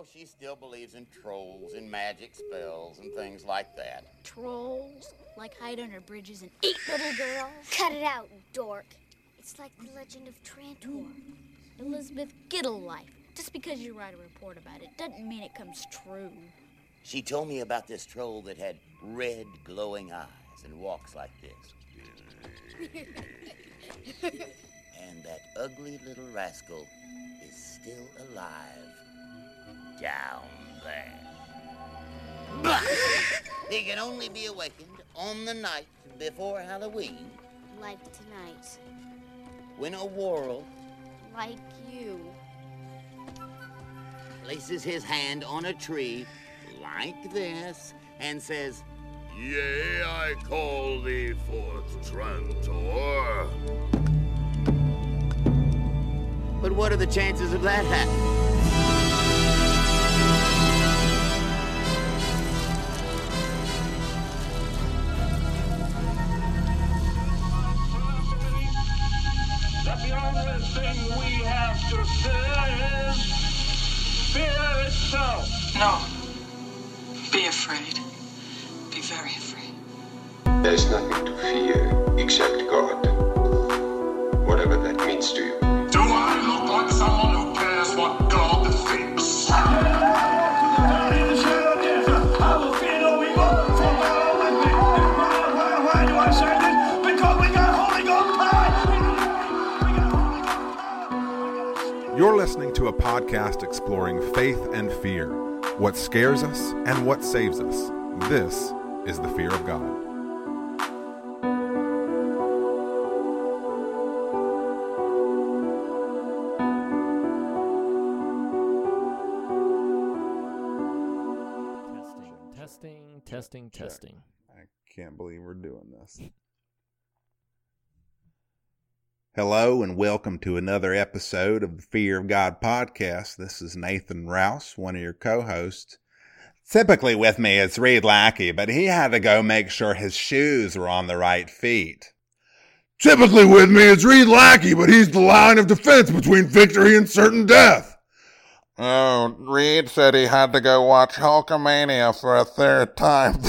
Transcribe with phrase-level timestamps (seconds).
[0.00, 4.04] know, she still believes in trolls and magic spells and things like that.
[4.24, 5.12] Trolls?
[5.36, 7.50] Like hide under bridges and eat little girls?
[7.70, 8.86] Cut it out, dork.
[9.38, 11.06] It's like the legend of Trantor.
[11.78, 13.10] Elizabeth Giddle-life.
[13.34, 16.30] Just because you write a report about it doesn't mean it comes true.
[17.02, 20.26] She told me about this troll that had red glowing eyes
[20.64, 21.52] and walks like this.
[24.22, 26.86] and that ugly little rascal
[27.46, 28.99] is still alive
[30.00, 30.42] down
[30.84, 31.12] there.
[32.62, 32.82] But
[33.70, 35.86] he can only be awakened on the night
[36.18, 37.30] before Halloween
[37.80, 38.78] Like tonight.
[39.78, 40.64] when a world
[41.34, 41.58] Like
[41.90, 42.20] you.
[44.44, 46.26] places his hand on a tree
[46.82, 48.82] like this and says,
[49.38, 53.48] Yea, I call thee forth, Trantor.
[56.60, 58.59] But what are the chances of that happening?
[70.74, 73.18] Thing we have to fear is
[74.32, 75.48] fear itself.
[75.74, 75.98] No.
[77.32, 77.98] Be afraid.
[78.90, 79.74] Be very afraid.
[80.62, 83.04] There's nothing to fear except God.
[84.46, 85.69] Whatever that means to you.
[102.90, 105.28] A podcast exploring faith and fear,
[105.78, 107.92] what scares us and what saves us.
[108.28, 108.72] This
[109.06, 109.80] is the fear of God.
[121.94, 124.22] Testing, testing, testing, testing.
[124.52, 126.20] I can't believe we're doing this.
[129.40, 133.36] Hello and welcome to another episode of the Fear of God podcast.
[133.36, 135.96] This is Nathan Rouse, one of your co-hosts.
[136.70, 140.76] Typically with me is Reed Lackey, but he had to go make sure his shoes
[140.76, 142.12] were on the right feet.
[142.98, 147.08] Typically with me is Reed Lackey, but he's the line of defense between victory and
[147.08, 147.96] certain death.
[148.76, 153.40] Oh, Reed said he had to go watch Hulkamania for a third time.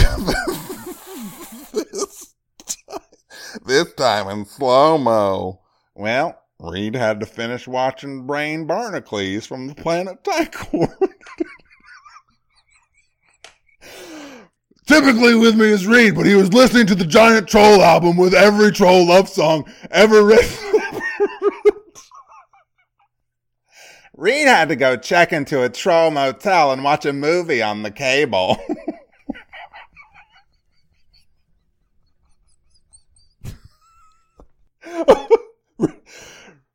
[3.66, 5.61] this, time in slow mo.
[6.02, 10.92] Well, Reed had to finish watching Brain Barnacles from the planet Tychor.
[14.88, 18.34] Typically with me is Reed, but he was listening to the Giant Troll album with
[18.34, 20.82] every troll love song ever written.
[24.18, 27.92] Reed had to go check into a troll motel and watch a movie on the
[27.92, 28.58] cable.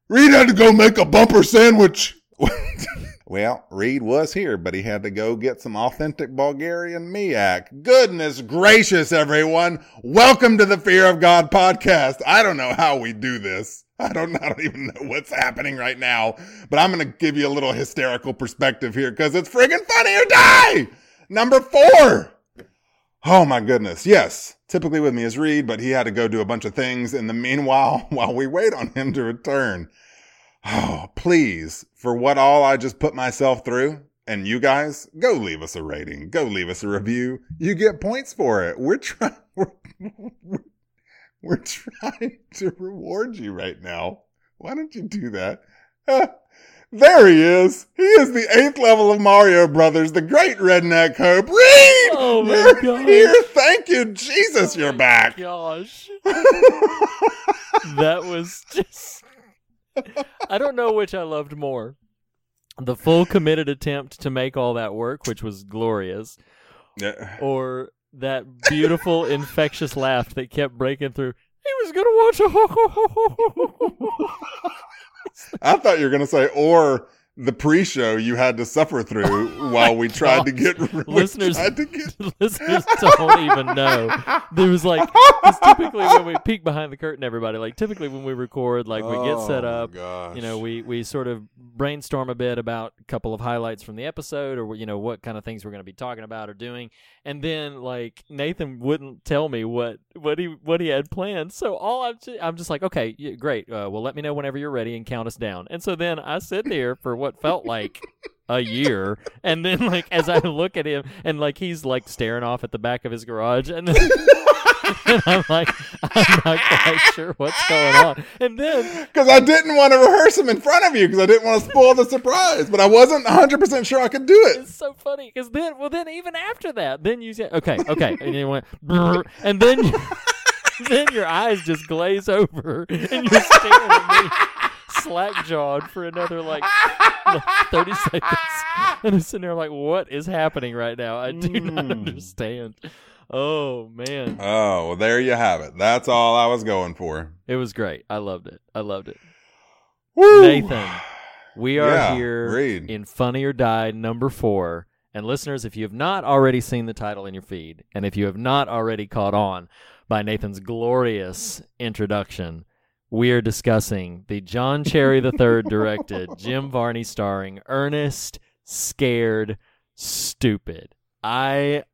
[0.09, 2.17] Reed had to go make a bumper sandwich.
[3.27, 7.83] well, Reed was here, but he had to go get some authentic Bulgarian miak.
[7.83, 9.85] Goodness gracious, everyone.
[10.05, 12.21] Welcome to the Fear of God podcast.
[12.25, 13.85] I don't know how we do this.
[13.99, 16.37] I don't, I don't even know what's happening right now,
[16.71, 20.15] but I'm going to give you a little hysterical perspective here because it's friggin' funny
[20.15, 20.89] or die.
[21.29, 22.36] Number four.
[23.25, 24.07] Oh my goodness.
[24.07, 24.57] Yes.
[24.69, 27.15] Typically with me is Reed, but he had to go do a bunch of things
[27.15, 29.89] in the meanwhile while we wait on him to return.
[30.65, 35.63] Oh, please, for what all I just put myself through, and you guys, go leave
[35.63, 36.31] us a rating.
[36.31, 37.39] Go leave us a review.
[37.59, 38.79] You get points for it.
[38.79, 39.71] We're trying, we're,
[40.43, 40.65] we're,
[41.43, 44.23] we're trying to reward you right now.
[44.59, 45.63] Why don't you do that?
[46.97, 47.87] Ah, there he is.
[47.97, 51.47] He is the eighth level of Mario Brothers, the great redneck hope.
[51.49, 52.11] Reed!
[52.13, 53.07] Oh my you're gosh.
[53.07, 53.43] here.
[53.49, 55.37] Thank you, Jesus, you're back.
[55.37, 56.09] Gosh.
[56.25, 59.23] that was just.
[60.51, 61.97] I don't know which I loved more.
[62.79, 66.37] The full committed attempt to make all that work, which was glorious,
[66.99, 67.39] Yeah.
[67.41, 71.33] or that beautiful, infectious laugh that kept breaking through.
[71.65, 72.49] He was going to watch a.
[75.63, 77.07] I thought you were going to say, or
[77.39, 82.17] the pre-show you had to suffer through while we tried to get Listeners- to get
[82.41, 82.85] listeners
[83.19, 84.09] don't even know.
[84.53, 85.09] There was like,
[85.65, 89.13] typically when we peek behind the curtain, everybody, like typically when we record, like we
[89.27, 90.37] get set Oh, up, gosh.
[90.37, 93.97] you know, we, we sort of brainstorm a bit about a couple of highlights from
[93.97, 96.49] the episode or, you know, what kind of things we're going to be talking about
[96.49, 96.91] or doing.
[97.25, 101.53] And then like Nathan wouldn't tell me what, what he, what he had planned.
[101.53, 103.69] So all I'm, ju- I'm just like, okay, yeah, great.
[103.71, 105.67] Uh, well, let me know whenever you're ready and count us down.
[105.71, 108.01] And so then I sit there for what felt like
[108.49, 109.19] a year.
[109.43, 112.73] And then like as I look at him and like he's like staring off at
[112.73, 113.97] the back of his garage and then
[115.07, 115.69] and I'm like
[116.03, 118.25] I'm not quite sure what's going on.
[118.41, 121.27] And then Because I didn't want to rehearse him in front of you because I
[121.27, 124.61] didn't want to spoil the surprise, but I wasn't 100% sure I could do it.
[124.61, 128.17] it's so funny because then well then even after that then you say okay okay
[128.21, 128.65] and you went
[129.43, 129.93] and then
[130.89, 133.01] then your eyes just glaze over and
[133.31, 134.31] you're staring at me
[135.03, 136.63] slack jawed for another like,
[137.27, 138.23] like 30 seconds
[139.03, 141.91] and I'm sitting there like what is happening right now I do not Mm.
[142.09, 142.75] understand
[143.31, 145.77] oh man Oh, well, there you have it.
[145.77, 147.33] That's all I was going for.
[147.47, 149.19] it was great I loved it I loved it
[150.15, 150.43] Woo!
[150.43, 150.89] Nathan
[151.57, 152.91] we are Yeah, here Reed.
[152.91, 154.87] in Funny or Die number four.
[155.15, 158.15] And listeners, if you have not already seen the title in your feed, and if
[158.19, 159.71] you have not already caught on
[160.07, 162.67] by Nathan's glorious introduction,
[163.17, 169.57] we are discussing the John Cherry III directed, Jim Varney starring Ernest Scared
[169.95, 170.95] Stupid.
[171.25, 171.85] I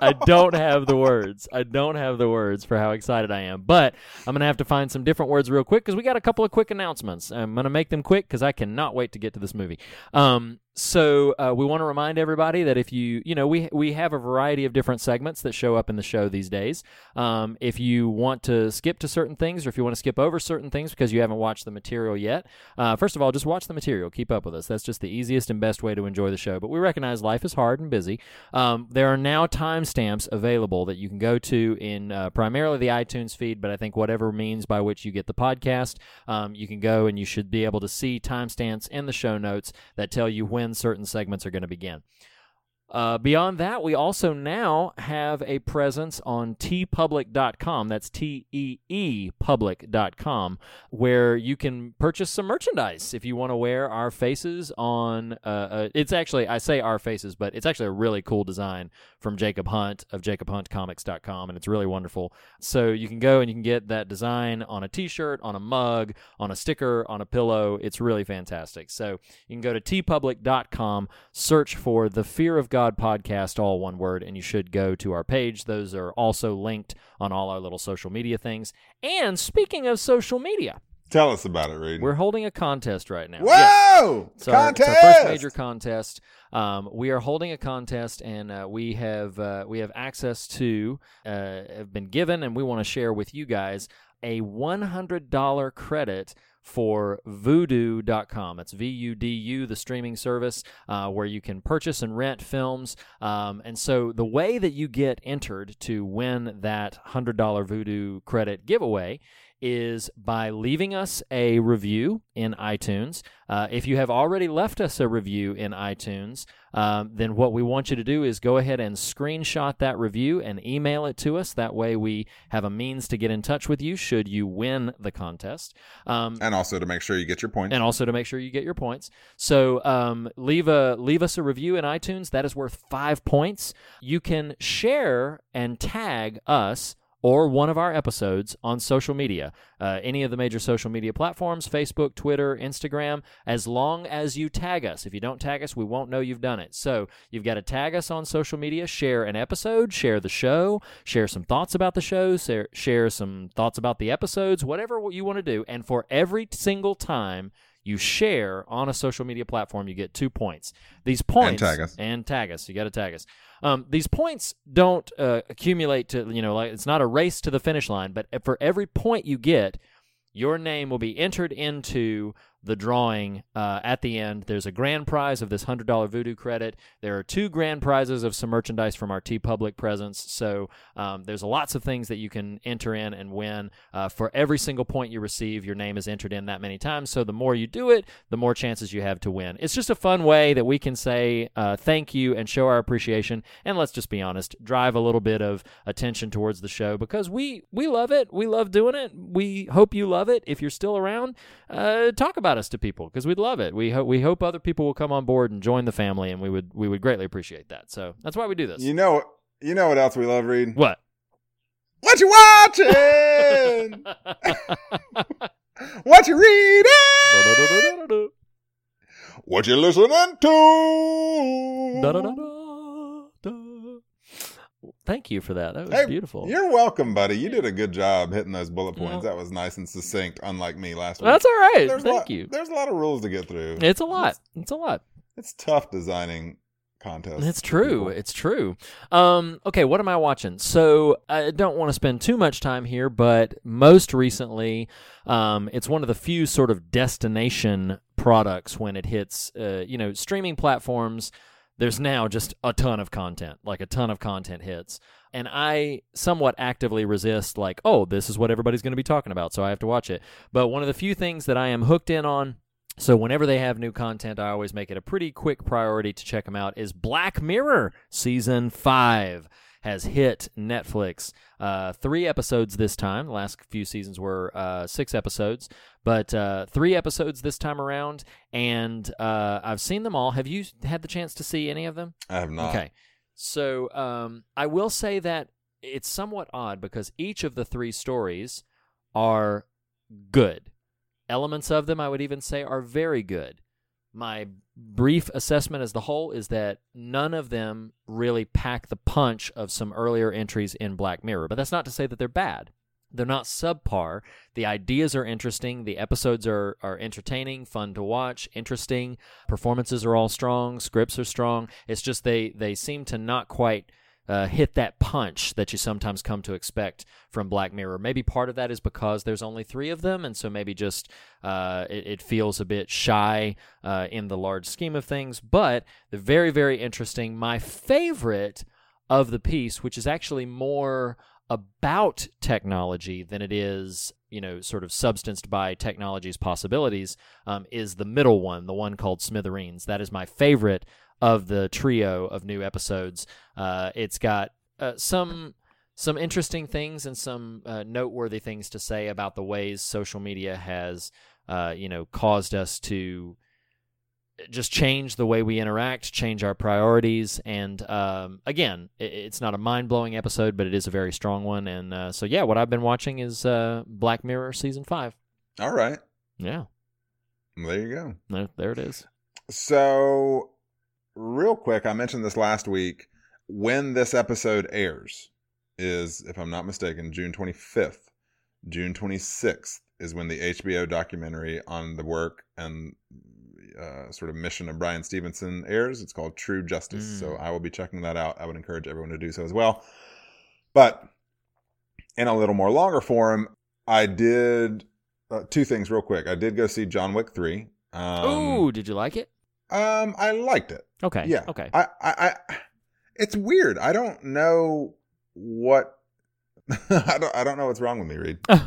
[0.00, 1.48] I don't have the words.
[1.52, 3.62] I don't have the words for how excited I am.
[3.62, 3.94] But
[4.26, 6.20] I'm going to have to find some different words real quick because we got a
[6.20, 7.30] couple of quick announcements.
[7.32, 9.78] I'm going to make them quick because I cannot wait to get to this movie.
[10.14, 13.92] Um, so uh, we want to remind everybody that if you, you know, we we
[13.92, 16.82] have a variety of different segments that show up in the show these days.
[17.14, 20.18] Um, if you want to skip to certain things, or if you want to skip
[20.18, 22.46] over certain things because you haven't watched the material yet,
[22.78, 24.08] uh, first of all, just watch the material.
[24.08, 24.66] Keep up with us.
[24.66, 26.58] That's just the easiest and best way to enjoy the show.
[26.58, 28.18] But we recognize life is hard and busy.
[28.54, 32.88] Um, there are now timestamps available that you can go to in uh, primarily the
[32.88, 35.96] iTunes feed, but I think whatever means by which you get the podcast,
[36.26, 39.36] um, you can go and you should be able to see timestamps in the show
[39.36, 42.02] notes that tell you when certain segments are going to begin.
[42.92, 47.88] Uh, beyond that, we also now have a presence on teepublic.com.
[47.88, 50.58] That's T E E public.com,
[50.90, 55.32] where you can purchase some merchandise if you want to wear our faces on.
[55.42, 58.90] Uh, uh, it's actually, I say our faces, but it's actually a really cool design
[59.18, 62.30] from Jacob Hunt of jacobhuntcomics.com, and it's really wonderful.
[62.60, 65.56] So you can go and you can get that design on a t shirt, on
[65.56, 67.78] a mug, on a sticker, on a pillow.
[67.80, 68.90] It's really fantastic.
[68.90, 69.18] So
[69.48, 74.22] you can go to teepublic.com, search for the Fear of God podcast, all one word,
[74.24, 75.64] and you should go to our page.
[75.64, 78.72] Those are also linked on all our little social media things.
[79.02, 80.80] And speaking of social media,
[81.10, 82.00] Tell us about it, Reed.
[82.00, 83.40] we're holding a contest right now.
[83.44, 84.00] Yes.
[84.00, 84.30] Whoa!
[84.34, 85.00] It's our, it's our Contest!
[85.02, 86.20] first major contest.
[86.54, 90.98] Um, we are holding a contest, and uh, we have uh, we have access to
[91.26, 91.30] uh,
[91.76, 93.88] have been given, and we want to share with you guys
[94.22, 98.60] a one hundred dollar credit for Vudu.com.
[98.60, 102.40] It's V U D U, the streaming service uh, where you can purchase and rent
[102.40, 102.96] films.
[103.20, 108.20] Um, and so the way that you get entered to win that hundred dollar Voodoo
[108.20, 109.20] credit giveaway
[109.62, 113.22] is by leaving us a review in iTunes.
[113.48, 117.62] Uh, if you have already left us a review in iTunes, um, then what we
[117.62, 121.36] want you to do is go ahead and screenshot that review and email it to
[121.36, 121.52] us.
[121.52, 124.92] That way, we have a means to get in touch with you should you win
[124.98, 125.76] the contest.
[126.06, 127.74] Um, And also to make sure you get your points.
[127.74, 129.10] and also to make sure you get your points.
[129.36, 132.30] So um, leave a leave us a review in iTunes.
[132.30, 133.74] That is worth five points.
[134.00, 140.00] You can share and tag us or one of our episodes on social media, uh,
[140.02, 144.84] any of the major social media platforms Facebook, Twitter, Instagram, as long as you tag
[144.84, 145.06] us.
[145.06, 146.74] If you don't tag us, we won't know you've done it.
[146.74, 150.82] So you've got to tag us on social media, share an episode, share the show,
[151.04, 155.24] share some thoughts about the show, share, share some thoughts about the episodes, whatever you
[155.24, 155.64] want to do.
[155.68, 157.52] And for every single time
[157.84, 160.72] you share on a social media platform, you get two points.
[161.04, 161.96] These points and tag us.
[161.98, 162.68] and tag us.
[162.68, 163.26] You got to tag us.
[163.62, 167.50] Um, these points don't uh, accumulate to you know like it's not a race to
[167.50, 169.78] the finish line, but for every point you get,
[170.32, 174.44] your name will be entered into the drawing uh, at the end.
[174.44, 176.76] There's a grand prize of this hundred dollar Vudu credit.
[177.00, 180.24] There are two grand prizes of some merchandise from our TeePublic presence.
[180.28, 183.70] So um, there's lots of things that you can enter in and win.
[183.92, 187.10] Uh, for every single point you receive, your name is entered in that many times.
[187.10, 189.56] So the more you do it, the more chances you have to win.
[189.60, 192.78] It's just a fun way that we can say uh, thank you and show our
[192.78, 193.42] appreciation.
[193.64, 197.28] And let's just be honest, drive a little bit of attention towards the show because
[197.28, 198.32] we we love it.
[198.32, 199.12] We love doing it.
[199.14, 200.44] We hope you love it.
[200.46, 201.36] If you're still around,
[201.68, 203.74] uh, talk about us to people because we'd love it.
[203.74, 206.40] We hope we hope other people will come on board and join the family, and
[206.40, 207.90] we would we would greatly appreciate that.
[207.90, 208.82] So that's why we do this.
[208.82, 209.22] You know,
[209.60, 210.76] you know what else we love, Reed?
[210.76, 211.00] what?
[212.00, 214.04] What you watching?
[216.02, 218.28] what you reading?
[219.44, 222.61] What you listening to?
[225.06, 225.74] Thank you for that.
[225.74, 226.48] That was Hey, beautiful.
[226.48, 227.36] You're welcome, buddy.
[227.38, 229.24] You did a good job hitting those bullet points.
[229.24, 229.30] Yeah.
[229.30, 231.26] That was nice and succinct, unlike me last week.
[231.26, 231.84] That's all right.
[231.88, 232.46] There's Thank lot- you.
[232.50, 233.78] There's a lot of rules to get through.
[233.80, 234.38] It's a lot.
[234.56, 235.02] It's a lot.
[235.36, 236.56] It's tough designing
[237.00, 237.44] contests.
[237.44, 238.08] It's true.
[238.08, 238.76] It's true.
[239.10, 240.58] Um, okay, what am I watching?
[240.58, 244.88] So I don't want to spend too much time here, but most recently,
[245.26, 249.98] um, it's one of the few sort of destination products when it hits, uh, you
[249.98, 251.32] know, streaming platforms.
[251.78, 255.00] There's now just a ton of content, like a ton of content hits.
[255.32, 259.32] And I somewhat actively resist, like, oh, this is what everybody's going to be talking
[259.32, 260.22] about, so I have to watch it.
[260.52, 262.56] But one of the few things that I am hooked in on
[262.98, 266.24] so whenever they have new content, I always make it a pretty quick priority to
[266.24, 266.76] check them out.
[266.76, 269.48] Is Black Mirror season five
[269.82, 271.32] has hit Netflix?
[271.60, 273.26] Uh, three episodes this time.
[273.26, 275.68] The last few seasons were uh, six episodes,
[276.04, 280.32] but uh, three episodes this time around, and uh, I've seen them all.
[280.32, 282.14] Have you had the chance to see any of them?
[282.28, 282.74] I have not.
[282.74, 282.90] Okay.
[283.34, 285.48] So um, I will say that
[285.82, 288.64] it's somewhat odd because each of the three stories
[289.14, 289.66] are
[290.30, 290.70] good.
[291.28, 293.60] Elements of them, I would even say, are very good.
[294.12, 299.50] My brief assessment as the whole is that none of them really pack the punch
[299.56, 301.48] of some earlier entries in Black Mirror.
[301.48, 302.70] But that's not to say that they're bad.
[303.14, 304.20] They're not subpar.
[304.54, 305.84] The ideas are interesting.
[305.84, 309.18] The episodes are, are entertaining, fun to watch, interesting.
[309.48, 310.80] Performances are all strong.
[310.80, 311.68] Scripts are strong.
[311.86, 313.92] It's just they, they seem to not quite
[314.28, 317.98] uh, hit that punch that you sometimes come to expect from Black Mirror.
[317.98, 321.10] Maybe part of that is because there's only three of them, and so maybe just
[321.42, 325.40] uh, it, it feels a bit shy uh, in the large scheme of things.
[325.40, 327.36] But they're very, very interesting.
[327.36, 328.64] My favorite
[329.10, 331.16] of the piece, which is actually more
[331.50, 337.96] about technology than it is, you know, sort of substanced by technology's possibilities, um, is
[337.96, 339.84] the middle one, the one called Smithereens.
[339.84, 340.86] That is my favorite
[341.22, 343.26] of the trio of new episodes.
[343.56, 345.54] Uh, it's got uh, some
[345.94, 350.56] some interesting things and some uh, noteworthy things to say about the ways social media
[350.56, 351.12] has,
[351.48, 353.36] uh, you know, caused us to
[354.50, 359.54] just change the way we interact, change our priorities, and um, again, it, it's not
[359.54, 361.68] a mind blowing episode, but it is a very strong one.
[361.68, 365.14] And uh, so, yeah, what I've been watching is uh, Black Mirror season five.
[365.60, 365.98] All right.
[366.38, 366.64] Yeah,
[367.56, 368.14] There you go.
[368.30, 369.06] there, there it is.
[369.50, 370.51] So,
[371.14, 373.08] real quick, I mentioned this last week.
[373.48, 375.30] When this episode airs
[375.78, 378.08] is, if I'm not mistaken, June 25th.
[378.68, 382.94] June 26th is when the HBO documentary on the work and
[383.78, 386.02] uh, sort of mission of Bryan Stevenson airs.
[386.02, 387.04] It's called True Justice.
[387.04, 387.20] Mm.
[387.20, 388.40] So I will be checking that out.
[388.40, 389.84] I would encourage everyone to do so as well.
[390.74, 391.08] But
[392.16, 393.48] in a little more longer form,
[393.86, 394.84] I did
[395.30, 396.26] uh, two things real quick.
[396.26, 397.66] I did go see John Wick 3.
[397.92, 399.28] Um, Ooh, did you like it?
[399.70, 400.86] um, I liked it.
[401.02, 401.24] Okay.
[401.26, 401.44] Yeah.
[401.48, 401.70] Okay.
[401.72, 402.56] I, I, I
[403.16, 403.78] it's weird.
[403.78, 404.94] I don't know
[405.34, 405.98] what.
[406.90, 407.34] I don't.
[407.34, 408.38] I don't know what's wrong with me, Reed.
[408.48, 408.62] I,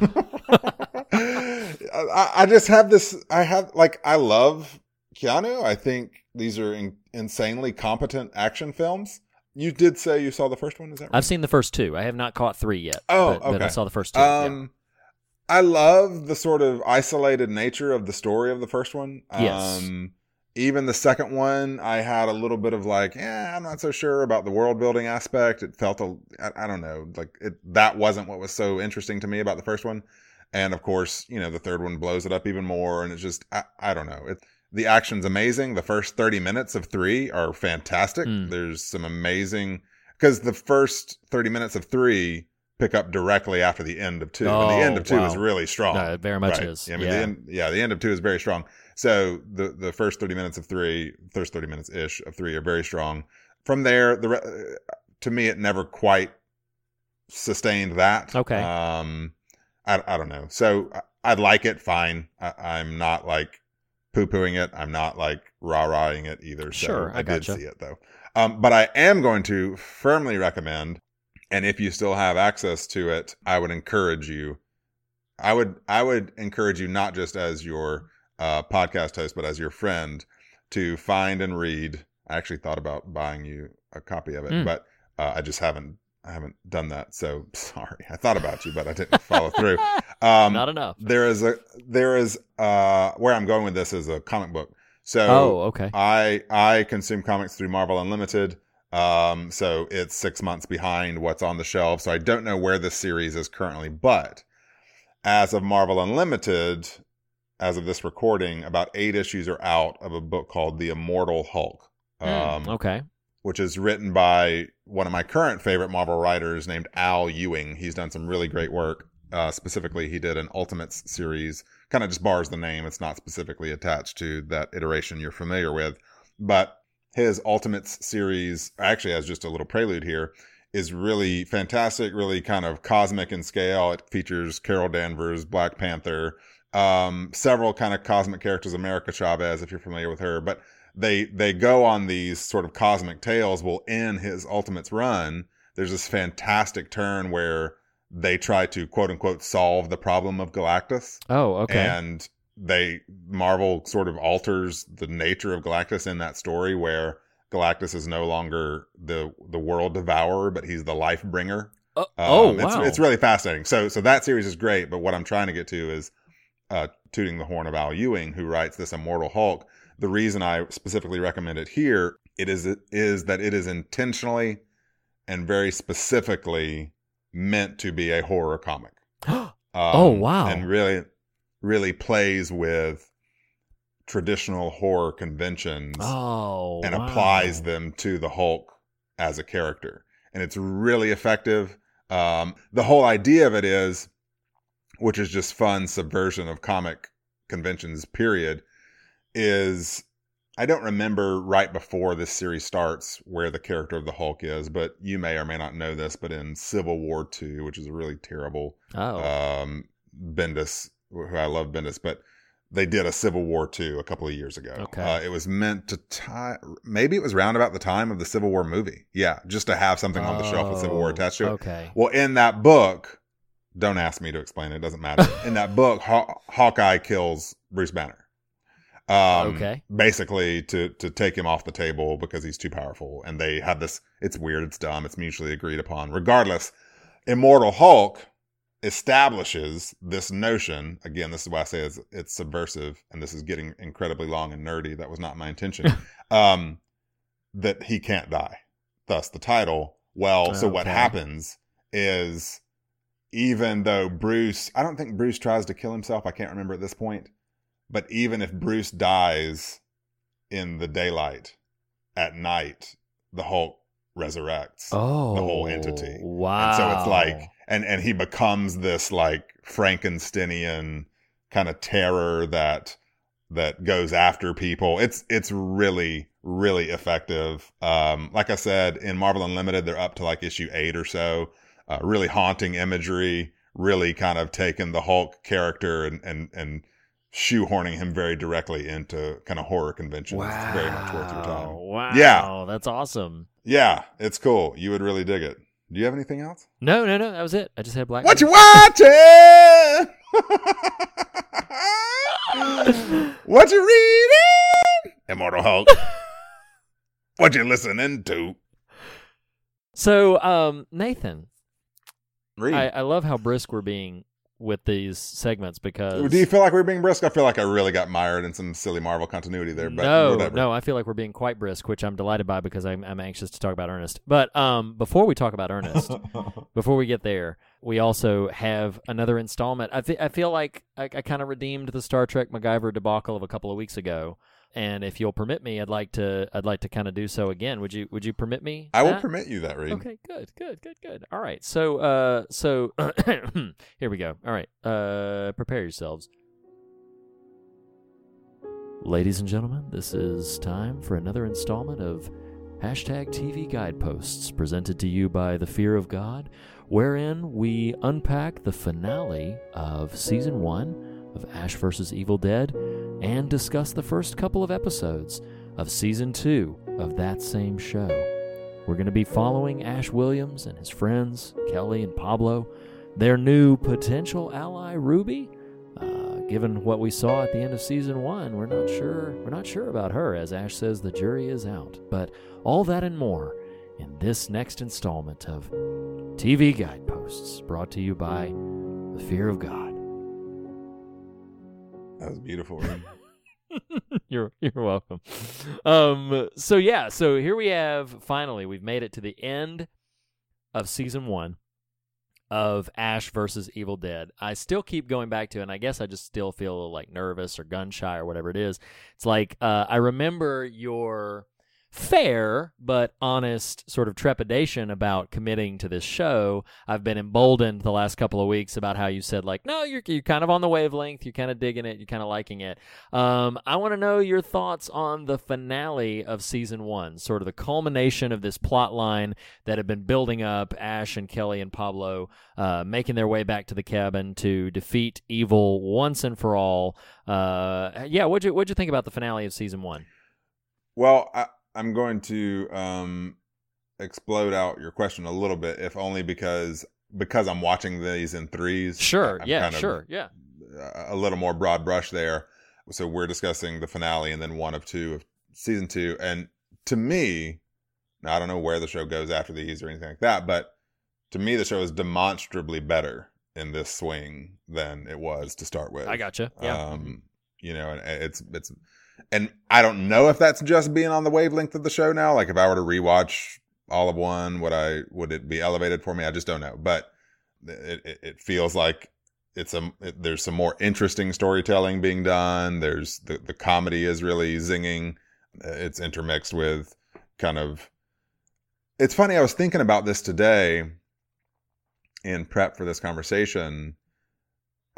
[2.35, 3.23] I just have this.
[3.29, 4.79] I have like I love
[5.15, 5.63] Keanu.
[5.63, 9.21] I think these are in, insanely competent action films.
[9.53, 10.91] You did say you saw the first one.
[10.91, 11.15] Is that right?
[11.15, 11.97] I've seen the first two.
[11.97, 12.99] I have not caught three yet.
[13.07, 14.19] Oh, but, but I saw the first two.
[14.19, 14.43] yeah.
[14.43, 14.71] Um,
[15.47, 19.21] I love the sort of isolated nature of the story of the first one.
[19.31, 19.79] Yes.
[19.79, 20.11] Um,
[20.55, 23.91] even the second one, I had a little bit of like, yeah, I'm not so
[23.91, 25.63] sure about the world building aspect.
[25.63, 27.55] It felt a, I, I don't know, like it.
[27.73, 30.03] That wasn't what was so interesting to me about the first one.
[30.53, 33.03] And of course, you know, the third one blows it up even more.
[33.03, 34.21] And it's just, I, I don't know.
[34.27, 34.37] It,
[34.71, 35.75] the action's amazing.
[35.75, 38.25] The first 30 minutes of three are fantastic.
[38.25, 38.49] Mm.
[38.49, 39.81] There's some amazing,
[40.17, 42.47] because the first 30 minutes of three
[42.79, 44.45] pick up directly after the end of two.
[44.45, 45.95] and Oh, the end of two is really strong.
[45.95, 46.67] No, it very much Right.
[46.69, 46.89] is.
[46.89, 47.11] I mean, yeah.
[47.11, 48.65] the end, yeah, the end of two is very strong.
[48.95, 52.61] So the the first 30 minutes of three, first 30 minutes ish of three are
[52.61, 53.25] very strong.
[53.65, 56.31] From there, the uh, to me, it never quite
[57.29, 58.33] sustained that.
[58.33, 58.61] Okay.
[58.61, 59.33] Um,
[59.85, 60.45] I, I don't know.
[60.49, 61.81] So I, I'd like it.
[61.81, 62.29] Fine.
[62.39, 63.59] I, I'm not like
[64.13, 64.71] poo pooing it.
[64.73, 66.71] I'm not like rah rahing it either.
[66.71, 67.97] So Sure, I I, did see it though.
[68.35, 70.99] Um, but I am going to firmly recommend,
[71.51, 74.57] and if you still have access to it, I would encourage you.
[75.37, 79.59] I would I would encourage you not just as your uh, podcast host, but as
[79.59, 80.25] your friend
[80.71, 82.05] to find and read.
[82.27, 84.65] I actually thought about buying you a copy of it, Mm.
[84.65, 84.83] but
[85.19, 87.13] uh, I just haven't I haven't done that.
[87.13, 88.03] So sorry.
[88.09, 89.77] I thought about you, but I didn't follow through.
[90.21, 90.95] Um, not enough.
[90.99, 91.55] there is a
[91.87, 94.73] there is uh where I'm going with this is a comic book.
[95.03, 95.89] So oh, okay.
[95.93, 98.55] I I consume comics through Marvel Unlimited.
[98.93, 101.99] Um, so it's six months behind what's on the shelf.
[102.01, 104.43] So I don't know where this series is currently, but
[105.25, 106.89] as of Marvel Unlimited,
[107.59, 111.43] as of this recording, about eight issues are out of a book called The Immortal
[111.43, 111.89] Hulk.
[112.21, 113.01] Mm, Um, okay.
[113.41, 117.75] which is written by one of my current favorite Marvel writers named Al Ewing.
[117.75, 119.07] He's done some really great work.
[119.31, 121.63] Uh, specifically, he did an Ultimates series.
[121.89, 122.85] Kind of just bars the name.
[122.85, 125.97] It's not specifically attached to that iteration you're familiar with.
[126.39, 126.77] But
[127.15, 130.33] his Ultimates series, actually, as just a little prelude here,
[130.73, 133.91] is really fantastic, really kind of cosmic in scale.
[133.91, 136.37] It features Carol Danvers, Black Panther,
[136.75, 140.41] um, several kind of cosmic characters, America Chavez, if you're familiar with her.
[140.41, 140.61] But
[140.93, 143.63] they they go on these sort of cosmic tales.
[143.63, 147.75] Well, in his Ultimates run, there's this fantastic turn where
[148.11, 151.19] they try to quote unquote solve the problem of Galactus.
[151.29, 151.79] Oh, okay.
[151.85, 152.27] And
[152.57, 157.17] they Marvel sort of alters the nature of Galactus in that story where
[157.51, 161.71] Galactus is no longer the the world devourer, but he's the life bringer.
[161.95, 162.83] oh, oh, Um, it's, wow.
[162.83, 163.65] it's really fascinating.
[163.65, 166.11] So so that series is great, but what I'm trying to get to is
[166.69, 169.67] uh, tooting the horn of Al Ewing, who writes this Immortal Hulk.
[169.99, 174.57] The reason I specifically recommend it here it is is that it is intentionally
[175.27, 176.93] and very specifically
[177.33, 178.93] meant to be a horror comic.
[179.75, 180.47] Um, Oh, wow.
[180.47, 181.03] And really,
[181.61, 183.11] really plays with
[184.07, 187.05] traditional horror conventions oh, and wow.
[187.05, 188.71] applies them to the Hulk
[189.17, 190.05] as a character.
[190.33, 191.77] And it's really effective.
[192.09, 194.07] Um, the whole idea of it is,
[194.99, 197.09] which is just fun subversion of comic
[197.49, 198.63] conventions, period,
[199.33, 200.03] is
[200.57, 204.69] I don't remember right before this series starts where the character of the Hulk is,
[204.69, 207.87] but you may or may not know this, but in Civil War II, which is
[207.87, 209.21] a really terrible Oh,
[209.61, 209.83] um,
[210.33, 212.21] Bendis, who I love Bendis, but
[212.71, 214.75] they did a Civil War II a couple of years ago.
[214.79, 215.01] Okay.
[215.01, 218.25] Uh, it was meant to tie, maybe it was round about the time of the
[218.25, 219.05] Civil War movie.
[219.13, 221.51] Yeah, just to have something on the shelf with Civil War Oh, attached to it.
[221.51, 221.91] Okay.
[221.95, 223.19] Well, in that book,
[223.77, 225.27] don't ask me to explain it, it doesn't matter.
[225.45, 228.17] in that book, Haw- Hawkeye kills Bruce Banner.
[229.07, 229.83] Um, Okay.
[229.95, 233.79] Basically, to to take him off the table because he's too powerful, and they have
[233.79, 234.01] this.
[234.21, 234.63] It's weird.
[234.63, 235.05] It's dumb.
[235.05, 236.11] It's mutually agreed upon.
[236.11, 236.71] Regardless,
[237.27, 238.25] Immortal Hulk
[238.81, 240.99] establishes this notion.
[241.03, 244.53] Again, this is why I say it's, it's subversive, and this is getting incredibly long
[244.53, 244.97] and nerdy.
[244.97, 245.85] That was not my intention.
[246.31, 246.79] um,
[247.53, 248.57] that he can't die.
[249.07, 249.97] Thus, the title.
[250.15, 250.91] Well, so what Okay.
[250.95, 251.57] happens
[251.93, 252.61] is
[253.35, 256.25] even though Bruce, I don't think Bruce tries to kill himself.
[256.25, 257.27] I can't remember at this point.
[257.89, 259.81] But even if Bruce dies
[260.49, 261.57] in the daylight,
[262.15, 262.95] at night,
[263.33, 263.77] the Hulk
[264.17, 266.17] resurrects Oh, the whole entity.
[266.21, 266.69] Wow.
[266.69, 271.05] And so it's like, and and he becomes this like Frankensteinian
[271.51, 272.95] kind of terror that
[273.51, 274.99] that goes after people.
[274.99, 277.69] It's it's really really effective.
[277.81, 281.49] Um, like I said, in Marvel Unlimited, they're up to like issue eight or so.
[281.87, 283.53] Uh, really haunting imagery.
[283.73, 286.83] Really kind of taking the Hulk character and and and
[287.33, 290.41] shoehorning him very directly into kind of horror conventions.
[290.41, 291.75] It's very much worth your time.
[291.75, 292.11] Wow.
[292.15, 292.63] Yeah.
[292.65, 293.47] That's awesome.
[293.65, 294.73] Yeah, it's cool.
[294.77, 295.57] You would really dig it.
[295.91, 296.67] Do you have anything else?
[296.81, 297.31] No, no, no.
[297.31, 297.71] That was it.
[297.77, 298.25] I just had black.
[298.25, 299.05] What you watching?
[303.45, 305.17] what you reading?
[305.29, 305.87] Immortal Hulk.
[307.37, 308.55] what you listening to?
[309.93, 311.47] So, um, Nathan.
[312.59, 314.23] I, I love how brisk we're being
[314.57, 317.23] with these segments because Do you feel like we're being brisk?
[317.23, 319.89] I feel like I really got mired in some silly Marvel continuity there.
[319.89, 320.55] But no, whatever.
[320.55, 323.19] no, I feel like we're being quite brisk, which I'm delighted by because I'm, I'm
[323.19, 324.21] anxious to talk about Ernest.
[324.25, 326.09] But um, before we talk about Ernest,
[326.73, 329.91] before we get there, we also have another installment.
[329.93, 333.35] I, fe- I feel like I, I kind of redeemed the Star Trek MacGyver debacle
[333.35, 334.37] of a couple of weeks ago,
[334.75, 337.49] and if you'll permit me, I'd like to I'd like to kind of do so
[337.49, 337.79] again.
[337.79, 338.89] Would you Would you permit me?
[338.93, 339.93] I will permit you that, Reed.
[339.93, 341.25] Okay, good, good, good, good.
[341.31, 342.93] All right, so uh, so
[343.25, 344.35] here we go.
[344.45, 346.27] All right, uh, prepare yourselves,
[349.01, 349.85] ladies and gentlemen.
[349.89, 352.29] This is time for another installment of
[352.83, 356.49] hashtag TV Guideposts, presented to you by the Fear of God,
[356.89, 362.13] wherein we unpack the finale of season one of Ash vs.
[362.13, 362.73] Evil Dead
[363.25, 365.41] and discuss the first couple of episodes
[365.77, 368.07] of season two of that same show.
[368.85, 372.67] We're going to be following Ash Williams and his friends, Kelly and Pablo,
[373.17, 375.49] their new potential ally, Ruby.
[375.97, 379.31] Uh, given what we saw at the end of season one, we're not sure.
[379.37, 381.99] We're not sure about her, as Ash says the jury is out.
[382.11, 382.29] But
[382.63, 383.55] all that and more
[383.97, 385.71] in this next installment of
[386.35, 388.53] TV Guideposts, brought to you by
[389.15, 389.95] the Fear of God.
[392.19, 392.83] That was beautiful.
[394.29, 395.21] you're you're welcome.
[395.85, 399.87] Um so yeah, so here we have finally we've made it to the end
[400.73, 401.55] of season 1
[402.51, 404.29] of Ash versus Evil Dead.
[404.39, 407.57] I still keep going back to and I guess I just still feel like nervous
[407.59, 408.79] or gun shy or whatever it is.
[409.15, 411.47] It's like uh I remember your
[411.95, 416.65] fair but honest sort of trepidation about committing to this show.
[416.87, 420.01] I've been emboldened the last couple of weeks about how you said like, no, you're
[420.05, 422.61] you're kind of on the wavelength, you're kind of digging it, you're kind of liking
[422.61, 422.77] it.
[423.13, 427.45] Um, I want to know your thoughts on the finale of season one, sort of
[427.45, 430.73] the culmination of this plot line that had been building up.
[430.77, 435.21] Ash and Kelly and Pablo uh, making their way back to the cabin to defeat
[435.29, 436.97] evil once and for all.
[437.25, 440.05] Uh, yeah, what'd you what'd you think about the finale of season one?
[440.95, 443.37] Well, I, I'm going to um,
[443.99, 446.85] explode out your question a little bit, if only because
[447.15, 448.99] because I'm watching these in threes.
[448.99, 449.41] Sure.
[449.41, 449.61] I'm yeah.
[449.61, 450.05] kind of Sure.
[450.09, 450.27] Yeah.
[451.07, 452.47] A little more broad brush there.
[452.91, 456.17] So we're discussing the finale and then one of two of season two.
[456.19, 456.49] And
[456.85, 457.59] to me,
[458.21, 460.75] now I don't know where the show goes after these or anything like that, but
[461.31, 465.91] to me, the show is demonstrably better in this swing than it was to start
[465.91, 466.07] with.
[466.07, 466.51] I gotcha.
[466.61, 466.77] Yeah.
[466.77, 467.23] Um,
[467.59, 468.71] you know, and it's it's
[469.31, 472.33] and I don't know if that's just being on the wavelength of the show now.
[472.33, 476.03] Like if I were to rewatch all of one, would I would it be elevated
[476.03, 476.25] for me?
[476.25, 476.77] I just don't know.
[476.77, 477.11] But
[477.67, 479.09] it it, it feels like
[479.55, 482.79] it's a it, there's some more interesting storytelling being done.
[482.79, 485.15] There's the the comedy is really zinging.
[485.63, 486.95] It's intermixed with
[487.37, 487.89] kind of.
[488.99, 489.35] It's funny.
[489.35, 490.83] I was thinking about this today
[492.23, 493.95] in prep for this conversation.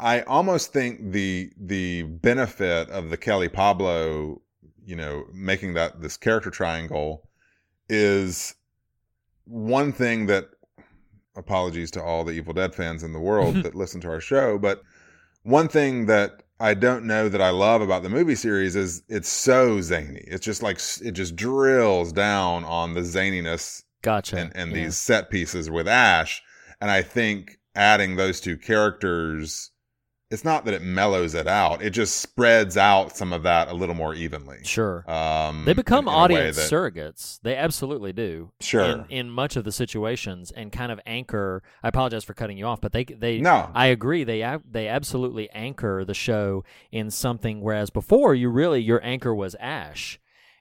[0.00, 4.40] I almost think the the benefit of the Kelly Pablo,
[4.84, 7.28] you know, making that this character triangle
[7.88, 8.54] is
[9.44, 10.46] one thing that
[11.36, 14.58] apologies to all the Evil Dead fans in the world that listen to our show,
[14.58, 14.82] but
[15.42, 19.28] one thing that I don't know that I love about the movie series is it's
[19.28, 20.22] so zany.
[20.26, 24.36] It's just like it just drills down on the zaniness Gotcha.
[24.38, 24.84] and, and Yeah.
[24.84, 26.42] these set pieces with Ash.
[26.80, 29.70] And I think adding those two characters,
[30.30, 31.80] it's not that it mellows it out.
[31.82, 34.58] It just spreads out some of that a little more evenly.
[34.62, 35.02] Sure.
[35.10, 37.40] Um, They become in- in audience that- surrogates.
[37.42, 38.52] They absolutely do.
[38.60, 38.84] Sure.
[38.84, 41.62] In, in much of the situations, and kind of anchor.
[41.82, 43.38] I apologize for cutting you off, but they they.
[43.40, 43.70] No.
[43.74, 44.22] I agree.
[44.24, 46.62] They they absolutely anchor the show
[46.92, 47.60] in something.
[47.62, 50.20] Whereas before, you really your anchor was Ash.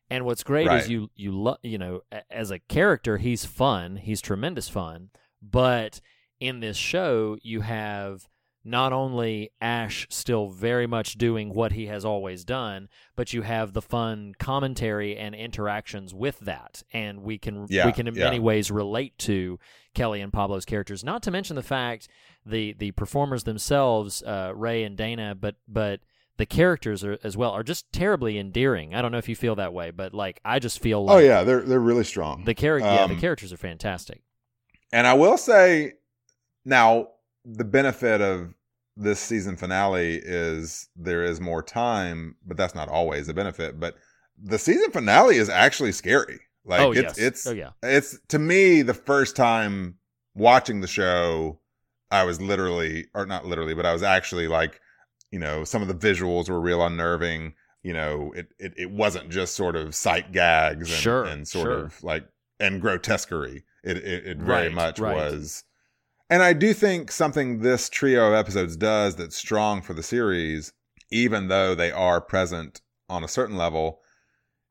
[0.09, 0.81] And what's great Right.
[0.81, 2.01] is you you lo- you know
[2.31, 3.97] as a character he's fun.
[3.97, 5.09] He's tremendous fun.
[5.41, 5.99] But
[6.39, 8.27] in this show, you have
[8.67, 13.73] not only Ash still very much doing what he has always done, but you have
[13.73, 18.25] the fun commentary and interactions with that, and we can Yeah, we can in yeah.
[18.25, 19.57] many ways relate to
[19.93, 21.03] Kelly and Pablo's characters.
[21.03, 22.07] Not to mention the fact
[22.45, 26.01] the the performers themselves, uh, Ray and Dana, but but
[26.37, 28.93] the characters are, as well are just terribly endearing.
[28.93, 31.19] I don't know if you feel that way, but like I just feel like Oh
[31.19, 32.43] yeah, they're they're really strong.
[32.43, 34.21] the character yeah the Um, characters are fantastic.
[34.91, 35.93] And I will say
[36.63, 37.09] now
[37.49, 38.53] the benefit of
[38.97, 43.79] this season finale is there is more time, but that's not always a benefit.
[43.79, 43.95] But
[44.41, 46.39] the season finale is actually scary.
[46.65, 49.95] Like oh it's yes, it's oh yeah, it's to me the first time
[50.35, 51.59] watching the show,
[52.11, 54.81] I was literally or not literally, but I was actually like,
[55.31, 57.53] you know, some of the visuals were real unnerving.
[57.83, 61.65] You know, it it, it wasn't just sort of sight gags and, Sure, and sort
[61.67, 61.77] sure.
[61.85, 62.27] of like
[62.59, 63.63] and grotesquerie.
[63.83, 65.15] It it, it very Right, much right.
[65.15, 65.63] was.
[66.29, 70.73] And I do think something this trio of episodes does that's strong for the series,
[71.09, 74.01] even though they are present on a certain level,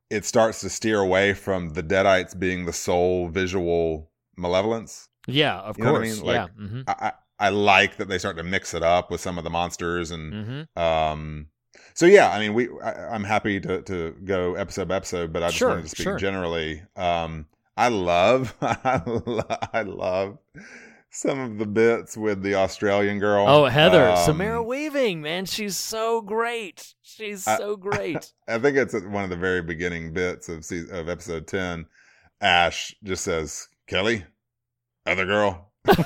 [0.09, 5.09] it starts to steer away from the Deadites being the sole visual malevolence.
[5.27, 6.25] yeah, of You what I course, mean?
[6.25, 6.47] Like, yeah.
[6.57, 9.49] hmm I, I, like that they start to mix it up with some of the
[9.49, 11.47] monsters and hmm um
[11.93, 15.43] so yeah, I mean we I, I'm happy to to go episode by episode, but
[15.43, 16.17] I just Sure, wanted to speak sure.
[16.17, 16.83] generally.
[16.95, 20.37] Um I love I love, I love
[21.09, 23.45] some of the bits with the Australian girl.
[23.47, 26.93] Oh, Heather, Um, Samara Weaving, man, she's so great.
[27.01, 28.31] She's I- so great.
[28.47, 31.85] I think it's one of the very beginning bits of season, of episode 10.
[32.41, 34.23] Ash just says, "Kelly,
[35.07, 35.97] other girl." well,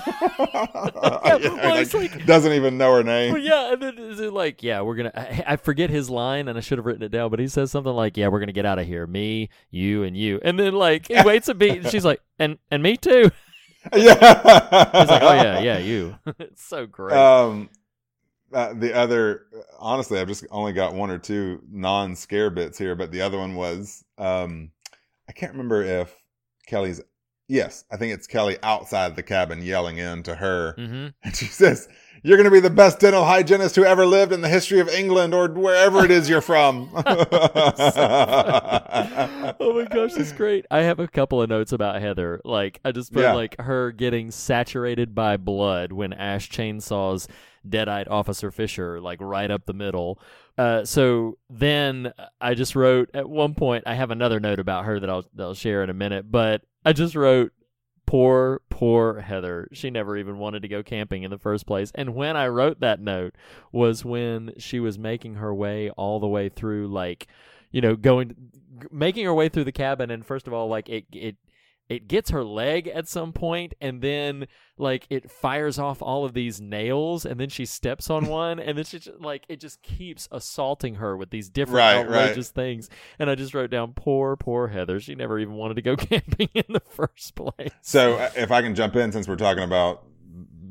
[1.78, 3.34] it's like- doesn't even know her name.
[3.34, 5.12] well, yeah, and then is it like, yeah, we're gonna.
[5.16, 7.72] I, I forget his line, and I should have written it down, but he says
[7.72, 10.74] something like, "Yeah, we're gonna get out of here, me, you, and you." And then
[10.74, 13.32] like he waits a beat, and she's like, "And and me too."
[13.96, 15.00] Yeah.
[15.00, 17.16] He's like, "Oh yeah, yeah, you." it's so great.
[17.16, 17.70] Um,
[18.54, 19.46] uh, the other,
[19.80, 23.56] honestly, I've just only got one or two non-scare bits here, but the other one
[23.56, 24.72] was, um,
[25.30, 26.14] I can't remember if
[26.68, 27.02] Kelly's.
[27.48, 31.46] Yes, I think it's Kelly outside the cabin yelling in to her, hmm and she
[31.46, 31.88] says,
[32.24, 34.88] "You're going to be the best dental hygienist who ever lived in the history of
[34.90, 36.90] England or wherever it is you're from."
[39.60, 40.66] oh my gosh, that's great.
[40.72, 42.42] I have a couple of notes about Heather.
[42.44, 43.34] Like I just put Yeah.
[43.34, 47.28] like her getting saturated by blood when Ash chainsaws
[47.68, 50.20] Deadite Officer Fisher like right up the middle.
[50.58, 53.84] Uh, so then I just wrote at one point.
[53.88, 56.30] I have another note about her that I'll that I'll share in a minute.
[56.32, 57.52] But I just wrote,
[58.06, 59.68] "Poor, poor Heather.
[59.74, 62.80] She never even wanted to go camping in the first place." And when I wrote
[62.80, 63.36] that note
[63.72, 67.28] was when she was making her way all the way through, like,
[67.72, 68.36] you know, going,
[68.92, 70.10] making her way through the cabin.
[70.10, 71.36] And first of all, like it it
[71.92, 76.34] it gets her leg at some point and then like it fires off all of
[76.34, 79.82] these nails and then she steps on one and then she just, like it just
[79.82, 82.22] keeps assaulting her with these different Right, right.
[82.22, 85.82] outrageous things and i just wrote down poor poor heather she never even wanted to
[85.82, 89.36] go camping in the first place So uh, if I can jump in, since we're
[89.36, 90.04] talking about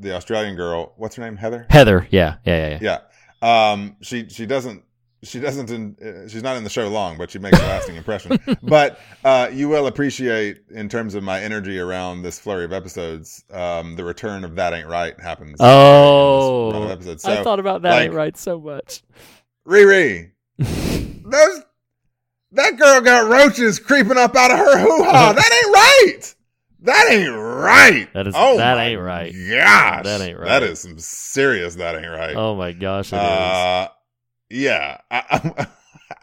[0.01, 1.37] the Australian girl, what's her name?
[1.37, 1.67] Heather.
[1.69, 2.99] heather yeah yeah yeah, yeah.
[3.43, 3.73] Yeah.
[3.73, 3.97] Um.
[4.01, 4.85] She she doesn't
[5.23, 7.97] she doesn't in, uh, she's not in the show long, but she makes a lasting
[7.97, 8.39] impression.
[8.63, 13.45] But uh, you will appreciate in terms of my energy around this flurry of episodes,
[13.53, 15.51] um, the return of that ain't right happens.
[15.51, 17.25] in this run oh episodes.
[17.25, 19.03] i thought about that like- ain't right so much
[19.67, 21.63] Riri, those
[22.53, 25.33] that girl got roaches creeping up out of her hoo ha.
[25.37, 26.35] that ain't right.
[26.83, 28.13] That ain't right.
[28.15, 29.33] That is- oh that ain't right.
[29.33, 30.49] Gosh, That ain't right.
[30.49, 31.75] That is some serious.
[31.77, 32.35] That ain't right.
[32.37, 33.89] oh my gosh it is.
[34.51, 35.67] Uh, yeah, I, I,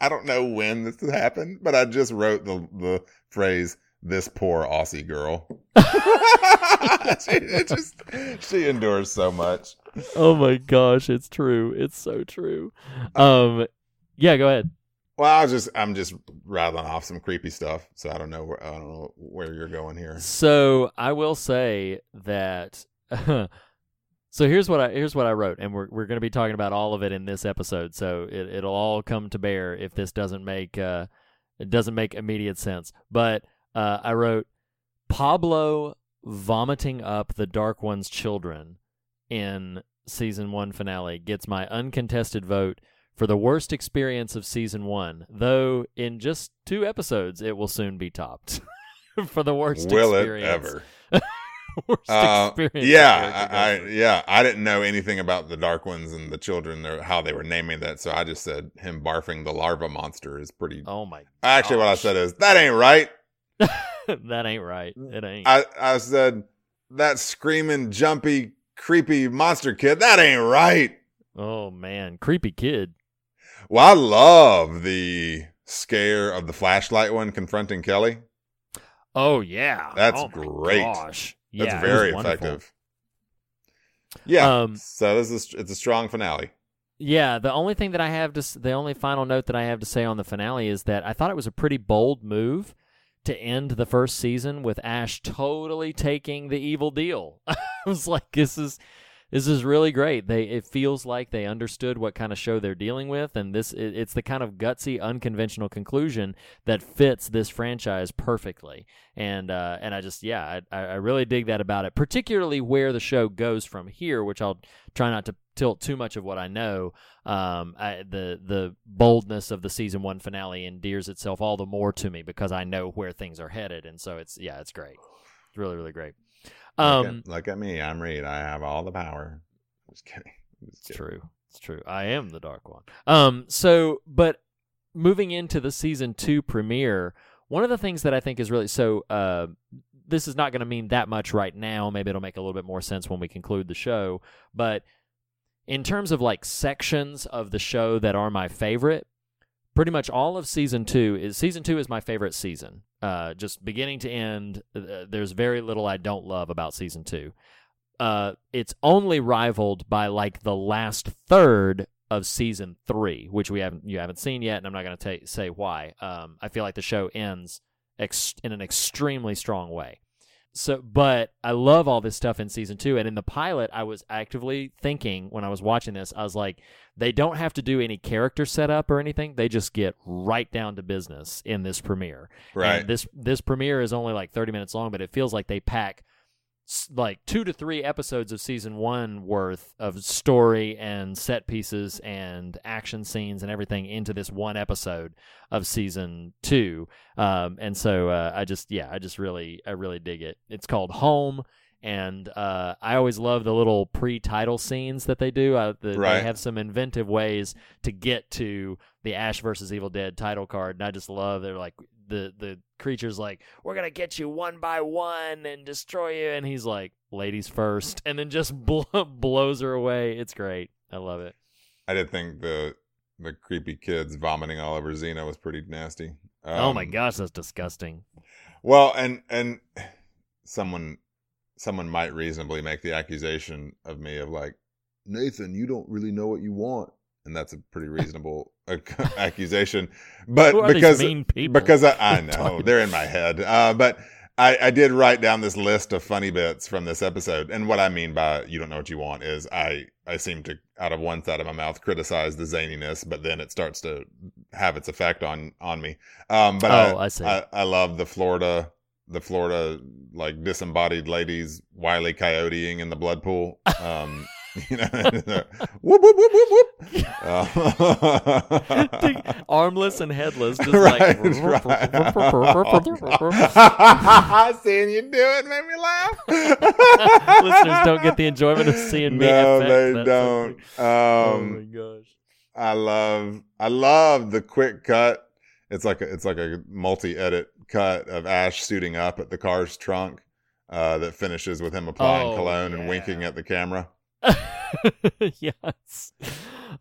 [0.00, 4.64] I don't know when this happened, but I just wrote the the phrase "this poor
[4.64, 5.46] Aussie girl."
[5.78, 7.94] she, it just
[8.40, 9.76] she endures so much.
[10.16, 12.72] oh my gosh it's true it's so true
[13.16, 13.66] um
[14.16, 14.70] yeah go ahead
[15.16, 16.14] Well, I was just I'm just
[16.44, 19.66] rattling off some creepy stuff, so I don't know where I don't know where you're
[19.68, 20.20] going here.
[20.20, 22.84] So I will say that.
[24.30, 26.54] so here's what I here's what I wrote, and we're we're going to be talking
[26.54, 27.94] about all of it in this episode.
[27.94, 31.06] So it it'll all come to bear if this doesn't make uh
[31.58, 32.92] it doesn't make immediate sense.
[33.10, 34.46] But uh, I wrote
[35.08, 38.76] Pablo vomiting up the Dark One's children
[39.28, 42.80] in season one finale gets my uncontested vote
[43.14, 45.26] for the worst experience of season one.
[45.28, 48.60] Though in just two episodes, it will soon be topped
[49.26, 50.66] for the worst Will it experience.
[50.66, 50.82] ever?
[51.86, 52.88] worst Uh, experience.
[52.88, 56.84] yeah, I, I yeah I didn't know anything about the Dark Ones and the children
[56.86, 60.38] or how they were naming that, so I just said him barfing the larva monster
[60.38, 60.82] is pretty.
[60.86, 61.22] Oh my!
[61.42, 63.10] Actually, what I said is that ain't right.
[63.58, 64.94] that ain't right.
[64.96, 65.46] It ain't.
[65.46, 66.44] I, I said
[66.90, 70.00] that screaming, jumpy, creepy monster kid.
[70.00, 70.98] That ain't right.
[71.36, 72.94] oh man, creepy kid.
[73.68, 78.18] Well, I love the scare of the flashlight one confronting Kelly.
[79.14, 80.82] Oh yeah, That's Oh, great.
[80.82, 82.72] Gosh, yeah, was very effective.
[84.24, 84.60] Yeah.
[84.60, 86.50] Um, so this is it's a strong finale.
[86.98, 89.78] Yeah, the only thing that I have to, the only final note that I have
[89.80, 92.74] to say on the finale is that I thought it was a pretty bold move
[93.24, 97.40] to end the first season with Ash totally taking the evil deal.
[97.46, 97.56] I
[97.86, 98.78] was like, this is
[99.30, 100.26] this is really great.
[100.26, 103.72] They it feels like they understood what kind of show they're dealing with, and this
[103.72, 108.86] it, it's the kind of gutsy, unconventional conclusion that fits this franchise perfectly.
[109.16, 112.92] And uh, and I just yeah, I, I really dig that about it, particularly where
[112.92, 114.60] the show goes from here, which I'll
[114.94, 116.92] try not to tilt too much of what I know.
[117.26, 121.92] Um, I, the the boldness of the season one finale endears itself all the more
[121.94, 124.96] to me because I know where things are headed, and so it's yeah, it's great.
[125.50, 126.14] It's really really great.
[126.78, 127.80] Um, look, at, look at me.
[127.80, 128.24] I'm Reed.
[128.24, 129.40] I have all the power.
[129.90, 130.32] Just kidding.
[130.64, 130.96] Just It's kidding.
[130.98, 131.22] true.
[131.50, 131.82] It's true.
[131.86, 132.82] I am the Dark One.
[133.06, 133.44] Um.
[133.48, 134.40] So, but
[134.94, 137.14] moving into the season two premiere,
[137.48, 139.04] one of the things that I think is really so.
[139.08, 139.48] Uh,
[140.06, 141.90] this is not going to mean that much right now.
[141.90, 144.22] Maybe it'll make a little bit more sense when we conclude the show.
[144.54, 144.82] But
[145.66, 149.06] in terms of like sections of the show that are my favorite,
[149.78, 152.82] pretty much all of season two is season two is my favorite season.
[153.00, 157.32] Uh, just beginning to end, uh, there's very little I don't love about season two.
[158.00, 163.88] Uh, it's only rivaled by like the last third of season three, which we haven't
[163.88, 165.92] you haven't seen yet, and I'm not going to say why.
[166.00, 167.60] Um, I feel like the show ends
[168.00, 170.00] ex- in an extremely strong way.
[170.58, 173.84] So, but I love all this stuff in season two, and in the pilot, I
[173.84, 176.60] was actively thinking when I was watching this, I was like,
[176.96, 180.74] they don't have to do any character setup or anything; they just get right down
[180.74, 182.28] to business in this premiere.
[182.54, 182.80] Right.
[182.80, 185.60] And this this premiere is only like 30 minutes long, but it feels like they
[185.60, 186.02] pack
[186.94, 192.58] like two to three episodes of season one worth of story and set pieces and
[192.64, 195.14] action scenes and everything into this one episode
[195.50, 196.86] of season two.
[197.16, 200.38] Um, and so uh, I just yeah, I just really I really dig it.
[200.48, 201.42] It's called Home.
[201.80, 205.54] And uh, I always love the little pre-title scenes that they do.
[205.54, 207.54] Uh, the, They have some inventive ways
[207.84, 211.56] to get to the Ash versus Evil Dead title card, and I just love they're
[211.56, 211.74] like
[212.08, 216.46] the the creature's like we're gonna get you one by one and destroy you, and
[216.46, 220.18] he's like ladies first, and then just blow, blows her away.
[220.18, 220.70] It's great.
[220.90, 221.36] I love it.
[221.86, 222.74] I did think the
[223.18, 226.12] the creepy kids vomiting all over Xena was pretty nasty.
[226.44, 228.04] oh my Um, gosh, that's disgusting.
[228.62, 229.60] Well, and and
[230.44, 230.98] someone
[231.56, 234.54] someone might reasonably make the accusation of me of like
[235.06, 236.92] Nathan, you don't really know what you want,
[237.28, 238.52] and that's a pretty reasonable
[239.16, 239.88] accusation.
[240.26, 243.98] But Who are these because because I, I know they're in my head, uh, but.
[244.40, 247.80] I, I did write down this list of funny bits from this episode, and what
[247.80, 250.92] I mean by "you don't know what you want" is I I seem to out
[250.92, 254.04] of one side of my mouth criticize the zaniness, but then it starts to
[254.52, 255.96] have its effect on on me.
[256.30, 257.24] Um, but Oh, I, I see.
[257.24, 258.70] I, I love the Florida,
[259.08, 259.80] the Florida
[260.12, 263.58] like disembodied ladies wily coyoteing in the blood pool.
[263.80, 264.24] Um,
[264.70, 264.86] you know,
[265.82, 266.66] whoop whoop whoop whoop whoop.
[267.20, 268.86] Uh,
[269.48, 271.62] Armless and headless, just right, like right.
[274.62, 276.18] Seeing you do it made me laugh.
[277.42, 280.56] Listeners don't get the enjoyment of seeing me No, they don't.
[280.78, 282.06] oh Um, my gosh.
[282.54, 285.28] I love I love the quick cut.
[285.70, 289.76] It's like a, it's like a multi-edit cut of Ash suiting up at the car's
[289.76, 290.20] trunk
[290.70, 293.88] uh, that finishes with him applying Oh, cologne and winking at the camera.
[295.40, 296.12] yes.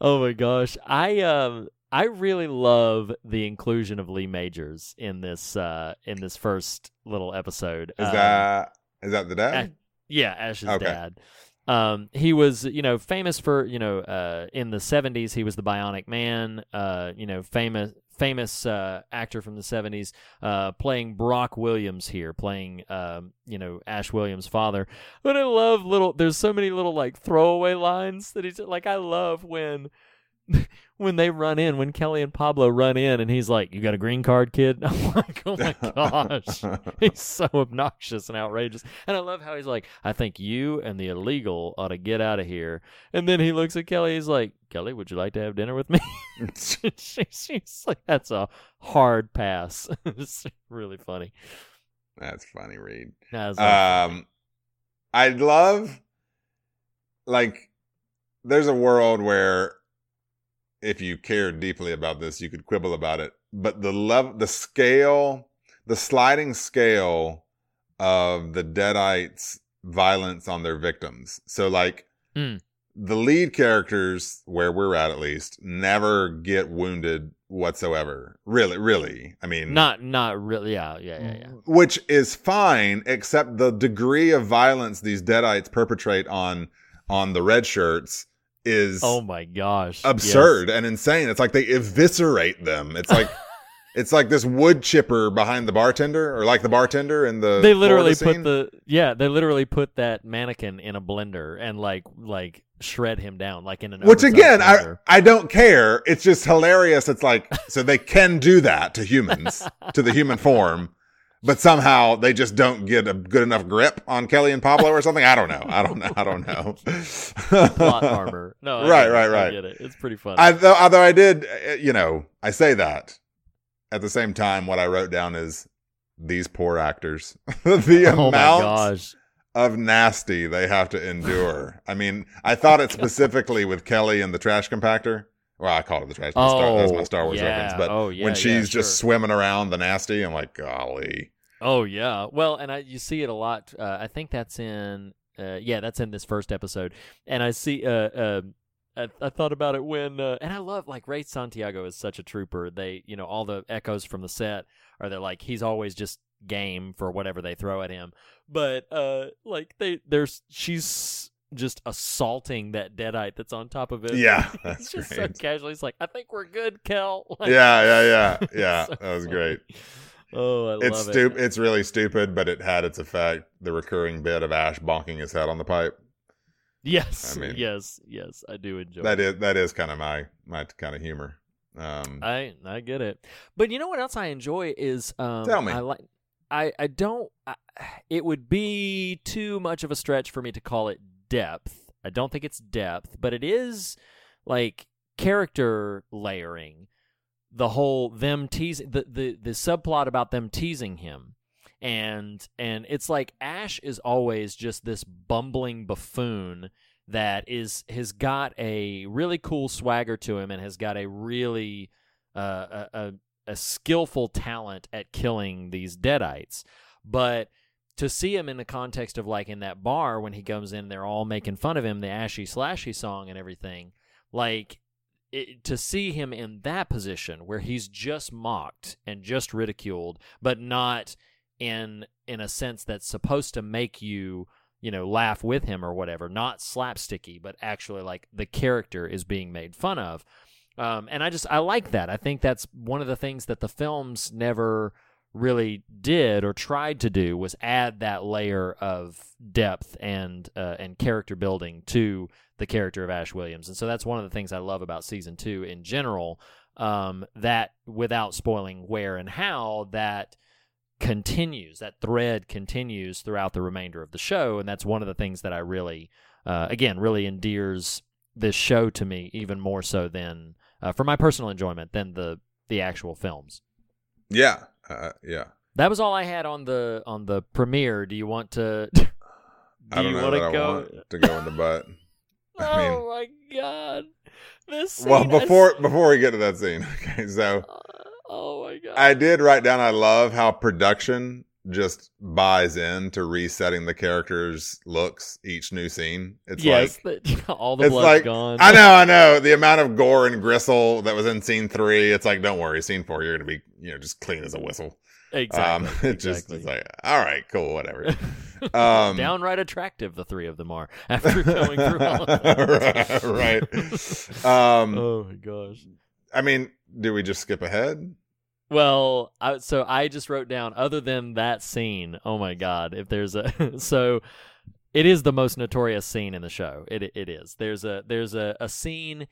[0.01, 0.77] Oh my gosh.
[0.85, 6.35] I um I really love the inclusion of Lee Majors in this uh in this
[6.35, 7.93] first little episode.
[7.97, 9.53] Is Um, that is that the dad?
[9.55, 9.69] Ash-
[10.09, 10.85] yeah, Ash's Okay.
[10.85, 11.19] dad.
[11.67, 15.55] Um, he was, you know, famous for, you know, uh, in the '70s, he was
[15.55, 16.63] the Bionic Man.
[16.73, 22.33] Uh, you know, famous, famous uh, actor from the '70s, uh, playing Brock Williams here,
[22.33, 24.87] playing, um, you know, Ash Williams' father.
[25.23, 26.13] But I love little.
[26.13, 28.87] There's so many little like throwaway lines that he's like.
[28.87, 29.89] I love when.
[30.99, 33.93] When they run in, when Kelly and Pablo run in, and he's like, "You got
[33.93, 36.63] a green card, kid?" I'm like, "Oh my gosh!"
[36.99, 38.83] he's so obnoxious and outrageous.
[39.05, 42.19] And I love how he's like, I think you and the illegal ought to get
[42.19, 42.81] out of here.
[43.13, 45.75] And then he looks at Kelly, he's like, Kelly, would you like to have dinner
[45.75, 45.99] with me?
[46.55, 49.87] she, she's like, that's a hard pass.
[50.03, 51.31] it's really funny.
[52.17, 53.11] That's funny, Reed.
[53.31, 54.25] That's Um,
[55.13, 56.01] I love
[57.27, 57.69] like
[58.43, 59.75] there's a world where
[60.81, 63.33] if you cared deeply about this, you could quibble about it.
[63.53, 65.49] But the love, the scale,
[65.85, 67.45] the sliding scale
[67.99, 71.39] of the Deadites' violence on their victims.
[71.47, 72.59] So, like, Mm.
[72.95, 78.39] the lead characters, where we're at at least, never get wounded whatsoever.
[78.45, 79.35] Really, really.
[79.41, 80.73] I mean, not, not really.
[80.73, 81.47] Yeah, yeah, yeah, yeah.
[81.65, 86.67] which is fine, except the degree of violence these Deadites perpetrate on
[87.09, 88.27] on the red shirts
[88.67, 90.01] is Oh my gosh.
[90.03, 91.29] absurd and insane.
[91.29, 92.95] It's like they eviscerate them.
[92.95, 93.29] It's like
[93.95, 97.73] it's like this wood chipper behind the bartender, or like the bartender in the They
[97.73, 102.63] literally put the yeah, they literally put that mannequin in a blender and like like
[102.79, 104.97] shred him down like in an which again, I.
[105.07, 106.03] I don't care.
[106.05, 107.09] It's just hilarious.
[107.09, 110.89] It's like so they can do that to humans, to the human form.
[111.47, 115.01] But somehow they just don't get a good enough grip on Kelly and Pablo or
[115.01, 115.23] something.
[115.23, 115.63] I don't know.
[115.65, 116.11] I don't know.
[116.13, 116.75] I don't know.
[117.69, 118.57] plot armor.
[118.61, 119.51] No, I Right, it, right, I right.
[119.51, 119.77] get it.
[119.79, 120.39] It's pretty funny.
[120.39, 123.17] I, though, although I did, uh, you know, I say that
[123.93, 124.67] at the same time.
[124.67, 125.69] What I wrote down is
[126.17, 127.37] these poor actors.
[127.63, 129.15] the oh amount gosh.
[129.55, 131.81] of nasty they have to endure.
[131.87, 135.27] I mean, I thought it specifically with Kelly and the trash compactor.
[135.59, 136.33] Well, I called it the trash.
[136.35, 137.47] Oh, Star, that's my Star Wars yeah.
[137.47, 137.73] reference.
[137.77, 139.11] But Oh, yeah, when yeah, she's just sure.
[139.11, 141.31] swimming around the nasty, I'm like, golly.
[141.61, 142.27] Oh yeah.
[142.31, 143.73] Well, and I you see it a lot.
[143.77, 146.93] Uh, I think that's in uh, yeah, that's in this first episode.
[147.25, 148.41] And I see uh, uh
[148.95, 152.19] I, I thought about it when uh, and I love like Ray Santiago is such
[152.19, 152.69] a trooper.
[152.69, 154.65] They, you know, all the echoes from the set
[154.99, 158.11] are they're like he's always just game for whatever they throw at him.
[158.49, 164.15] But uh like they there's she's just assaulting that deadite that's on top of it.
[164.15, 165.39] Yeah, it's that's just so great.
[165.39, 165.71] casually.
[165.71, 167.25] It's like, I think we're good, Kel.
[167.39, 168.85] Like, Yeah, yeah, yeah, yeah.
[168.85, 169.35] so that was funny.
[169.35, 169.59] great.
[170.33, 171.11] Oh, I It's love it.
[171.13, 171.39] stupid.
[171.41, 173.45] It's really stupid, but it had its effect.
[173.61, 175.97] The recurring bit of Ash bonking his head on the pipe.
[176.83, 178.43] Yes, I mean- yes, yes.
[178.47, 179.35] I do enjoy That it.
[179.35, 181.37] is that is kind of my my kind of humor.
[181.77, 183.25] Um, I I get it.
[183.55, 185.71] But you know what else I enjoy is um Tell me.
[185.73, 186.01] I like
[186.49, 187.55] I I don't I,
[188.09, 191.91] it would be too much of a stretch for me to call it depth.
[192.03, 193.97] I don't think it's depth, but it is
[194.45, 194.87] like
[195.17, 196.87] character layering.
[197.57, 201.35] The whole them teasing the the the subplot about them teasing him.
[201.81, 206.69] And and it's like Ash is always just this bumbling buffoon
[207.07, 211.89] that is has got a really cool swagger to him and has got a really
[212.35, 213.13] uh, a, a
[213.47, 216.63] a skillful talent at killing these deadites.
[217.03, 217.49] But
[217.95, 220.89] to see him in the context of like in that bar when he comes in,
[220.89, 223.93] they're all making fun of him, the ashy slashy song and everything.
[224.31, 224.79] Like
[225.31, 230.59] it, to see him in that position where he's just mocked and just ridiculed, but
[230.59, 231.15] not
[231.59, 234.47] in in a sense that's supposed to make you
[234.79, 239.23] you know laugh with him or whatever, not slapsticky, but actually like the character is
[239.23, 240.23] being made fun of.
[240.77, 242.09] Um, and I just I like that.
[242.09, 244.93] I think that's one of the things that the films never
[245.33, 249.19] really did or tried to do was add that layer of
[249.51, 253.67] depth and uh, and character building to the character of Ash Williams.
[253.67, 256.39] And so that's one of the things I love about season two in general.
[256.75, 260.35] Um, that without spoiling where and how that
[260.99, 265.15] continues, that thread continues throughout the remainder of the show, and that's one of the
[265.15, 266.11] things that I really,
[266.45, 268.03] uh, again, really endears
[268.35, 272.39] this show to me even more so than uh, for my personal enjoyment than the
[272.69, 273.61] the actual films.
[274.29, 275.45] Yeah, uh, yeah.
[275.75, 278.05] That was all I had on the on the premiere.
[278.05, 278.89] Do you want to?
[278.93, 279.05] do
[279.91, 280.73] I don't you know I go?
[280.73, 281.85] want to go in the butt.
[282.59, 284.05] I mean- oh my god!
[284.67, 287.63] This well, scene has- before before we get to that scene, okay, so
[288.27, 288.95] oh my god!
[288.97, 289.79] I did write down.
[289.79, 296.35] I love how production just buys in to resetting the characters' looks each new scene.
[296.47, 298.57] It's yes, like the- all the it's blood's like gone.
[298.59, 299.39] I know, I know.
[299.39, 302.11] The amount of gore and gristle that was in scene three.
[302.11, 304.59] It's like, don't worry, scene four, you're gonna be, you know, just clean as a
[304.59, 304.97] whistle.
[305.33, 305.87] Exactly.
[305.87, 308.15] Um, it just it's like, all right, cool, whatever.
[308.73, 313.21] Um, Downright attractive, the three of them are after going through all of that.
[313.23, 313.61] right.
[314.43, 315.85] Um, oh my gosh.
[316.33, 318.15] I mean, do we just skip ahead?
[318.69, 322.19] Well, I, so I just wrote down other than that scene.
[322.25, 322.93] Oh my god!
[322.93, 324.21] If there's a so,
[324.93, 326.85] it is the most notorious scene in the show.
[326.89, 327.55] It it is.
[327.57, 329.27] There's a there's a, a scene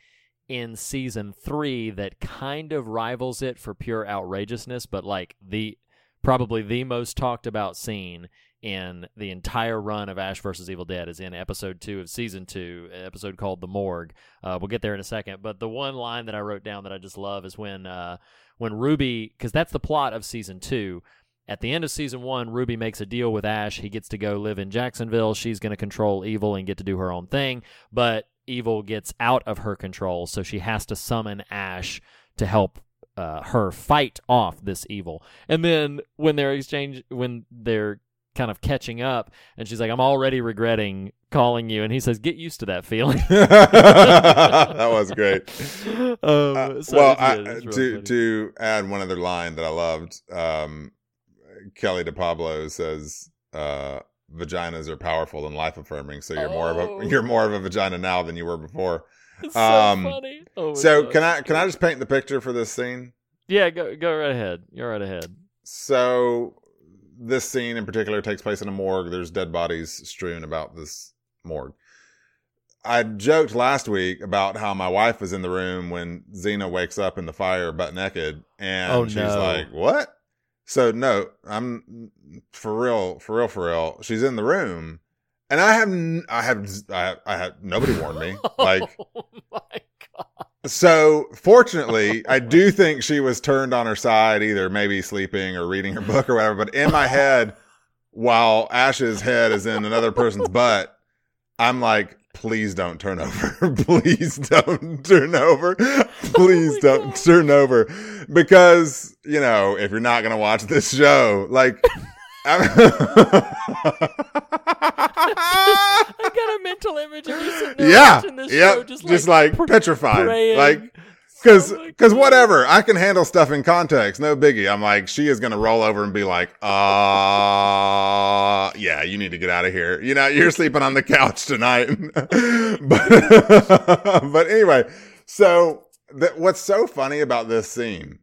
[0.47, 5.77] in season three that kind of rivals it for pure outrageousness, but like the
[6.23, 8.29] probably the most talked about scene
[8.61, 12.45] in the entire run of Ash versus Evil Dead is in episode two of season
[12.45, 14.13] two, episode called "The Morgue."
[14.43, 16.83] Uh, we'll get there in a second, but the one line that I wrote down
[16.86, 18.17] that I just love is when uh,
[18.58, 21.03] when Ruby, because that's the plot of season two.
[21.47, 23.80] At the end of season one, Ruby makes a deal with Ash.
[23.80, 25.36] He gets to go live in Jacksonville.
[25.36, 29.14] She's going to control evil and get to do her own thing, but evil gets
[29.20, 32.01] out of her control, so she has to summon Ash
[32.38, 32.80] to help
[33.18, 35.24] uh, her fight off this evil.
[35.47, 37.99] And then when they're exchange, when they're
[38.36, 42.19] kind of catching up, and she's like, "I'm already regretting calling you," and he says,
[42.19, 45.49] "Get used to that feeling." that was great.
[45.95, 47.71] Um, Uh, so well, I, good.
[47.71, 48.01] To funny.
[48.03, 50.91] to add one other line that I loved, um,
[51.75, 53.99] Kelly DePablo says, uh,
[54.33, 57.01] "Vaginas are powerful and life affirming, so you're more of Oh.
[57.01, 59.05] a you're more of a vagina now than you were before."
[59.43, 60.43] It's so um, funny.
[60.55, 63.13] Oh so can I can I just paint the picture for this scene?
[63.47, 64.63] Yeah, go go right ahead.
[64.71, 65.36] You're right ahead.
[65.63, 66.61] So
[67.20, 69.11] this scene in particular takes place in a morgue.
[69.11, 71.13] There's dead bodies strewn about this
[71.43, 71.74] morgue.
[72.84, 76.99] I joked last week about how my wife was in the room when Xena wakes
[76.99, 79.39] up in the fire butt naked, and Oh, she's no.
[79.39, 80.16] like, "What?"
[80.66, 82.11] So no, I'm
[82.51, 83.99] for real, for real, for real.
[84.03, 84.99] She's in the room,
[85.49, 85.89] and I have,
[86.30, 88.38] I have, I, have, I have nobody warned me.
[88.43, 89.59] Oh like, oh my
[90.16, 90.45] god.
[90.68, 95.68] So fortunately, I do think she was turned on her side, either maybe sleeping or
[95.68, 96.66] reading her book or whatever.
[96.66, 97.55] But in my head,
[98.11, 100.97] while Ash's head is in another person's butt,
[101.59, 103.74] I'm like, please don't turn over.
[103.76, 105.76] please don't turn over.
[105.76, 107.16] Please oh my don't God.
[107.16, 107.86] turn over.
[108.32, 111.84] Because, you know, if you're not going to watch this show, like,
[115.38, 119.07] I got a mental image of you sitting there yeah, watching this yep, show, just,
[119.07, 120.57] just like, like, petrified, praying.
[120.57, 120.82] like
[121.43, 122.19] because Oh because God.
[122.19, 124.71] whatever I can handle stuff in context, no biggie.
[124.71, 129.38] I'm like she is gonna roll over and be like, uh yeah, you need to
[129.38, 130.01] get out of here.
[130.01, 131.88] You know, you're sleeping on the couch tonight.
[132.13, 132.30] but
[134.32, 134.89] but anyway,
[135.26, 135.86] so
[136.19, 138.19] th- what's so funny about this scene,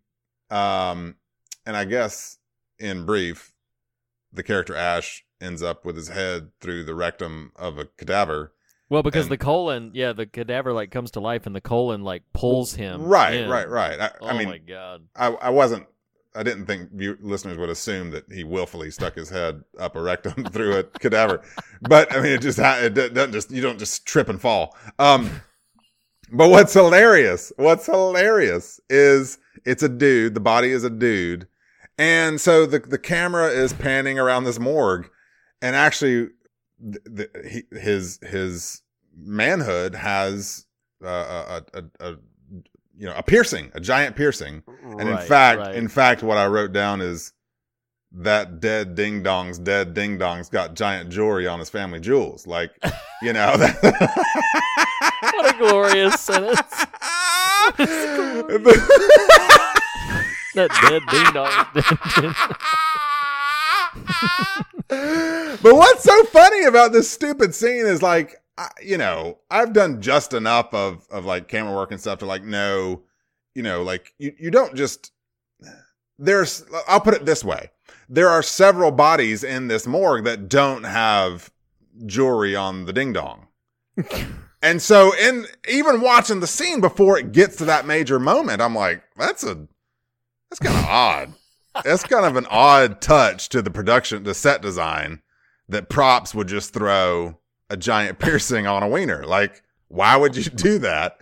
[0.51, 1.15] um,
[1.65, 2.39] and I guess
[2.79, 3.53] in brief,
[4.33, 8.53] the character Ash ends up with his head through the rectum of a cadaver.
[8.89, 12.03] Well, because and- the colon, yeah, the cadaver like comes to life, and the colon
[12.03, 13.03] like pulls him.
[13.05, 13.51] Right, in.
[13.51, 13.99] right, right.
[14.01, 15.03] I, Oh I mean, my god.
[15.17, 15.87] I, I wasn't.
[16.35, 20.01] I didn't think view, listeners would assume that he willfully stuck his head up a
[20.03, 21.43] rectum through a cadaver,
[21.83, 24.75] but I mean, it just it doesn't just you don't just trip and fall.
[24.99, 25.31] Um,
[26.31, 27.53] but what's hilarious?
[27.57, 30.33] What's hilarious is it's a dude.
[30.35, 31.47] The body is a dude,
[31.99, 35.11] and so the the camera is panning around this morgue,
[35.63, 36.29] and actually,
[36.79, 38.83] the, the, he, his his
[39.17, 40.67] manhood has
[41.03, 42.17] uh, a, a, a
[42.97, 44.63] you know a piercing, a giant piercing.
[44.85, 45.75] And in fact, right.
[45.75, 47.33] in fact, what I wrote down is
[48.15, 52.47] that dead ding dong's dead ding dong's got giant jewelry on his family jewels.
[52.47, 52.73] Like,
[53.23, 53.79] you know, that,
[55.35, 56.61] what a glorious sentence.
[60.55, 61.67] that dead ding dong.
[65.63, 70.03] but what's so funny about this stupid scene is like, I, you know, I've done
[70.03, 73.03] just enough of of like camera work and stuff to like know,
[73.55, 75.13] you know, like you you don't just
[76.19, 77.71] there's I'll put it this way.
[78.09, 81.51] There are several bodies in this morgue that don't have
[82.05, 83.49] jewelry on the ding dong.
[84.63, 88.75] and so in even watching the scene before it gets to that major moment, I'm
[88.75, 89.67] like, that's a
[90.51, 91.33] that's kind of odd.
[91.85, 95.23] That's kind of an odd touch to the production, the set design
[95.69, 97.39] that props would just throw
[97.71, 99.25] a giant piercing on a wiener.
[99.25, 101.19] Like, why would you do that?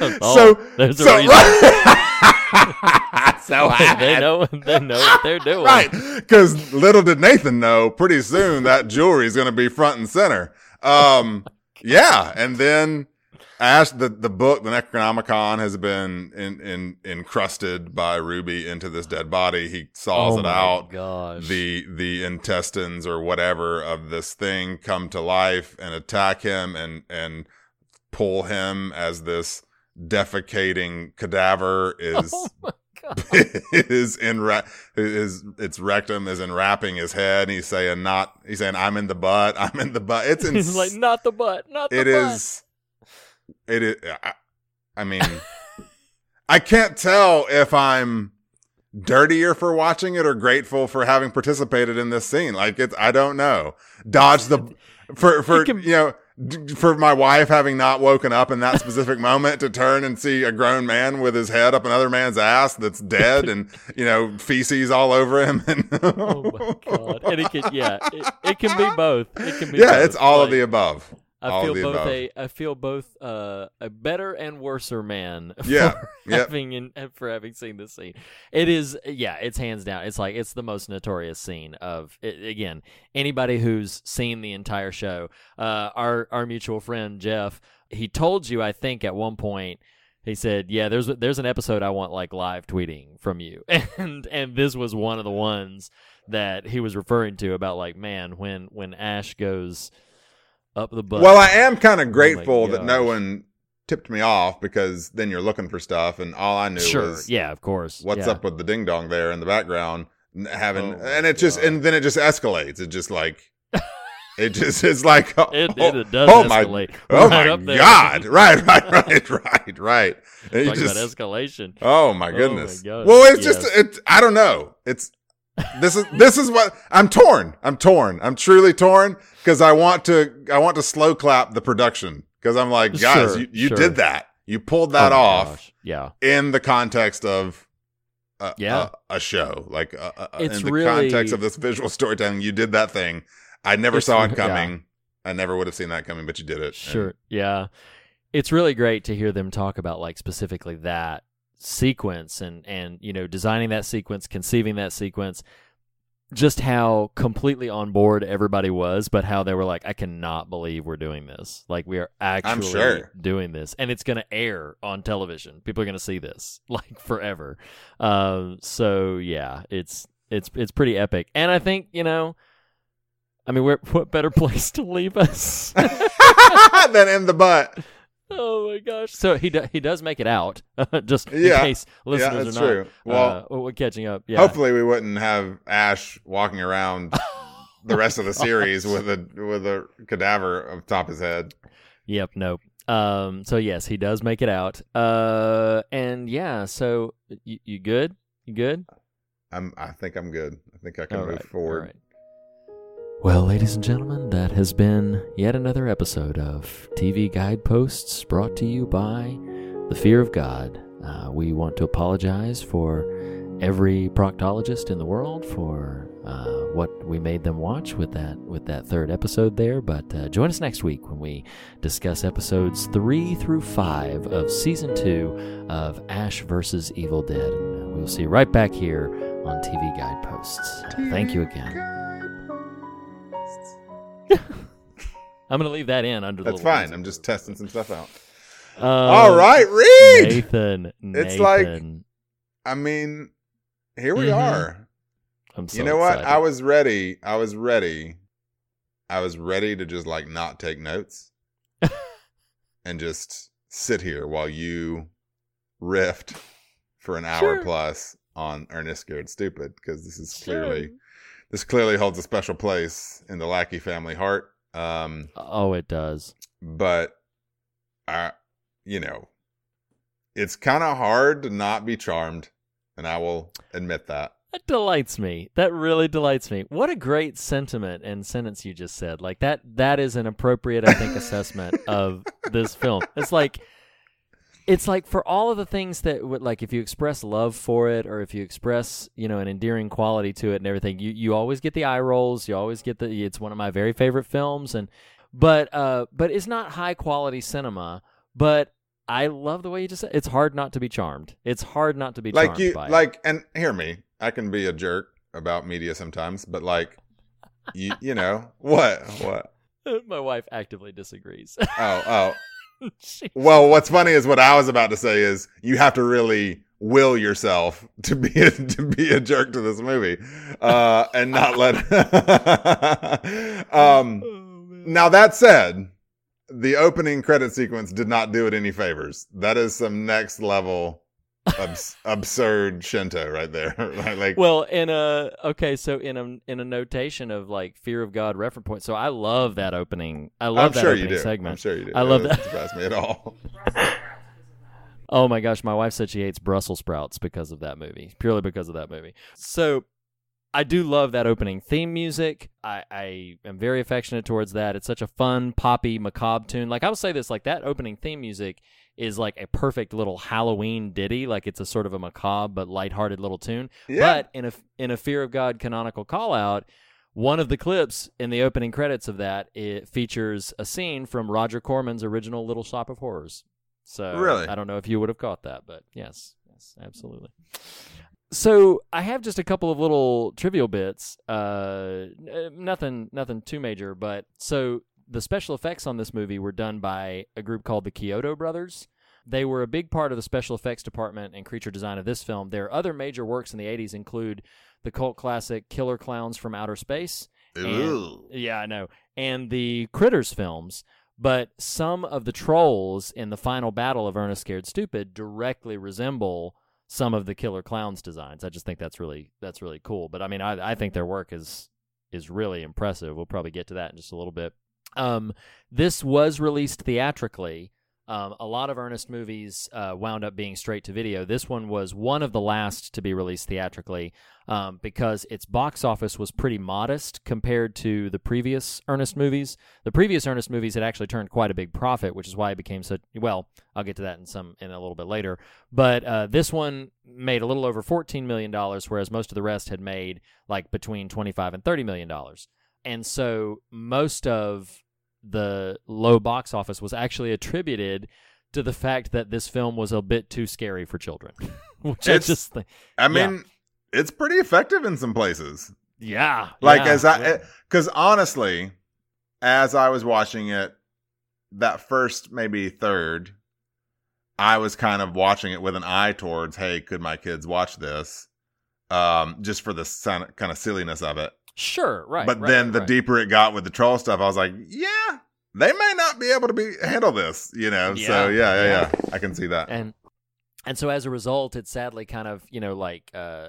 [0.00, 2.00] Oh, so, there's a so, reason.
[3.44, 5.64] so they know they know what they're doing.
[5.64, 5.90] right?
[5.90, 10.08] Because little did Nathan know, pretty soon that jewelry is going to be front and
[10.08, 10.52] center.
[10.82, 11.46] Um,
[11.82, 13.06] yeah, and then
[13.64, 19.06] Ash, the the book, the Necronomicon, has been in, in encrusted by Ruby into this
[19.06, 19.68] dead body.
[19.68, 20.90] He saws Oh it out.
[20.90, 21.46] gosh.
[21.48, 27.04] The the intestines or whatever of this thing come to life and attack him and
[27.08, 27.46] and
[28.12, 29.62] pull him as this
[29.98, 32.70] defecating cadaver oh is Oh
[33.72, 34.62] is in ra-
[34.96, 37.42] his its rectum is enwrapping his head.
[37.44, 38.32] And he's saying not.
[38.46, 39.56] He's saying I'm in the butt.
[39.58, 40.26] I'm in the butt.
[40.26, 42.32] It's He's like not the butt, not the it butt.
[42.34, 42.63] is.
[43.66, 43.96] It is.
[44.22, 44.32] I,
[44.96, 45.22] I mean,
[46.48, 48.32] I can't tell if I'm
[48.98, 52.54] dirtier for watching it or grateful for having participated in this scene.
[52.54, 52.94] Like it's.
[52.98, 53.74] I don't know.
[54.08, 54.74] Dodge the
[55.14, 56.14] for for can- you know.
[56.74, 60.42] For my wife having not woken up in that specific moment to turn and see
[60.42, 64.36] a grown man with his head up another man's ass that's dead and you know
[64.38, 67.22] feces all over him and Oh my god!
[67.22, 69.28] And it can, yeah, it, it can be both.
[69.36, 69.78] It can be.
[69.78, 70.04] yeah, both.
[70.06, 71.14] it's all of the above.
[71.44, 72.08] I feel both above.
[72.08, 75.90] a I feel both uh, a better and worser man Yeah,
[76.24, 76.40] for yep.
[76.48, 78.14] having in, for having seen this scene.
[78.52, 80.04] It is yeah, it's hands down.
[80.04, 82.82] It's like it's the most notorious scene of it, again
[83.14, 85.28] anybody who's seen the entire show.
[85.58, 89.80] Uh, our our mutual friend Jeff, he told you I think at one point.
[90.26, 93.62] He said, "Yeah, there's there's an episode I want like live tweeting from you,"
[93.98, 95.90] and and this was one of the ones
[96.28, 99.90] that he was referring to about like, man, when when Ash goes
[100.76, 101.22] up the butt.
[101.22, 103.44] Well, I am kind of Oh grateful that no one
[103.86, 107.28] tipped me off because then you're looking for stuff, and all I knew sure, was
[107.28, 108.00] yeah, of course.
[108.02, 108.32] what's yeah.
[108.32, 110.06] up with the ding dong there in the background,
[110.50, 111.66] having, Oh and it just, God.
[111.66, 112.80] and then it just escalates.
[112.80, 113.52] It just like,
[114.38, 116.94] it just is like, oh, It, oh, it, it does oh my, escalate.
[117.10, 120.16] oh right my god, right, right, right, right, right.
[120.50, 121.76] Talk just, about escalation.
[121.82, 122.82] Oh my Oh my goodness.
[122.84, 123.76] Well, it's just yes.
[123.76, 123.98] it.
[124.06, 124.74] I don't know.
[124.86, 125.12] It's
[125.80, 127.54] this is this is what I'm torn.
[127.62, 128.18] I'm torn.
[128.22, 132.56] I'm truly torn because I want to I want to slow clap the production because
[132.56, 133.76] I'm like, guys, Sure, you, you sure.
[133.76, 134.28] did that.
[134.46, 135.72] You pulled that Oh off gosh.
[135.82, 136.10] Yeah.
[136.20, 137.66] in the context of.
[138.40, 138.90] A, Yeah.
[139.10, 139.94] a, a show like
[140.40, 143.22] It's in the really- context of this visual storytelling, you did that thing.
[143.64, 144.36] I never saw it yeah.
[144.36, 144.84] coming.
[145.24, 146.64] I never would have seen that coming, but you did it.
[146.66, 147.14] And Sure.
[147.28, 147.68] Yeah.
[148.32, 151.23] It's really great to hear them talk about like specifically that
[151.58, 155.42] sequence and and you know designing that sequence, conceiving that sequence,
[156.32, 160.84] just how completely on board everybody was, but how they were like, I cannot believe
[160.84, 161.64] we're doing this.
[161.68, 163.12] Like we are actually sure.
[163.18, 165.60] doing this, and it's going to air on television.
[165.60, 167.58] People are going to see this like forever.
[168.00, 168.58] Um.
[168.60, 172.36] So yeah, it's it's it's pretty epic, and I think you know.
[173.46, 175.72] I mean, what better place to leave us?
[175.72, 177.78] than in the butt.
[178.30, 179.12] Oh my gosh!
[179.12, 180.62] So he do, he does make it out,
[181.04, 181.56] just Yeah.
[181.56, 182.86] in case listeners that's are not true.
[183.04, 184.24] Well, uh, we're catching up.
[184.26, 187.12] Yeah, Hopefully, we wouldn't have Ash walking around
[187.84, 191.54] the rest of the series with a with a cadaver on top his head.
[192.06, 192.30] Yep.
[192.34, 192.60] Nope.
[192.88, 193.44] Um.
[193.44, 194.80] So yes, he does make it out.
[194.94, 195.82] Uh.
[195.92, 196.64] And yeah.
[196.64, 197.14] So
[197.44, 198.14] you, you good?
[198.46, 198.86] You good?
[199.52, 199.72] I'm.
[199.76, 200.58] I think I'm good.
[200.74, 201.92] I think I can All move right, forward.
[203.24, 208.66] Well, ladies and gentlemen, that has been yet another episode of TV Guideposts brought to
[208.66, 209.38] you by
[209.88, 210.78] the Fear of God.
[211.02, 213.08] Uh, we want to apologize for
[213.62, 218.66] every proctologist in the world for uh, what we made them watch with that with
[218.66, 219.80] that third episode there.
[219.80, 221.44] But uh, join us next week when we
[221.80, 227.54] discuss episodes three through five of season two of Ash versus Evil Dead.
[227.54, 229.08] And we'll see you right back here
[229.46, 230.82] on TV Guideposts.
[231.08, 232.03] Thank you again.
[235.50, 236.92] I'm gonna leave that in under the That's fine.
[236.92, 238.08] I'm just testing some stuff out.
[238.78, 240.28] Um, All right, Reed.
[240.30, 240.92] Nathan.
[241.02, 241.82] It's like-
[242.66, 243.30] I mean,
[243.96, 244.36] here we Mhm.
[244.36, 244.88] are.
[245.56, 246.18] I'm so you know what?
[246.24, 247.18] I was ready.
[247.22, 248.16] I was ready.
[249.10, 251.30] I was ready to just like not take notes
[252.84, 255.08] and just sit here while you
[255.80, 256.36] riffed
[256.98, 257.62] for an hour Sure.
[257.62, 260.64] plus on Ernest Scared Stupid because this is Sure.
[261.62, 264.50] Clearly this clearly holds a special place in the Lackey family heart.
[264.72, 266.34] Um, Oh, it does.
[266.60, 267.12] but
[268.08, 268.32] I,
[268.84, 269.28] you know,
[270.34, 272.50] it's kind of hard to not be charmed,
[272.96, 274.34] and I will admit that.
[274.52, 275.50] That delights me.
[275.54, 276.64] That really delights me.
[276.68, 279.20] What a great sentiment and sentence you just said.
[279.20, 283.02] Like that that is an appropriate I think assessment of this film.
[283.16, 283.58] It's like
[284.66, 287.90] it's like for all of the things that would like if you express love for
[287.90, 291.10] it or if you express, you know, an endearing quality to it and everything, you
[291.10, 293.92] you always get the eye rolls, you always get the it's one of my very
[293.92, 294.88] favorite films and
[295.32, 298.02] but uh but it's not high quality cinema,
[298.34, 298.72] but
[299.06, 301.34] I love the way you just said it's hard not to be charmed.
[301.44, 302.90] It's hard not to be like charmed you, by it.
[302.90, 303.98] like, and hear me.
[304.20, 306.96] I can be a jerk about media sometimes, but like,
[307.74, 309.52] you, you know, what, what?
[310.06, 311.58] My wife actively disagrees.
[311.78, 312.34] Oh, oh.
[313.34, 316.62] Well, what's funny is what I was about to say is you have to really
[316.80, 320.22] will yourself to be a, to be a jerk to this movie,
[320.60, 321.74] uh, and not let.
[323.72, 324.22] um,
[324.86, 325.88] now that said,
[326.48, 329.26] the opening credit sequence did not do it any favors.
[329.34, 331.03] That is some next level
[331.58, 333.74] abs- absurd Shinto right there.
[333.96, 338.02] like, like well, in a okay, so in a in a notation of like fear
[338.02, 338.82] of God reference point.
[338.82, 340.30] So I love that opening.
[340.40, 341.22] I love I'm that sure opening you do.
[341.22, 341.52] segment.
[341.52, 341.92] I'm sure you do.
[341.94, 342.42] I love that.
[342.42, 343.36] surprise me at all.
[345.10, 348.40] Oh my gosh, my wife said she hates Brussels sprouts because of that movie, purely
[348.40, 349.14] because of that movie.
[349.34, 349.84] So
[350.54, 352.48] I do love that opening theme music.
[352.62, 354.76] I, I am very affectionate towards that.
[354.76, 356.68] It's such a fun, poppy, macabre tune.
[356.68, 358.62] Like I will say this, like that opening theme music
[358.96, 361.26] is like a perfect little Halloween ditty.
[361.26, 363.68] Like it's a sort of a macabre but lighthearted little tune.
[363.88, 364.14] Yeah.
[364.14, 366.64] But in a in a Fear of God canonical call out,
[367.14, 371.30] one of the clips in the opening credits of that it features a scene from
[371.30, 373.42] Roger Corman's original Little Shop of Horrors.
[373.82, 374.46] So Really?
[374.46, 377.30] I don't know if you would have caught that, but yes, yes, absolutely.
[378.34, 381.16] So I have just a couple of little trivial bits.
[381.28, 382.06] Uh,
[382.52, 387.26] nothing, nothing too major, but so the special effects on this movie were done by
[387.36, 388.88] a group called the Chiodo Brothers.
[389.26, 392.22] They were a big part of the special effects department and creature design of this
[392.22, 392.50] film.
[392.50, 394.42] Their other major works in the 80s include
[394.82, 397.28] the cult classic Killer Klowns from Outer Space.
[397.56, 398.28] and- Ooh.
[398.32, 398.88] yeah, I know.
[399.16, 400.82] And the Critters films.
[401.16, 406.56] But some of the trolls in the final battle of Ernest Scared Stupid directly resemble
[406.86, 408.44] some of the Killer Klowns designs.
[408.44, 410.08] I just think that's really that's really cool.
[410.08, 411.68] But I mean, I I think their work is
[412.12, 413.16] is really impressive.
[413.16, 414.52] We'll probably get to that in just a little bit.
[414.96, 415.32] Um,
[415.70, 417.72] this was released theatrically.
[418.06, 421.24] Um, a lot of Ernest movies uh, wound up being straight to video.
[421.24, 424.12] This one was one of the last to be released theatrically
[424.46, 429.56] um, because its box office was pretty modest compared to the previous Ernest movies.
[429.84, 432.56] The previous Ernest movies had actually turned quite a big profit, which is why it
[432.58, 433.00] became such.
[433.14, 435.38] Well, I'll get to that in some in a little bit later.
[435.72, 439.42] But uh, this one made a little over fourteen million dollars, whereas most of the
[439.42, 442.48] rest had made like between twenty five and thirty million dollars.
[442.84, 444.83] And so most of
[445.28, 448.08] the low box office was actually attributed
[448.52, 451.32] to the fact that this film was a bit too scary for children,
[451.82, 452.66] which I It's- just think,
[452.98, 453.28] I Yeah.
[453.30, 453.44] mean,
[453.92, 455.72] it's pretty effective in some places.
[455.98, 457.36] yeah, Like yeah, as I, yeah.
[457.68, 458.72] because honestly,
[459.42, 460.74] as I was watching it,
[461.52, 463.30] that first maybe third,
[464.38, 467.76] I was kind of watching it with an eye towards, hey, could my kids watch
[467.76, 468.26] this?
[468.90, 469.84] Um, just for the
[470.36, 471.32] kind of silliness of it.
[471.54, 472.26] Sure, right.
[472.26, 472.88] but right, then the right.
[472.88, 475.18] deeper it got with the troll stuff, I was like, yeah,
[475.54, 477.94] they may not be able to be handle this, you know.
[477.94, 478.90] so Yeah, yeah, yeah, yeah.
[478.92, 479.68] yeah, I can see that.
[479.70, 479.94] and
[480.66, 483.48] and so as a result, it sadly kind of you know like uh,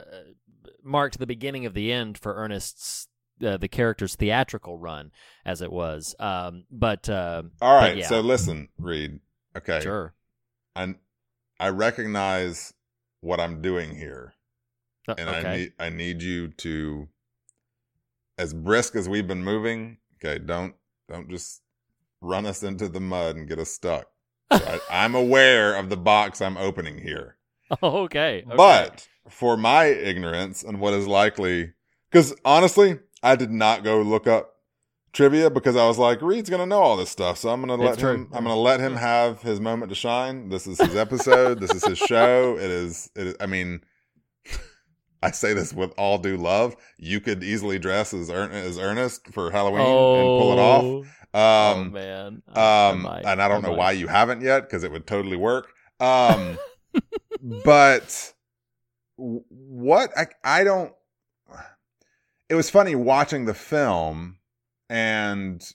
[0.84, 3.08] marked the beginning of the end for Ernest's
[3.46, 5.12] uh, the character's theatrical run,
[5.46, 6.16] as it was.
[6.20, 8.08] Um, but uh, All but yeah.
[8.08, 9.20] so listen, Reed.
[9.58, 10.14] Okay, sure,
[10.76, 10.96] I
[11.60, 12.74] I recognize
[13.22, 14.36] what I'm doing here,
[15.08, 17.08] Uh, and I need I need you to,
[18.38, 19.98] as brisk as we've been moving.
[20.24, 20.76] Okay, don't
[21.10, 21.62] don't just
[22.22, 24.08] run us into the mud and get us stuck.
[24.52, 27.38] So I, I'm aware of the box I'm opening here.
[27.84, 28.44] okay, okay.
[28.56, 31.74] But for my ignorance and what is likely,
[32.12, 34.52] because honestly, I did not go look up
[35.14, 37.94] trivia because I was like, Reed's gonna know all this stuff, so I'm gonna let
[37.94, 38.14] It's true.
[38.14, 38.30] him.
[38.34, 40.50] I'm gonna let him have his moment to shine.
[40.50, 41.60] This is his episode.
[41.60, 42.56] this is his show.
[42.58, 43.10] It is.
[43.16, 43.36] It is.
[43.40, 43.82] I mean.
[45.26, 46.76] I say this with all due love.
[46.98, 50.84] You could easily dress as, as Ernest for Halloween and pull it off.
[50.84, 53.78] Oh, oh, Um, man, I- I um, might, and I don't know might.
[53.78, 55.70] why you haven't yet because it would totally work.
[56.00, 56.58] Um,
[57.64, 58.34] but
[59.18, 60.94] what I I don't.
[62.50, 64.38] It was funny watching the film
[64.90, 65.68] and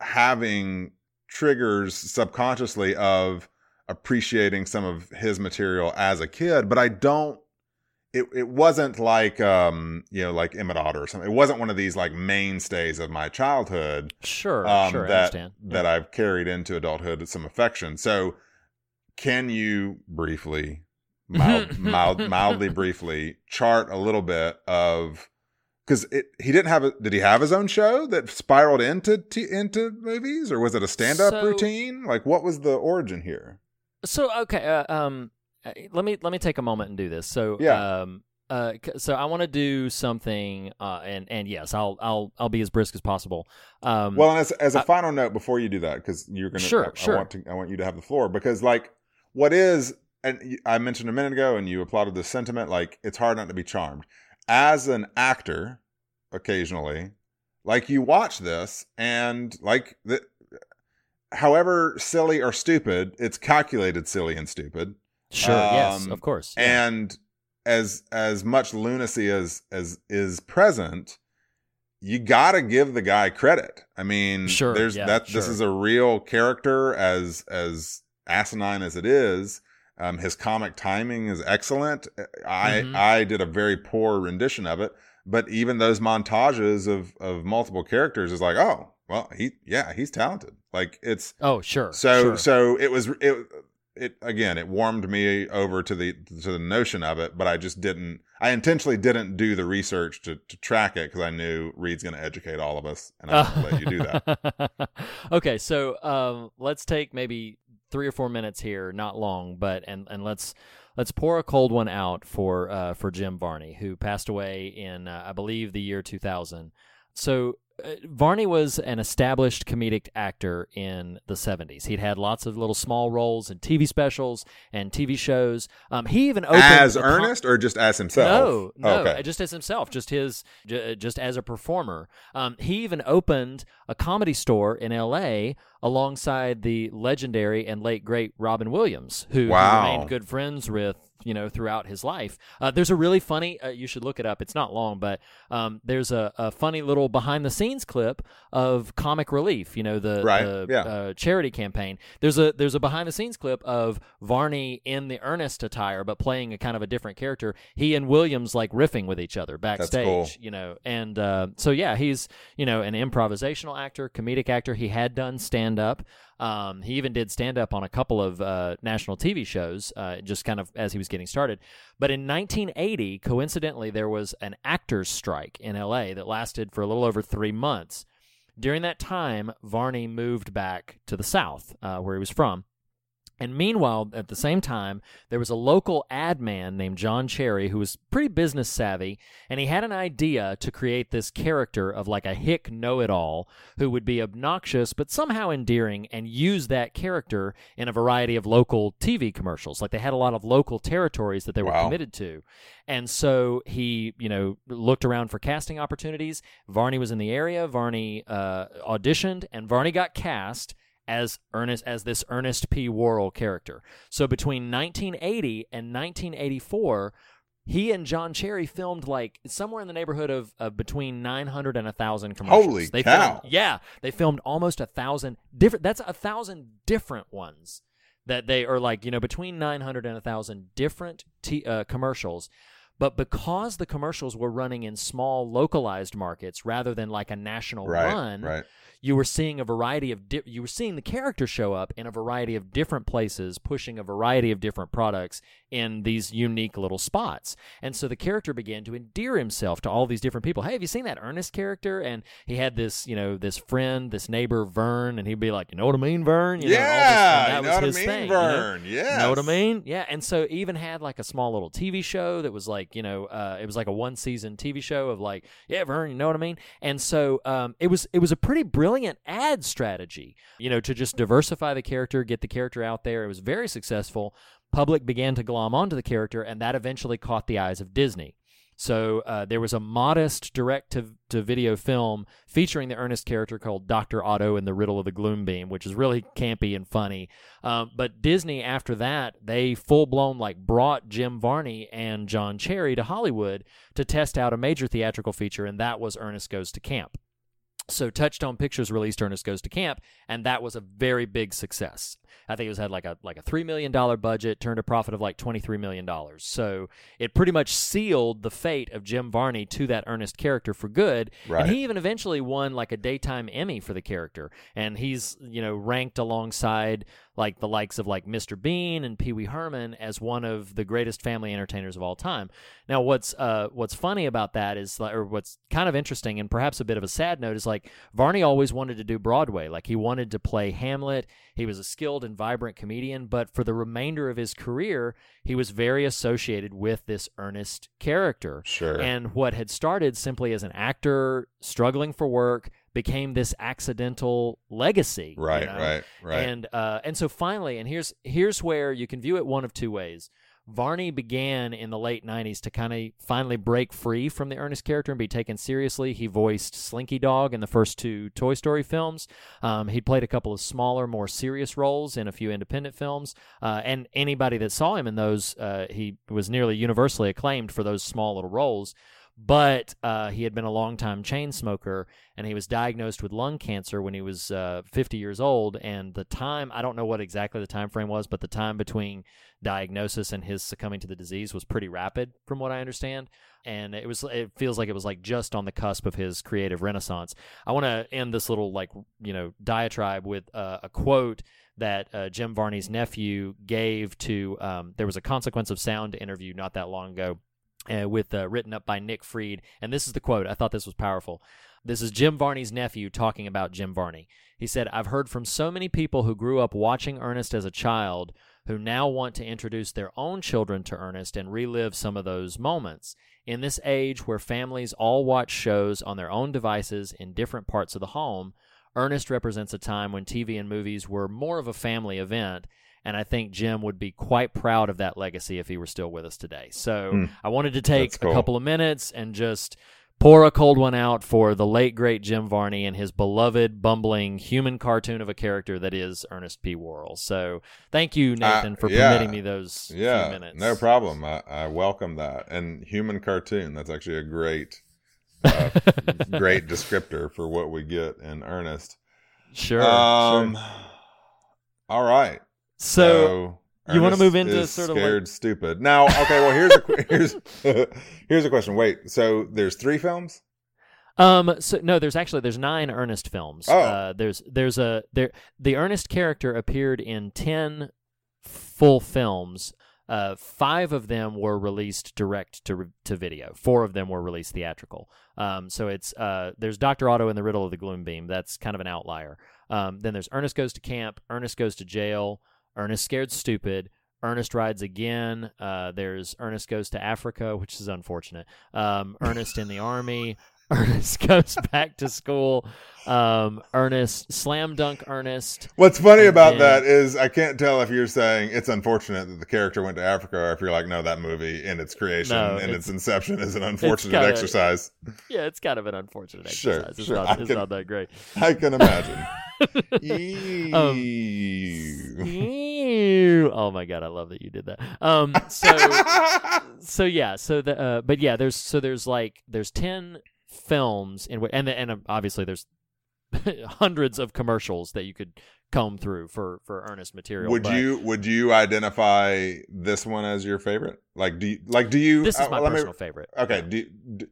[0.00, 0.92] having
[1.28, 3.48] triggers subconsciously of
[3.88, 7.38] appreciating some of his material as a kid, but I don't.
[8.12, 11.30] It it wasn't like um you know like Emmett Otter or something.
[11.30, 15.24] It wasn't one of these like mainstays of my childhood Sure, um, sure, I that
[15.34, 15.52] understand.
[15.64, 17.96] that I've carried into adulthood with some affection.
[17.98, 18.34] So,
[19.16, 20.82] can you briefly,
[21.28, 25.28] mild, mild, mildly briefly, chart a little bit of
[25.86, 29.50] because he didn't have a did he have his own show that spiraled into t-
[29.50, 32.04] into movies or was it a stand up So- routine?
[32.04, 33.60] Like, what was the origin here?
[34.04, 35.30] So okay, uh, um,
[35.92, 37.26] let me let me take a moment and do this.
[37.26, 38.00] So Yeah.
[38.02, 42.48] um, uh, so I want to do something, uh, and and yes, I'll I'll I'll
[42.48, 43.46] be as brisk as possible.
[43.82, 46.48] Um, Well, and as as a I- final note before you do that, because you're
[46.48, 47.16] gonna Sure, I, I sure.
[47.16, 48.90] want to I want you to have the floor because like
[49.32, 49.94] what is
[50.24, 52.70] and I mentioned a minute ago, and you applauded the sentiment.
[52.70, 54.04] Like it's hard not to be charmed
[54.48, 55.80] as an actor.
[56.32, 57.10] Occasionally,
[57.64, 60.20] like you watch this and like the,
[61.32, 64.94] however silly or stupid, it's calculated silly and stupid.
[65.30, 66.86] Sure, yes, um, of course, yeah.
[66.88, 67.18] and
[67.66, 71.18] as as much lunacy as as is present
[72.00, 75.68] you gotta give the guy credit i mean Sure, there's yeah, that this is a
[75.68, 79.60] real character as as asinine as it is
[79.98, 82.06] um his comic timing is excellent
[82.46, 82.94] i Mhm.
[82.94, 84.92] i did a very poor rendition of it
[85.26, 90.10] but even those montages of of multiple characters is like oh well he yeah he's
[90.10, 92.36] talented like it's oh sure, so sure.
[92.36, 93.36] so it was it
[93.98, 97.56] it again it warmed me over to the to the notion of it, but I
[97.56, 101.72] just didn't I intentionally didn't do the research to to track it because I knew
[101.76, 104.90] Reed's going to educate all of us, and I didn't let you do that.
[105.32, 107.58] okay, so um, let's take maybe
[107.90, 110.54] three or four minutes here, not long, but and and let's
[110.96, 115.08] let's pour a cold one out for uh, for Jim Varney, who passed away in
[115.08, 116.72] uh, I believe the year 2000.
[117.14, 117.58] So.
[117.84, 121.86] Uh, Varney was an established comedic actor in the 70s.
[121.86, 125.68] He'd had lots of little small roles in TV specials and TV shows.
[125.90, 128.28] Um, he even opened as a com- Ernest or just as himself?
[128.28, 129.22] no, no, okay.
[129.22, 132.08] just as himself, just his, j- just as a performer.
[132.34, 135.54] Um, he even opened a comedy store in L.A.
[135.82, 139.92] alongside the legendary and late great Robin Williams, who, who Wow.
[139.92, 140.96] remained good friends with.
[141.24, 143.60] You know, throughout his life, uh, there's a really funny.
[143.60, 144.40] Uh, you should look it up.
[144.40, 149.76] It's not long, but um, there's a, a funny little behind-the-scenes clip of Comic Relief.
[149.76, 150.80] You know, the, Right, the yeah.
[150.82, 151.98] uh, charity campaign.
[152.20, 156.18] There's a there's a behind the scenes clip of Varney in the Ernest attire, but
[156.18, 157.54] playing a kind of a different character.
[157.74, 160.04] He and Williams like riffing with each other backstage.
[160.04, 160.28] cool.
[160.38, 164.74] You know, and uh, so yeah, he's you know an improvisational actor, comedic actor.
[164.74, 166.02] He had done stand up.
[166.40, 170.20] Um, he even did stand up on a couple of uh, national TV shows, uh,
[170.20, 171.58] just kind of as he was getting started.
[171.98, 176.86] But in 1980, coincidentally, there was an actors' strike in LA that lasted for a
[176.86, 178.06] little over three months.
[178.58, 182.64] During that time, Varney moved back to the South, uh, where he was from.
[183.40, 187.68] And meanwhile, at the same time, there was a local ad man named John Cherry
[187.68, 189.18] who was pretty business savvy,
[189.48, 193.10] and he had an idea to create this character of like a hick know it
[193.10, 198.36] all who would be obnoxious but somehow endearing and use that character in a variety
[198.36, 199.80] of local TV commercials.
[199.80, 201.84] Like they had a lot of local territories that they were Wow.
[201.84, 202.42] committed to.
[202.86, 206.42] And so he, you know, looked around for casting opportunities.
[206.68, 207.66] Varney was in the area.
[207.68, 210.74] Varney uh, auditioned, and Varney got cast
[211.08, 212.88] as Ernest as this Ernest P.
[212.88, 213.82] Worrell character.
[214.10, 217.12] So between 1980 and 1984,
[217.64, 221.86] he and John Cherry filmed like somewhere in the neighborhood of, of between 900 and
[221.86, 222.64] 1,000 commercials.
[222.64, 223.40] Holy they cow.
[223.40, 225.82] Filmed, yeah, they filmed almost a thousand different.
[225.82, 227.82] That's a thousand different ones
[228.26, 232.48] that they are like you know between 900 and 1,000 different t- uh, commercials.
[232.98, 237.86] But because the commercials were running in small localized markets rather than like a national
[237.86, 238.64] right, run, right.
[239.00, 242.06] You were seeing a variety of di- you were seeing the character show up in
[242.06, 245.40] a variety of different places pushing a variety of different products
[245.70, 250.06] in these unique little spots and so the character began to endear himself to all
[250.06, 253.14] these different people hey have you seen that ernest character and he had this you
[253.14, 256.24] know this friend this neighbor vern and he'd be like you know what i mean
[256.24, 258.28] vern you know, yeah, and that you was know what I his mean, thing, you
[258.30, 258.40] know?
[258.56, 258.82] Vern.
[258.84, 259.82] Yeah, Know what I mean?
[259.84, 263.02] Yeah, and so even had like a small little TV show that was like you
[263.02, 266.16] know uh, it was like a one season TV show of like yeah Vern, you
[266.16, 266.56] know what I mean?
[266.82, 268.87] And so um, it was it was a pretty brilliant
[269.26, 273.24] ad strategy, you know, to just diversify the character, get the character out there.
[273.24, 274.34] It was very successful.
[274.72, 278.34] Public began to glom onto the character, and that eventually caught the eyes of Disney.
[278.80, 283.58] So uh, there was a modest direct to, to video film featuring the Ernest character
[283.58, 284.24] called Dr.
[284.24, 287.28] Otto and the Riddle of the Gloom Beam, which is really campy and funny.
[287.64, 292.94] Um, but Disney, after that, they full blown like brought Jim Varney and John Cherry
[292.94, 293.64] to Hollywood
[293.96, 297.18] to test out a major theatrical feature, and that was Ernest Goes to Camp.
[297.90, 302.18] So Touchstone Pictures released Ernest Goes to Camp, and that was a very big success.
[302.48, 304.82] I think it was had like a like a three million dollar budget, turned a
[304.82, 306.44] profit of like twenty three million dollars.
[306.44, 310.88] So it pretty much sealed the fate of Jim Varney to that Ernest character for
[310.88, 311.30] good.
[311.48, 311.62] Right.
[311.62, 315.62] And he even eventually won like a daytime Emmy for the character, and he's you
[315.62, 317.04] know ranked alongside
[317.38, 318.60] like the likes of like Mr.
[318.60, 322.50] Bean and Pee Wee Herman as one of the greatest family entertainers of all time.
[322.88, 326.80] Now, what's uh what's funny about that is, or what's kind of interesting and perhaps
[326.80, 329.68] a bit of a sad note is like Varney always wanted to do Broadway.
[329.68, 331.26] Like he wanted to play Hamlet.
[331.54, 335.14] He was a skilled and vibrant comedian, but for the remainder of his career,
[335.44, 338.62] he was very associated with this Ernest character.
[338.64, 339.00] Sure.
[339.00, 345.34] And what had started simply as an actor struggling for work became this accidental legacy.
[345.36, 345.78] you Right, know?
[345.78, 346.48] right, right.
[346.48, 349.72] And uh, and so finally, and here's here's where you can view it one of
[349.72, 350.30] two ways.
[350.68, 354.84] Varney began in the late 90s to kind of finally break free from the Ernest
[354.84, 356.12] character and be taken seriously.
[356.12, 359.26] He voiced Slinky Dog in the first two Toy Story films.
[359.62, 363.34] Um, he played a couple of smaller, more serious roles in a few independent films.
[363.62, 367.82] Uh, and anybody that saw him in those, uh, he was nearly universally acclaimed for
[367.82, 368.94] those small little roles.
[369.40, 373.56] But uh, he had been a longtime chain smoker, and he was diagnosed with lung
[373.56, 375.76] cancer when he was uh, 50 years old.
[375.76, 378.76] And the time, I don't know what exactly the time frame was, but the time
[378.76, 379.22] between
[379.62, 383.30] diagnosis and his succumbing to the disease was pretty rapid, from what I understand.
[383.64, 386.42] And it was, it feels like it was like just on the cusp of his
[386.42, 387.36] creative renaissance.
[387.64, 391.42] I want to end this little like you know diatribe with uh, a quote
[391.76, 394.56] that uh, Jim Varney's nephew gave to.
[394.60, 397.38] Um, there was a Consequence of Sound interview not that long ago
[397.90, 400.46] uh, with uh, written up by Nick Freed, and this is the quote.
[400.46, 401.42] I thought this was powerful.
[401.84, 404.28] This is Jim Varney's nephew talking about Jim Varney.
[404.58, 407.70] He said, "I've heard from so many people who grew up watching Ernest as a
[407.70, 408.32] child."
[408.66, 412.58] Who now want to introduce their own children to Ernest and relive some of those
[412.58, 413.16] moments.
[413.46, 417.94] In this age where families all watch shows on their own devices in different parts
[417.94, 418.52] of the home,
[418.94, 422.66] Ernest represents a time when TV and movies were more of a family event,
[423.08, 426.10] and I think Jim would be quite proud of that legacy if he were still
[426.10, 426.68] with us today.
[426.70, 427.24] So Hmm.
[427.42, 428.30] I wanted to take cool.
[428.30, 429.76] a couple of minutes and just
[430.20, 434.38] pour a cold one out for the late great Jim Varney and his beloved bumbling
[434.38, 436.74] human cartoon of a character that is Ernest P.
[436.74, 437.14] Worrell.
[437.16, 439.08] So thank you, Nathan, for Uh, yeah.
[439.12, 440.58] permitting me those few yeah, minutes.
[440.60, 441.24] no problem.
[441.24, 442.46] I, I welcome that.
[442.50, 444.82] And human cartoon, that's actually a great,
[445.44, 445.70] uh,
[446.38, 448.96] great descriptor for what we get in Ernest.
[449.54, 449.82] Sure.
[449.82, 450.64] Um, sure.
[451.88, 452.40] All right.
[452.78, 453.58] So,
[453.92, 455.80] you wanna move into sort of like- scared stupid.
[455.80, 456.40] Now, okay.
[456.40, 457.36] Well, here's a here's
[458.28, 458.74] here's a question.
[458.74, 459.10] Wait.
[459.10, 460.42] So there's three films.
[461.16, 461.56] Um.
[461.58, 463.66] So no, there's actually there's nine Ernest films.
[463.68, 463.78] Oh.
[463.78, 467.90] Uh, there's there's a there the Ernest character appeared in ten
[468.44, 469.72] full films.
[470.08, 473.52] Uh, five of them were released direct to to video.
[473.56, 475.10] Four of them were released theatrical.
[475.36, 475.68] Um.
[475.70, 476.52] So it's uh.
[476.56, 478.28] There's Doctor Otto in the Riddle of the Gloom Beam.
[478.28, 479.38] That's kind of an outlier.
[479.70, 479.98] Um.
[480.00, 481.20] Then there's Ernest goes to camp.
[481.28, 482.40] Ernest goes to jail.
[482.78, 483.90] Ernest scared stupid.
[484.22, 485.50] Ernest rides again.
[485.60, 488.46] Uh, there's Ernest goes to Africa, which is unfortunate.
[488.72, 490.36] Um, Ernest in the army.
[490.70, 492.66] Ernest goes back to school.
[493.06, 495.68] Um, Ernest slam dunk Ernest.
[495.76, 499.28] What's funny And about then- that is I can't tell if you're saying it's unfortunate
[499.28, 501.94] that the character went to Africa, or if you're like, no, that movie in its
[501.94, 504.90] creation No, and it's- its inception is an unfortunate exercise.
[505.30, 506.98] Yeah, it's kind of an unfortunate Sure, exercise.
[506.98, 508.10] It's, sure, not, it's can- not that great.
[508.36, 509.18] I can imagine.
[509.60, 512.24] Um, Ew.
[512.24, 513.50] Ew.
[513.52, 514.78] oh my god, I love that you did that.
[515.00, 515.76] Um, so
[516.80, 520.18] so yeah, so the uh, but yeah, there's so there's like there's ten
[520.48, 522.66] films in and the, and uh, obviously there's
[523.66, 525.32] hundreds of commercials that you could
[525.70, 527.50] comb through for for Ernest material.
[527.50, 530.98] would but you would you identify this one as your favorite?
[531.14, 532.22] Like do you, like do you?
[532.24, 533.30] This is uh, my me- personal favorite.
[533.36, 533.62] Okay.
[533.62, 533.84] Do,
[534.16, 534.26] do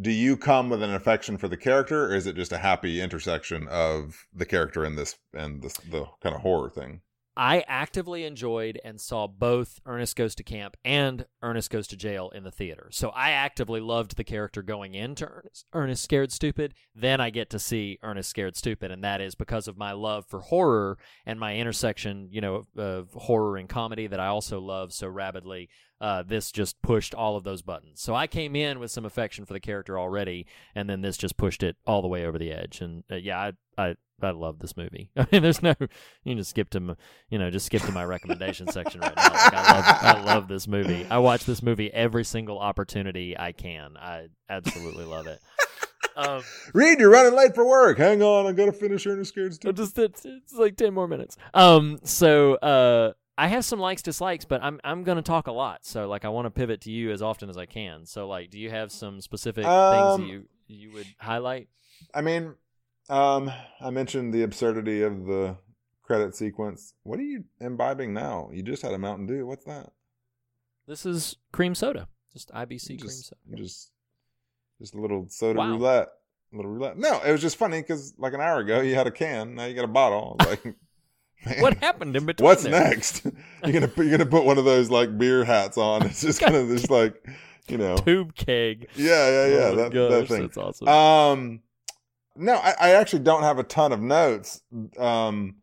[0.00, 3.00] do you come with an affection for the character, or is it just a happy
[3.00, 7.00] intersection of the character and this and this the kind of horror thing?
[7.36, 12.30] I actively enjoyed and saw both Ernest Goes to Camp and Ernest Goes to Jail
[12.30, 12.88] in the theater.
[12.90, 16.74] So I actively loved the character going into Ernest, Ernest Scared Stupid.
[16.94, 20.24] Then I get to see Ernest Scared Stupid, and that is because of my love
[20.26, 24.58] for horror and my intersection, you know, of, of horror and comedy that I also
[24.58, 25.68] love so rabidly.
[26.00, 28.02] Uh, this just pushed all of those buttons.
[28.02, 31.36] So I came in with some affection for the character already, and then this just
[31.36, 32.80] pushed it all the way over the edge.
[32.80, 33.38] And uh, yeah,
[33.78, 35.10] I, I I love this movie.
[35.16, 35.88] I mean, there's no you
[36.26, 36.96] can just skip to
[37.30, 39.28] you know just skip to my recommendation section right now.
[39.32, 41.06] Like, I love I love this movie.
[41.10, 43.96] I watch this movie every single opportunity I can.
[43.96, 45.40] I absolutely love it.
[46.14, 46.42] Um,
[46.72, 47.98] Reed, you're running late for work.
[47.98, 49.76] Hang on, I gotta finish Ernest Scared Stupid.
[49.76, 51.36] just it's, it's like ten more minutes.
[51.52, 55.84] Um, so uh, I have some likes dislikes, but I'm I'm gonna talk a lot.
[55.84, 58.06] So like I want to pivot to you as often as I can.
[58.06, 59.70] So like, do you have some specific things
[60.14, 61.68] Um, that you you would highlight?
[62.14, 62.54] I mean,
[63.08, 65.56] um, I mentioned the absurdity of the
[66.02, 66.94] credit sequence.
[67.02, 68.48] What are you imbibing now?
[68.52, 69.46] You just had a Mountain Dew.
[69.46, 69.92] What's that?
[70.86, 73.40] This is cream soda, just IBC cream soda.
[73.56, 73.90] just,
[74.80, 75.70] just a little soda Wow.
[75.72, 76.08] roulette.
[76.52, 76.96] Little roulette.
[76.96, 79.64] No, it was just funny because like an hour ago you had a can, now
[79.66, 80.36] you got a bottle.
[80.46, 80.62] Like,
[81.44, 82.44] man, What happened in between?
[82.44, 82.72] What's there?
[82.72, 83.24] next?
[83.64, 86.06] you're gonna put, you're gonna put one of those like beer hats on.
[86.06, 87.14] It's just gonna just like
[87.68, 87.96] you know.
[87.96, 88.88] Tube keg.
[88.94, 89.56] Yeah, yeah, yeah.
[89.64, 90.42] Oh that, that thing.
[90.42, 90.88] That's awesome.
[90.88, 91.60] Um,
[92.36, 94.60] no, I, I actually don't have a ton of notes.
[94.98, 95.56] Um,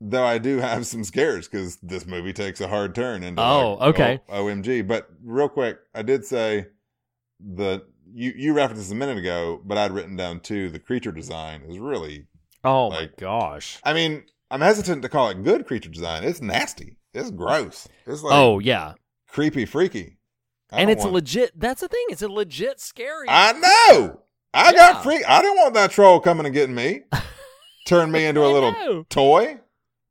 [0.00, 3.74] though I do have some scares because this movie takes a hard turn into Oh,
[3.74, 4.20] like, okay.
[4.28, 4.86] O- OMG.
[4.86, 6.66] But real quick, I did say
[7.40, 10.68] the you you referenced this a minute ago, but I'd written down too.
[10.70, 12.26] The creature design is really.
[12.64, 13.78] oh like- my gosh.
[13.84, 16.24] I mean, I'm hesitant to call it good creature design.
[16.24, 16.96] It's nasty.
[17.14, 17.88] It's gross.
[18.06, 18.92] It's like oh yeah,
[19.28, 20.18] creepy, freaky.
[20.70, 21.58] I and it's want- legit.
[21.58, 22.04] That's the thing.
[22.10, 23.26] It's a legit scary.
[23.28, 24.20] I know.
[24.54, 24.72] I Yeah.
[24.72, 25.22] got freak.
[25.28, 27.00] I didn't want that troll coming and getting me.
[27.86, 29.04] Turn me into a little know.
[29.08, 29.58] toy.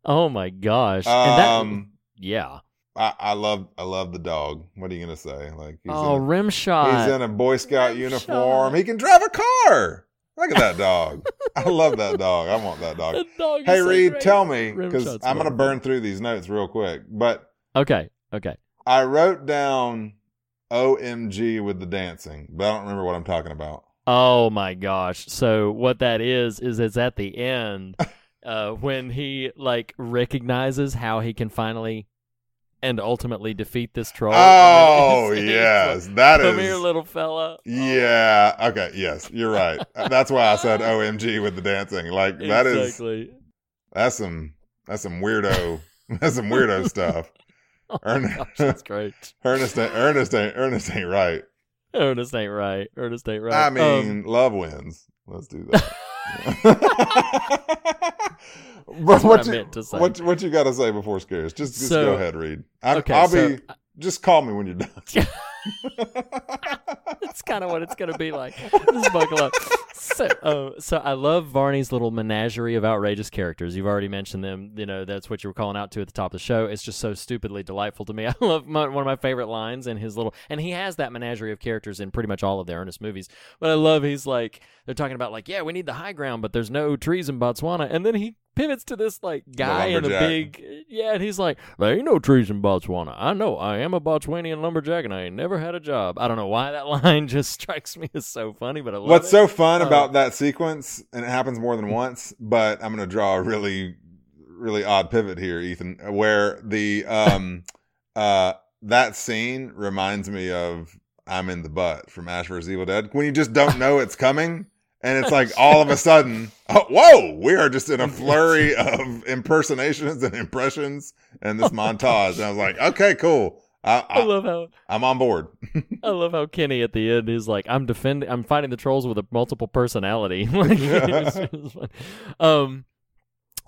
[0.03, 1.05] Oh my gosh.
[1.07, 2.59] and that, Um, yeah.
[2.95, 4.65] I, I love, I love the dog.
[4.75, 5.51] What are you gonna say?
[5.51, 7.05] Like, he's, Oh, in, a, shot.
[7.05, 8.73] he's in a Boy Scout Rim uniform.
[8.75, 10.05] He can drive a car.
[10.37, 11.25] Look at that dog.
[11.55, 12.47] I love that dog.
[12.47, 13.15] I want that dog.
[13.21, 14.21] That dog Hey so Reed, great.
[14.23, 17.03] tell me because I'm gonna burn through these notes real quick.
[17.09, 18.09] But Okay.
[18.33, 18.55] Okay.
[18.85, 20.13] I wrote down
[20.71, 23.83] OMG with the dancing, but I don't remember what I'm talking about.
[24.07, 25.27] Oh my gosh.
[25.27, 27.95] So what that is is it's at the end
[28.45, 32.07] uh when he like recognizes how he can finally
[32.83, 34.33] and ultimately defeat this troll.
[34.35, 36.65] Oh And then he's- yes, that Come is.
[36.65, 37.57] here, little fella.
[37.65, 38.55] Yeah.
[38.69, 38.91] Okay.
[38.95, 39.79] Yes, you're right.
[39.95, 42.07] That's why I said OMG with the dancing.
[42.07, 43.31] Like that is exactly.
[43.93, 44.53] that's some
[44.87, 45.79] that's some weirdo
[46.19, 47.31] that's some weirdo stuff.
[47.89, 49.13] Oh my Ern- gosh, that's great.
[49.43, 51.43] Ernest ain't, Ernest ain't Ernest ain't right.
[51.93, 52.87] Ernest ain't right.
[52.95, 53.53] Ernest ain't right.
[53.53, 55.05] I Um, mean, love wins.
[55.27, 55.93] Let's do that.
[56.63, 56.81] But
[58.87, 59.97] what what I you, meant to say.
[59.99, 61.53] what what you got to say before scares?
[61.53, 62.63] Just just So- go ahead, Reed.
[62.83, 63.59] I'm, okay, I'll so- be.
[63.99, 64.89] Just call me when you're done.
[67.21, 68.55] That's kind of what it's gonna be like.
[68.57, 69.53] Just buckle up.
[69.93, 73.75] So, uh, so I love Varney's little menagerie of outrageous characters.
[73.75, 74.71] You've already mentioned them.
[74.75, 76.65] You know that's what you were calling out to at the top of the show.
[76.65, 78.25] It's just so stupidly delightful to me.
[78.27, 81.11] I love my, one of my favorite lines in his little, and he has that
[81.11, 83.29] menagerie of characters in pretty much all of the Ernest movies.
[83.59, 86.41] But I love he's like they're talking about like yeah we need the high ground,
[86.41, 90.03] but there's no trees in Botswana, and then he pivots to this like guy in
[90.05, 93.15] a big yeah, and he's like there ain't no trees in Botswana.
[93.17, 96.17] I know I am a Botswanian lumberjack, and I ain't never had a job.
[96.19, 99.07] I don't know why that line just strikes me as so funny, but I love
[99.09, 99.31] What's it.
[99.31, 103.07] so fun Uh, about that sequence, and it happens more than once, but I'm going
[103.07, 103.95] to draw a really,
[104.47, 107.63] really odd pivot here, Nathan, where the um
[108.15, 110.97] uh that scene reminds me of
[111.27, 114.15] "I'm in the butt" from Ash vs Evil Dead when you just don't know it's
[114.15, 114.65] coming,
[115.03, 118.75] and it's like all of a sudden, oh, whoa, we are just in a flurry
[118.77, 124.19] of impersonations and impressions and this montage, and I was like, okay, cool, I, I
[124.19, 125.47] I, love how I'm on board.
[126.03, 129.07] I love how Kenny at the end is like, "I'm defending, I'm fighting the trolls
[129.07, 131.89] with a multiple personality." like, it's- it's fun.
[132.39, 132.85] um,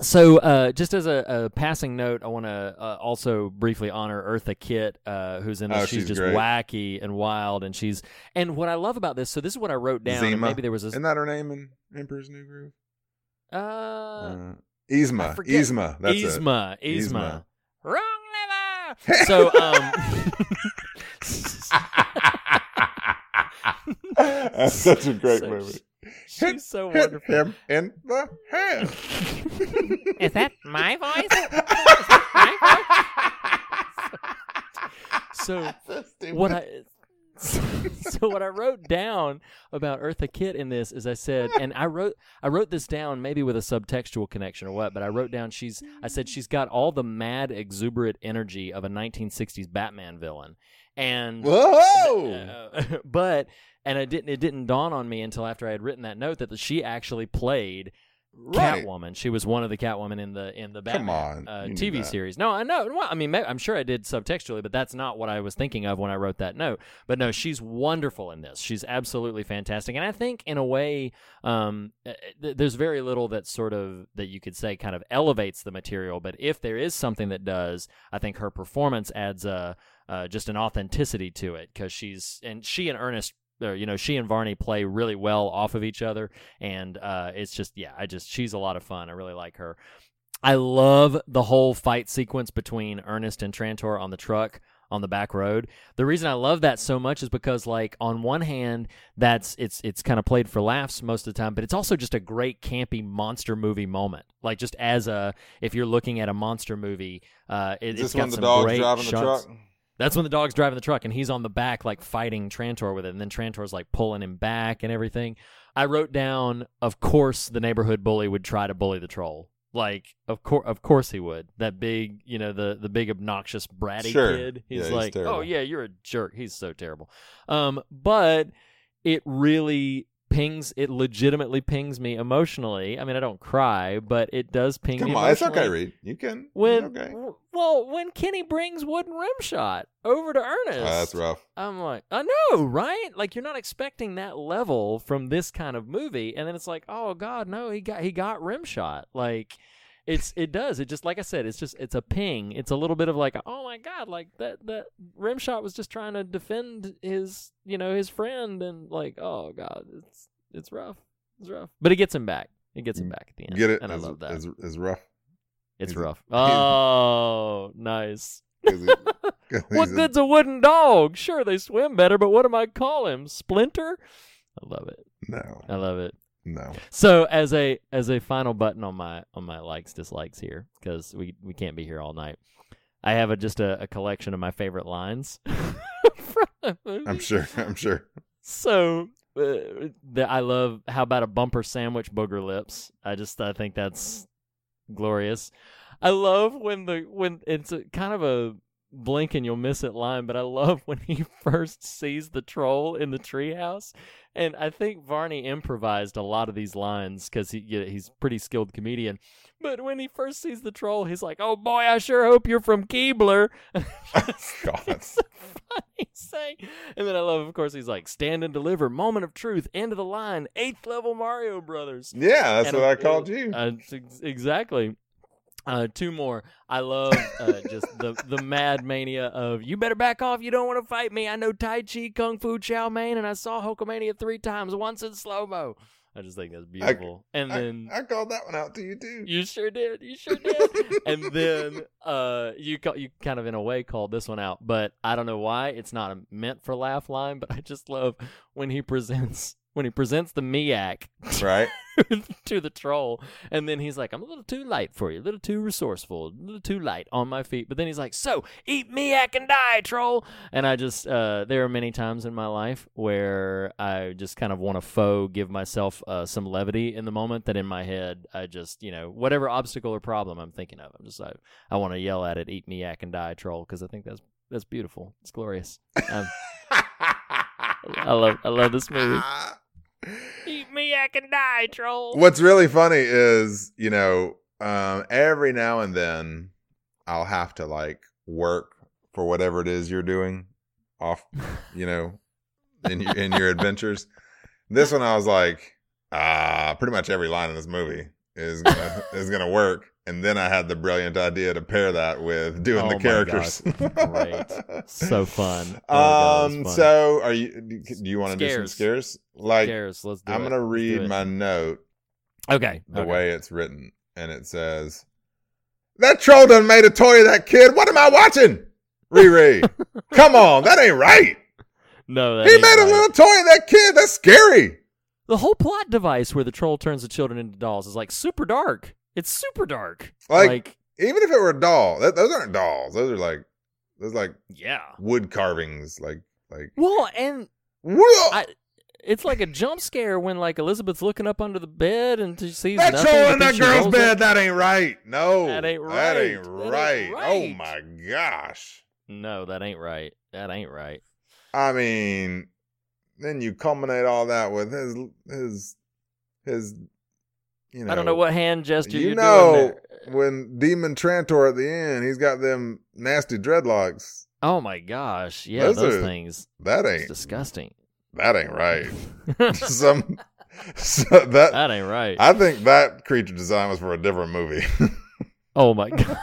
[0.02, 4.22] so uh, just as a, a passing note, I want to uh, also briefly honor
[4.22, 5.84] Eartha Kitt, uh, who's in this.
[5.84, 6.36] Oh, she's, she's just great.
[6.36, 8.02] wacky and wild, and she's
[8.36, 9.30] and what I love about this.
[9.30, 10.20] So this is what I wrote down.
[10.20, 10.38] Zima.
[10.48, 12.72] maybe there was a Isn't that her name in Emperor's New Groove?
[13.52, 14.54] uh, Uh,
[14.92, 15.36] Yzma.
[15.38, 15.98] Yzma.
[16.02, 16.42] That's it.
[16.42, 16.84] Yzma, Yzma.
[16.84, 17.44] Yzma.
[17.84, 18.04] Wrong
[19.08, 19.26] lever.
[19.26, 19.92] So um.
[24.16, 25.80] That's such a great So movie.
[26.28, 27.36] She's so Hit wonderful.
[27.36, 28.90] him in the head.
[30.20, 31.30] Is that my voice?
[35.34, 35.72] so
[36.34, 36.66] what I
[37.38, 39.42] so what I wrote down
[39.72, 43.22] about Eartha Kitt in this is I said, and I wrote I wrote this down
[43.22, 46.48] maybe with a subtextual connection or what, but I wrote down she's I said she's
[46.48, 50.56] got all the mad exuberant energy of a 1960s Batman villain,
[50.96, 52.34] and Whoa!
[52.34, 53.48] uh, but
[53.86, 56.40] and it didn't it didn't dawn on me until after I had written that note
[56.40, 57.92] that she actually played
[58.36, 58.84] Right.
[58.84, 59.16] Catwoman.
[59.16, 62.36] She was one of the Catwoman in the in the Batman on, uh, TV series.
[62.36, 62.88] No, I know.
[62.88, 65.86] Well, I mean, I'm sure I did subtextually, but that's not what I was thinking
[65.86, 66.80] of when I wrote that note.
[67.06, 68.60] But no, she's wonderful in this.
[68.60, 71.12] She's absolutely fantastic, and I think in a way,
[71.44, 75.04] um, uh, th- there's very little that sort of that you could say kind of
[75.12, 76.20] elevates the material.
[76.20, 79.78] But if there is something that does, I think her performance adds a
[80.10, 83.34] uh, just an authenticity to it because she's and she and Ernest.
[83.62, 87.32] Or, you know, she and Varney play really well off of each other, and uh,
[87.34, 89.10] it's just, yeah, I just, she's a lot of fun.
[89.10, 89.78] I really like her.
[90.42, 94.60] I love the whole fight sequence between Ernest and Trantor on the truck
[94.92, 95.68] on the back road.
[95.96, 99.80] The reason I love that so much is because like on one hand, that's it's
[99.84, 102.20] it's kind of played for laughs most of the time, but it's also just a
[102.20, 104.26] great campy monster movie moment.
[104.42, 108.24] Like just as a if you're looking at a monster movie, uh, it, this got
[108.24, 109.48] when the some dog's great driving the shots.
[109.98, 112.96] That's when the dog's driving the truck and he's on the back like fighting Trantor
[112.96, 115.36] with it, and then Trantor's like pulling him back and everything.
[115.76, 119.50] I wrote down, of course, the neighborhood bully would try to bully the troll.
[119.76, 121.48] Like, of course, of course he would.
[121.58, 124.36] That big, you know, the the big obnoxious bratty Sure.
[124.38, 124.64] kid.
[124.70, 125.34] He's Yeah, like, terrible.
[125.34, 126.34] oh yeah, you're a jerk.
[126.36, 127.10] He's so terrible.
[127.50, 128.50] Um, but
[129.04, 130.74] it really pings.
[130.76, 133.00] It legitimately pings me emotionally.
[133.00, 135.08] I mean, I don't cry, but it does ping me.
[135.08, 135.94] Come on, it's okay, Reed.
[136.04, 136.50] You can.
[136.54, 137.14] when okay.
[137.54, 140.80] well when Kenny brings wooden rim shot over to Ernest.
[140.82, 141.46] Ah, that's rough.
[141.56, 143.10] I'm like, I know, right?
[143.16, 146.84] Like you're not expecting that level from this kind of movie, and then it's like,
[146.90, 149.08] oh god, no, he got he got rim shot.
[149.14, 149.58] Like
[150.06, 150.80] it's it does.
[150.80, 152.52] It just like I said, it's just it's a ping.
[152.52, 154.86] It's a little bit of like, oh my god, like that that
[155.16, 159.52] rim shot was just trying to defend his you know his friend, and like, oh
[159.54, 160.98] god, it's it's rough.
[161.40, 162.50] It's rough, but it gets him back.
[162.76, 163.56] It gets him back at the end.
[163.58, 163.82] Get it?
[163.82, 164.32] And I love that.
[164.32, 165.00] as- as rough.
[165.80, 166.24] It's he's rough.
[166.32, 168.42] Oh, nice.
[168.66, 168.88] 'Cause he-
[169.50, 171.18] 'cause What a- good's a wooden dog?
[171.18, 173.28] Sure, they swim better, but what am I call him?
[173.28, 173.98] Splinter?
[174.62, 175.06] I love it.
[175.28, 176.16] No, I love it.
[176.46, 176.74] No.
[176.90, 181.14] So as a as a final button on my on my likes dislikes here because
[181.16, 182.38] we we can't be here all night.
[183.04, 185.40] I have a, just a, a collection of my favorite lines
[186.16, 186.78] from.
[186.86, 187.48] I'm sure.
[187.58, 188.08] I'm sure.
[188.42, 192.92] So uh, the, I love how about a bumper sandwich booger lips.
[193.04, 194.28] I just I think that's
[194.94, 195.52] glorious.
[196.02, 198.56] I love when the when it's a, kind of a
[198.94, 202.96] blink and you'll miss it line, but I love when he first sees the troll
[202.96, 203.94] in the treehouse.
[204.36, 208.12] And I think Varney improvised a lot of these lines because he yeah, he's a
[208.20, 209.20] pretty skilled comedian.
[209.62, 212.60] But when he first sees the troll, he's like, "Oh boy, I sure hope you're
[212.60, 214.82] from Keebler." God.
[214.88, 216.56] It's a funny saying.
[216.98, 219.94] And then I love, of course, he's like, "Stand and deliver, moment of truth, end
[219.94, 223.52] of the line, eighth level Mario Brothers." Yeah, that's And what I uh, called you.
[223.54, 223.72] Uh,
[224.22, 224.96] exactly.
[225.66, 226.44] Uh, two more.
[226.68, 230.42] I love uh, just the the mad mania of you better back off.
[230.42, 231.28] You don't want to fight me.
[231.28, 235.04] I know Tai Chi, Kung Fu, Chow Mein, and I saw Hulkamania three times, once
[235.04, 235.76] in slow mo.
[236.16, 237.26] I just think that's beautiful.
[237.34, 239.24] and then I called that one out to you too.
[239.26, 240.02] you sure did.
[240.04, 240.70] You sure did.
[241.08, 244.60] and then uh, you ca- you kind of in a way called this one out,
[244.62, 247.40] but I don't know why it's not a meant for laugh line.
[247.40, 248.16] But I just love
[248.54, 251.08] when he presents when he presents the Miak
[251.42, 251.70] right?
[252.46, 253.22] to the troll,
[253.52, 256.28] and then he's like, "I'm a little too light for you, a little too resourceful,
[256.28, 259.48] a little too light on my feet." But then he's like, "So eat Miak and
[259.48, 264.14] die, troll." And I just uh, there are many times in my life where I
[264.14, 267.46] just kind of want to faux give myself uh, some levity in the moment.
[267.46, 270.92] That in my head, I just you know whatever obstacle or problem I'm thinking of,
[270.98, 271.34] I'm just I,
[271.70, 274.22] I want to yell at it, "Eat Miak and die, troll," because I think that's
[274.50, 275.14] that's beautiful.
[275.22, 275.80] It's glorious.
[276.10, 276.28] Um,
[276.72, 279.22] I love I love this movie.
[280.46, 282.16] Eat Miak and die, troll.
[282.16, 286.52] What's really funny is, you know, um, every now and then
[287.08, 288.76] I'll have to like work
[289.14, 290.48] for whatever it is you're doing
[291.00, 291.24] off,
[291.76, 292.20] you know,
[292.90, 294.08] in your, in your adventures.
[294.70, 295.78] This one I was like,
[296.12, 299.93] ah, pretty much every line in this movie is gonna is gonna work.
[300.06, 303.62] And then I had the brilliant idea to pair that with doing Oh the characters.
[303.62, 304.90] Great.
[304.90, 305.66] So fun.
[305.90, 306.64] Oh my God, it um.
[306.66, 306.74] fun.
[306.74, 307.62] So, are you?
[307.62, 309.18] Do you want to do some Scares.
[309.34, 310.50] Like, Scares, let's do I'm it.
[310.50, 311.80] gonna read my note
[312.50, 312.82] Okay.
[312.90, 313.10] the okay.
[313.10, 315.06] way it's written, and it says,
[316.00, 317.74] "That troll done made a toy of that kid.
[317.76, 318.66] What am I watching?
[319.14, 319.68] Riri,
[320.12, 321.38] come on, that ain't right.
[322.10, 323.96] No, He made a little toy of that kid.
[323.96, 324.80] That's scary.
[325.28, 328.44] The whole plot device where the troll turns the children into dolls is like super
[328.46, 328.94] dark.
[329.16, 330.14] It's super dark.
[330.30, 332.94] Like, even if it were a doll, that, those aren't dolls.
[332.96, 333.44] Those are like,
[334.00, 334.82] those like yeah.
[335.00, 336.00] wood carvings.
[336.00, 337.48] Like, like Well, and
[337.86, 338.46] I,
[339.04, 342.50] it's like a jump scare when like Elizabeth's looking up under the bed and she
[342.50, 344.12] sees that nothing, in that girl's bed.
[344.12, 344.18] up.
[344.20, 344.98] That ain't right.
[345.06, 346.14] No, That ain't That right.
[346.14, 347.14] That ain't right.
[347.16, 348.86] Oh my gosh.
[349.08, 350.14] No, that ain't right.
[350.32, 351.02] That ain't right.
[351.54, 352.48] I mean,
[353.20, 354.96] then you culminate all that with his
[355.30, 355.76] his
[356.46, 356.76] his.
[357.74, 359.74] You know, I don't know what hand gesture you you're know
[360.08, 364.26] when Demon Trantor at the end, he's got them nasty dreadlocks.
[364.42, 365.48] Oh my gosh.
[365.48, 366.48] Yeah, Those those, are- things.
[366.60, 367.74] That ain't disgusting.
[368.14, 368.88] that ain't right.
[369.56, 370.20] Some
[370.76, 372.16] so that That ain't right.
[372.20, 374.66] I think that creature design was for a different movie.
[375.56, 376.18] oh my god.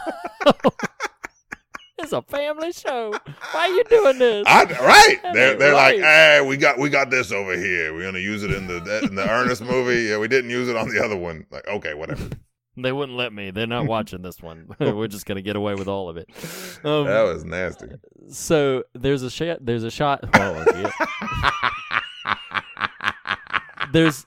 [2.12, 3.12] It's a family show.
[3.53, 4.45] Why are you doing this?
[4.47, 5.23] I, right?
[5.23, 6.03] That They're they're like, right.
[6.03, 7.95] hey, we got we got this over here.
[7.95, 10.03] We're gonna use it in the in the Ernest movie.
[10.09, 11.47] Yeah, we didn't use it on the other one.
[11.51, 12.28] Like, okay, whatever.
[12.77, 13.51] they wouldn't let me.
[13.53, 14.74] They're not watching this one.
[14.81, 16.28] We're just gonna get away with all of it.
[16.85, 17.87] Um, that was nasty.
[18.28, 19.59] so there's a shot.
[19.61, 20.24] There's a shot.
[20.35, 20.91] Oh, yeah.
[23.93, 24.27] there's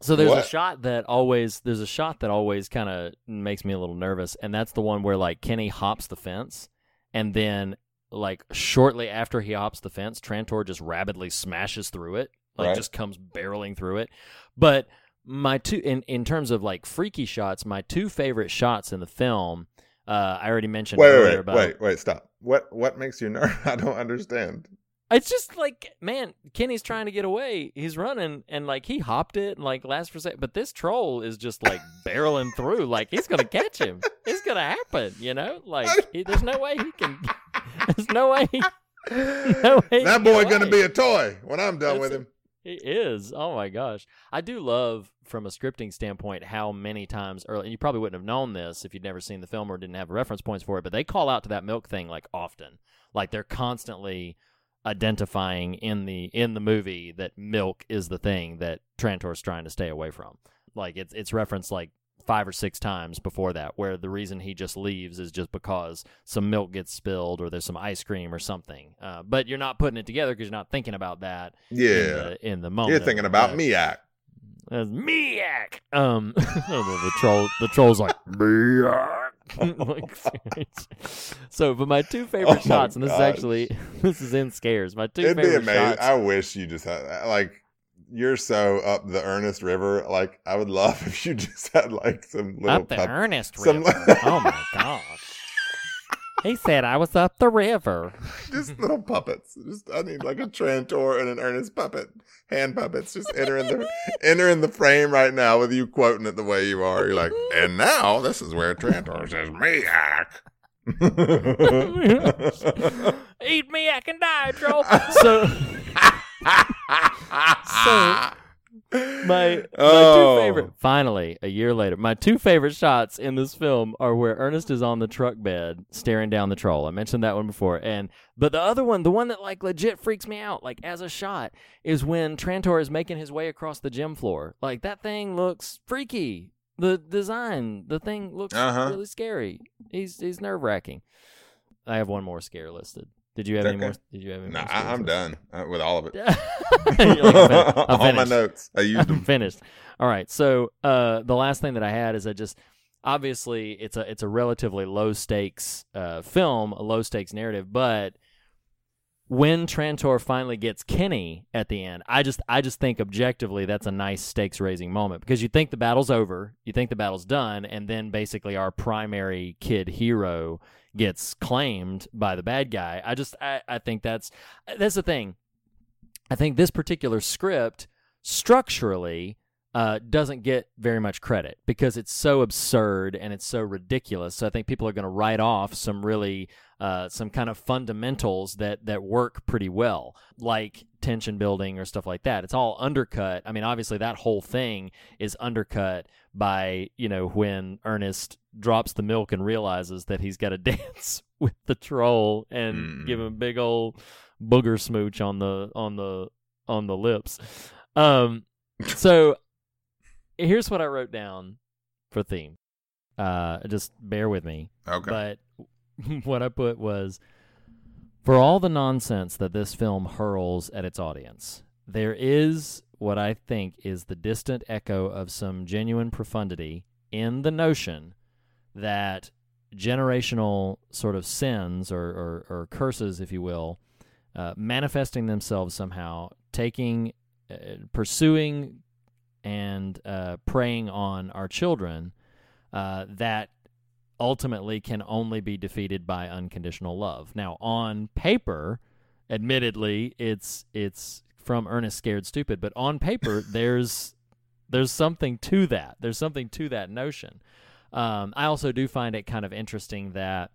[0.00, 0.44] so there's What?
[0.44, 3.94] a shot that always there's a shot that always kind of makes me a little
[3.94, 6.68] nervous, and that's the one where like Kenny hops the fence,
[7.12, 7.76] and then
[8.10, 12.76] like shortly after he hops the fence, Trantor just rapidly smashes through it, like Right.
[12.76, 14.10] just comes barreling through it.
[14.56, 14.86] But
[15.24, 19.06] my two in in terms of like freaky shots, my two favorite shots in the
[19.06, 19.66] film.
[20.06, 22.30] Uh, I already mentioned Wait, earlier wait, about wait, wait, stop.
[22.40, 23.54] What what makes you nervous?
[23.66, 24.66] I don't understand.
[25.10, 27.72] It's just like, man, Kenny's trying to get away.
[27.74, 30.40] He's running, and like he hopped it, and like last for a second.
[30.40, 34.00] But this troll is just like barreling through, like he's gonna catch him.
[34.26, 35.62] It's gonna happen, you know.
[35.64, 37.18] Like he, there's no way he can.
[37.96, 38.48] There's no way.
[38.52, 38.60] He,
[39.10, 40.70] no way that boy gonna away.
[40.70, 42.26] be a toy when I'm done That's with him.
[42.62, 43.32] He is.
[43.34, 44.06] Oh my gosh.
[44.30, 48.20] I do love from a scripting standpoint how many times early and you probably wouldn't
[48.20, 50.76] have known this if you'd never seen the film or didn't have reference points for
[50.76, 52.78] it, but they call out to that milk thing like often.
[53.14, 54.36] Like they're constantly
[54.88, 59.70] identifying in the in the movie that milk is the thing that Trantor's trying to
[59.70, 60.38] stay away from.
[60.74, 61.90] Like it's it's referenced like
[62.26, 66.04] five or six times before that where the reason he just leaves is just because
[66.24, 69.78] some milk gets spilled or there's some ice cream or something uh, but you're not
[69.78, 71.88] putting it together because you're not thinking about that Yeah.
[71.88, 73.96] in the, in the moment You're thinking about Uh, Miak.
[74.70, 75.80] as Miak.
[75.94, 79.17] Um, the, the troll, the troll's like Miak.
[79.78, 80.14] Like,
[81.50, 83.70] so, but my two favorite Oh shots, and this is actually
[84.02, 84.94] this is in scares.
[84.96, 85.82] My 2 It'd be favorite amazing.
[85.96, 86.00] shots.
[86.00, 87.52] I wish you just had like
[88.10, 90.04] you're so up the Ernest River.
[90.08, 93.56] Like I would love if you just had like some little up the pup- Ernest
[93.58, 94.18] some- River.
[94.24, 95.27] oh my gosh.
[96.42, 98.12] He said I was up the river.
[98.50, 99.54] just little puppets.
[99.54, 102.08] Just I need like a Trantor and an Ernest puppet,
[102.48, 103.14] hand puppets.
[103.14, 103.88] Just enter in the
[104.22, 107.06] enter in the frame right now with you quoting it the way you are.
[107.06, 110.26] You're like, and now this is where Trantor says Miak.
[113.46, 114.84] Eat me, I can die, troll.
[114.84, 115.46] So,
[117.84, 118.30] so
[118.92, 120.36] my my Oh.
[120.36, 124.34] two favorite finally a year later my two favorite shots in this film are where
[124.36, 126.86] ernest is on the truck bed staring down the troll.
[126.86, 127.76] I mentioned that one before.
[127.82, 131.00] And but the other one the one that like legit freaks me out like as
[131.02, 131.52] a shot
[131.84, 134.54] is when trantor is making his way across the gym floor.
[134.62, 136.52] Like that thing looks freaky.
[136.78, 138.88] The design the thing looks Uh-huh.
[138.90, 139.60] really scary.
[139.90, 141.02] He's he's nerve-wracking.
[141.86, 143.08] I have one more scare listed
[143.38, 145.64] did you have any more did you have any Nah, more I, I'm done uh,
[145.70, 146.14] with all of it.
[146.16, 146.36] like,
[146.88, 148.68] I'm fin- I'm all my notes.
[148.76, 149.24] I used I'm them.
[149.24, 149.60] finished.
[150.00, 150.28] All right.
[150.28, 152.58] So uh, the last thing that I had is I just
[153.04, 158.14] obviously it's a it's a relatively low stakes uh, film, a low stakes narrative, but
[159.30, 163.86] when Trantor finally gets Kenny at the end, I just I just think objectively that's
[163.86, 167.24] a nice stakes raising moment because you think the battle's over, you think the battle's
[167.26, 170.60] done, and then basically our primary kid hero
[170.98, 173.00] gets claimed by the bad guy.
[173.04, 174.30] I just I, I think that's
[174.76, 175.36] that's the thing.
[176.30, 177.88] I think this particular script
[178.22, 179.38] structurally
[179.74, 184.34] uh, doesn't get very much credit because it's so absurd and it's so ridiculous.
[184.34, 186.48] So I think people are going to write off some really
[186.80, 192.06] uh, some kind of fundamentals that that work pretty well, like tension building or stuff
[192.06, 192.44] like that.
[192.44, 193.42] It's all undercut.
[193.46, 199.02] I mean, obviously that whole thing is undercut by you know when Ernest drops the
[199.02, 203.06] milk and realizes that he's got to dance with the troll and Mm.
[203.06, 204.00] give him a big old
[204.42, 206.28] booger smooch on the on the
[206.68, 207.38] on the lips.
[207.96, 208.44] Um,
[208.86, 209.36] so
[210.36, 211.56] here's what I wrote down
[212.12, 212.56] for theme.
[213.16, 214.70] Uh, just bear with me.
[214.86, 215.10] Okay.
[215.10, 215.38] But
[216.24, 217.20] what I put was
[218.24, 223.34] for all the nonsense that this film hurls at its audience, there is what I
[223.34, 228.14] think is the distant echo of some genuine profundity in the notion
[228.74, 229.30] that
[229.74, 233.78] generational sort of sins or, or, or curses, if you will,
[234.34, 237.12] uh, manifesting themselves somehow, taking,
[237.50, 237.56] uh,
[237.92, 238.80] pursuing,
[239.44, 242.12] and uh, preying on our children,
[242.72, 243.50] uh, that
[244.20, 247.32] ultimately can only be defeated by unconditional love.
[247.34, 248.80] Now, on paper,
[249.30, 254.14] admittedly, it's it's from Ernest Scared Stupid, but on paper, there's
[254.68, 255.96] there's something to that.
[256.00, 257.40] There's something to that notion.
[257.92, 260.50] Um, I also do find it kind of interesting that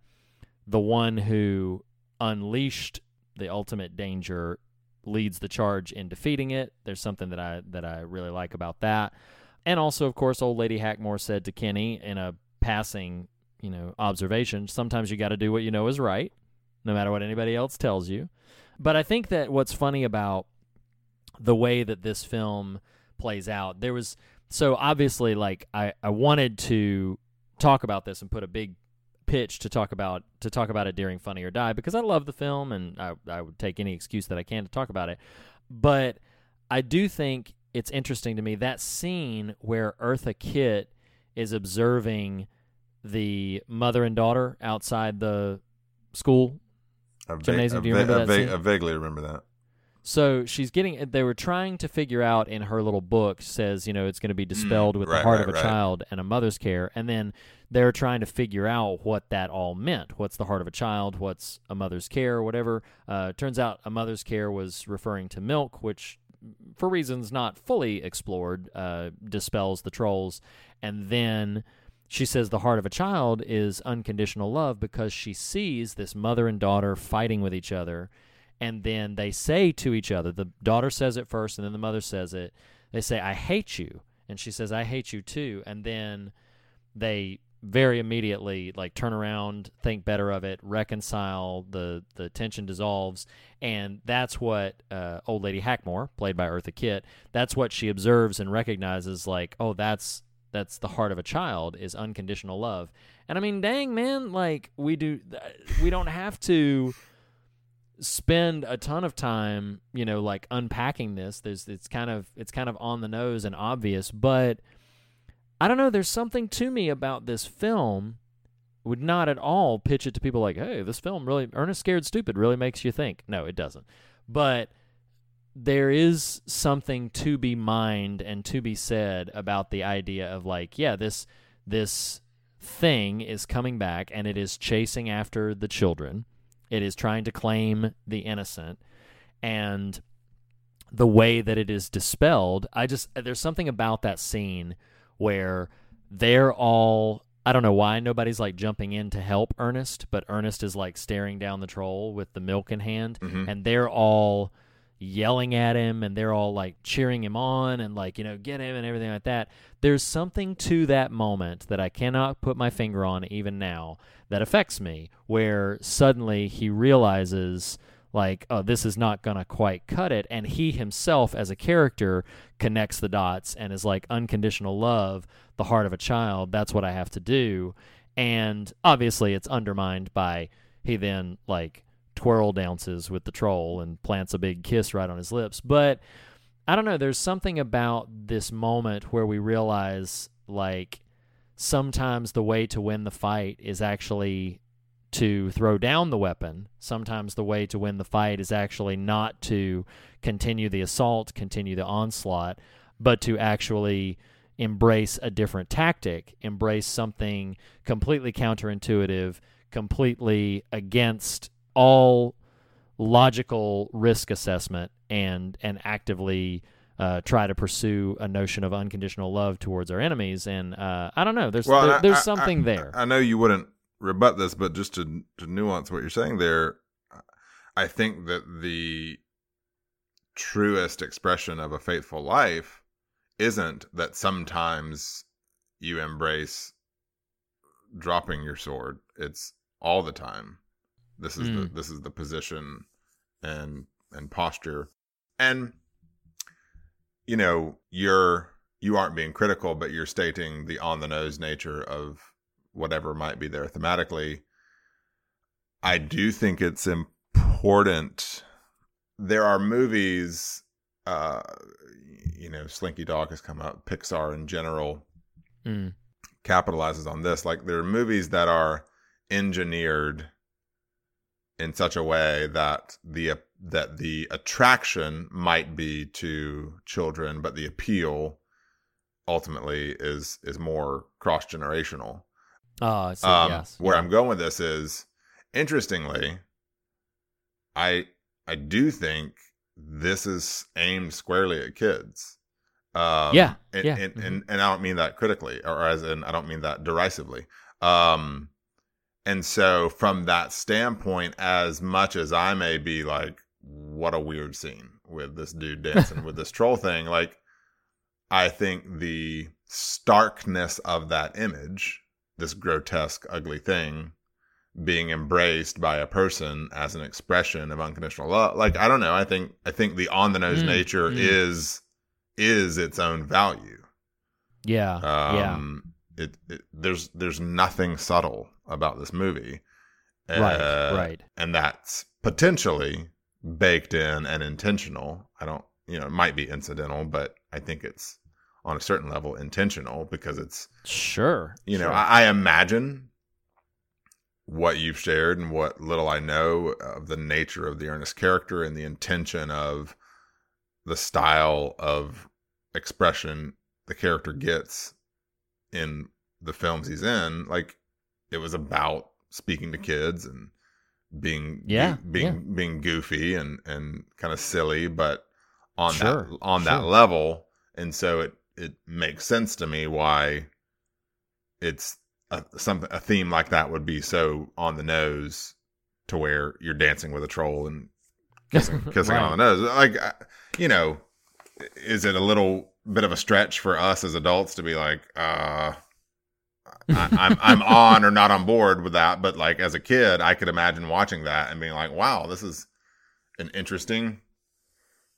[0.67, 1.83] the one who
[2.21, 3.01] unleashed
[3.37, 4.59] the ultimate danger
[5.05, 6.73] leads the charge in defeating it.
[6.83, 9.13] There's something that I that I really like about that.
[9.65, 13.27] And also, of course, old lady Hackmore said to Kenny in a passing,
[13.63, 16.33] you know, observation, sometimes you got to do what you know is right,
[16.83, 18.27] no matter what anybody else tells you.
[18.77, 20.47] But I think that what's funny about
[21.39, 22.81] the way that this film
[23.17, 24.17] plays out, there was
[24.49, 27.17] so obviously, like I, I wanted to
[27.57, 28.75] talk about this and put a big
[29.25, 32.25] pitch to talk about to talk about it during Funny or Die because I love
[32.25, 35.07] the film and I, I would take any excuse that I can to talk about
[35.07, 35.17] it.
[35.71, 36.17] But
[36.69, 40.91] I do think it's interesting to me that scene where Eartha Kitt
[41.35, 42.47] is observing
[43.03, 45.59] the mother and daughter outside the
[46.13, 46.59] school
[47.27, 48.53] I Gymnasium, do you remember I that?
[48.53, 49.43] I vaguely remember that.
[50.05, 51.09] So she's getting.
[51.11, 54.29] They were trying to figure out in her little book says you know it's going
[54.29, 55.63] to be dispelled with the Mm, heart right, of a right.
[55.63, 57.31] child and a mother's care, and then
[57.71, 60.19] they're trying to figure out what that all meant.
[60.19, 61.19] What's the heart of a child?
[61.19, 62.43] What's a mother's care?
[62.43, 62.83] Whatever.
[63.07, 66.19] Uh, turns out a mother's care was referring to milk, which,
[66.75, 70.41] for reasons not fully explored, uh, dispels the trolls,
[70.81, 71.63] and then.
[72.13, 76.47] She says the heart of a child is unconditional love because she sees this mother
[76.47, 78.11] and daughter fighting with each other
[78.61, 81.79] and then they say to each other the daughter says it first and then the
[81.79, 82.53] mother says it
[82.91, 86.31] they say i hate you and she says i hate you too and then
[86.95, 93.25] they very immediately like turn around think better of it reconcile the the tension dissolves
[93.59, 98.39] and that's what uh, old lady hackmore played by eartha kitt that's what she observes
[98.39, 100.21] and recognizes like oh that's
[100.53, 102.89] that's the heart of a child is unconditional love
[103.27, 105.19] and i mean dang man like we do
[105.81, 106.93] we don't have to
[107.99, 111.39] spend a ton of time, you know, like unpacking this.
[111.39, 114.59] There's it's kind of it's kind of on the nose and obvious, but
[115.59, 118.17] I don't know, there's something to me about this film
[118.83, 122.05] would not at all pitch it to people like, "Hey, this film really Ernest Scared
[122.05, 123.85] Stupid really makes you think." No, it doesn't.
[124.27, 124.69] But
[125.55, 130.77] there is something to be mined and to be said about the idea of like,
[130.79, 131.27] yeah, this
[131.65, 132.21] this
[132.59, 136.25] thing is coming back and it is chasing after the children.
[136.69, 138.79] It is trying to claim the innocent
[139.41, 140.01] and
[140.91, 142.67] the way that it is dispelled.
[142.73, 144.75] I just there's something about that scene
[145.17, 145.69] where
[146.09, 150.63] they're all I don't know why nobody's like jumping in to help Ernest, but Ernest
[150.63, 153.47] is like staring down the troll with the milk in hand Mhm.
[153.49, 154.51] and they're all
[155.03, 158.59] yelling at him and they're all like cheering him on and like you know get
[158.59, 159.49] him and everything like that.
[159.81, 163.97] There's something to that moment that i cannot put my finger on even now
[164.29, 167.77] that affects me where suddenly he realizes
[168.13, 171.55] like oh this is not going to quite cut it and he himself as a
[171.55, 172.23] character
[172.59, 175.27] connects the dots and is like unconditional love
[175.57, 177.75] the heart of a child that's what i have to do.
[178.15, 180.49] And obviously it's undermined by
[180.83, 181.83] he then like
[182.23, 185.59] twirl dances with the troll and plants a big kiss right on his lips.
[185.59, 185.99] But
[186.65, 191.01] I don't know, there's something about this moment where we realize like
[191.57, 194.61] sometimes the way to win the fight is actually
[195.11, 196.69] to throw down the weapon.
[196.79, 199.85] Sometimes the way to win the fight is actually not to
[200.21, 202.57] continue the assault, continue the onslaught,
[203.01, 204.17] but to actually
[204.57, 209.41] embrace a different tactic, embrace something completely counterintuitive,
[209.71, 212.35] completely against all
[212.97, 216.63] logical risk assessment and and actively
[216.99, 220.45] uh, try to pursue a notion of unconditional love towards our enemies.
[220.47, 221.49] And uh, I don't know.
[221.49, 222.91] There's Well, there- there's I- something I- there.
[222.93, 223.67] I know you wouldn't
[223.99, 226.77] rebut this, but just to to nuance what you're saying there,
[227.75, 229.17] I think that the
[230.35, 232.81] truest expression of a faithful life
[233.39, 235.25] isn't that sometimes
[235.79, 236.73] you embrace
[237.97, 238.99] dropping your sword.
[239.17, 240.57] It's all the time.
[241.19, 241.73] This is the Mm.
[241.75, 242.85] this is the position
[243.41, 244.89] and and posture.
[245.39, 245.73] And
[247.27, 248.49] you know, you're
[248.81, 252.21] you aren't being critical, but you're stating the on the nose nature of
[252.73, 254.41] whatever might be there thematically.
[255.81, 258.43] I do think it's important.
[259.19, 260.63] There are movies,
[261.05, 261.41] uh,
[262.37, 263.85] you know, Slinky Dog has come out.
[263.85, 265.05] Pixar in general
[265.65, 265.93] Mm.
[266.43, 267.45] capitalizes on this.
[267.45, 268.85] Like there are movies that are
[269.31, 270.29] engineered
[271.59, 277.65] in such a way that the that the attraction might be to children, but the
[277.65, 278.39] appeal
[279.27, 282.23] ultimately is is more cross generational.
[282.81, 283.27] Oh, I see.
[283.27, 283.79] Um, yes.
[283.79, 283.99] Where yeah.
[283.99, 285.05] I'm going with this is,
[285.53, 286.39] interestingly,
[287.75, 288.07] I
[288.47, 289.33] I do think
[289.77, 292.37] this is aimed squarely at kids.
[292.95, 294.25] Um, Yeah, and, yeah, and, mhm.
[294.25, 297.47] and and I don't mean that critically, or as in I don't mean that derisively.
[297.81, 298.49] Um,
[299.25, 304.55] and so from that standpoint, as much as I may be like, what a weird
[304.55, 307.37] scene with this dude dancing with this troll thing, like
[308.29, 312.01] I think the starkness of that image,
[312.37, 314.11] this grotesque, ugly thing,
[314.83, 319.13] being embraced by a person as an expression of unconditional love, like I don't know,
[319.13, 321.17] I think I think the on the nose Mm, nature mm.
[321.17, 321.81] is
[322.37, 323.81] is its own value.
[324.65, 324.99] Yeah.
[325.01, 325.53] yeah.
[325.53, 329.61] Um, it, it there's there's nothing subtle about this movie,
[330.29, 331.21] Right, Uh, right.
[331.37, 333.09] and that's potentially
[333.57, 335.29] baked in and intentional.
[335.41, 338.19] I don't, you know, it might be incidental, but I think it's
[338.65, 341.55] on a certain level intentional because it's Sure.
[341.65, 341.93] you know sure.
[341.93, 343.09] I, I imagine
[344.45, 348.63] what you've shared and what little i know of the nature of the ernest character
[348.63, 349.95] and the intention of
[350.85, 352.27] the style of
[352.75, 353.53] expression
[353.87, 354.93] the character gets
[355.71, 356.07] in
[356.41, 357.77] the films he's in like
[358.33, 360.49] it was about speaking to kids and
[361.19, 365.25] being Yeah, being being goofy and and kind of silly but
[365.77, 367.47] on Sure, that on that level.
[367.75, 370.47] And so it it makes sense to me why
[371.61, 371.97] it's
[372.31, 375.55] a, something a theme like that would be so on the nose
[376.07, 377.89] to where you're dancing with a troll and
[378.51, 379.21] kissing, kissing Right.
[379.21, 379.61] on the nose.
[379.61, 380.13] Like uh,
[380.57, 380.99] you know
[381.77, 385.01] is it a little bit of a stretch for us as adults to be like
[385.17, 385.73] uh
[386.89, 390.21] I, I'm I'm on or not on board with that, but like as a kid,
[390.21, 392.67] I could imagine watching that and being like, "Wow, this is
[393.39, 394.21] an interesting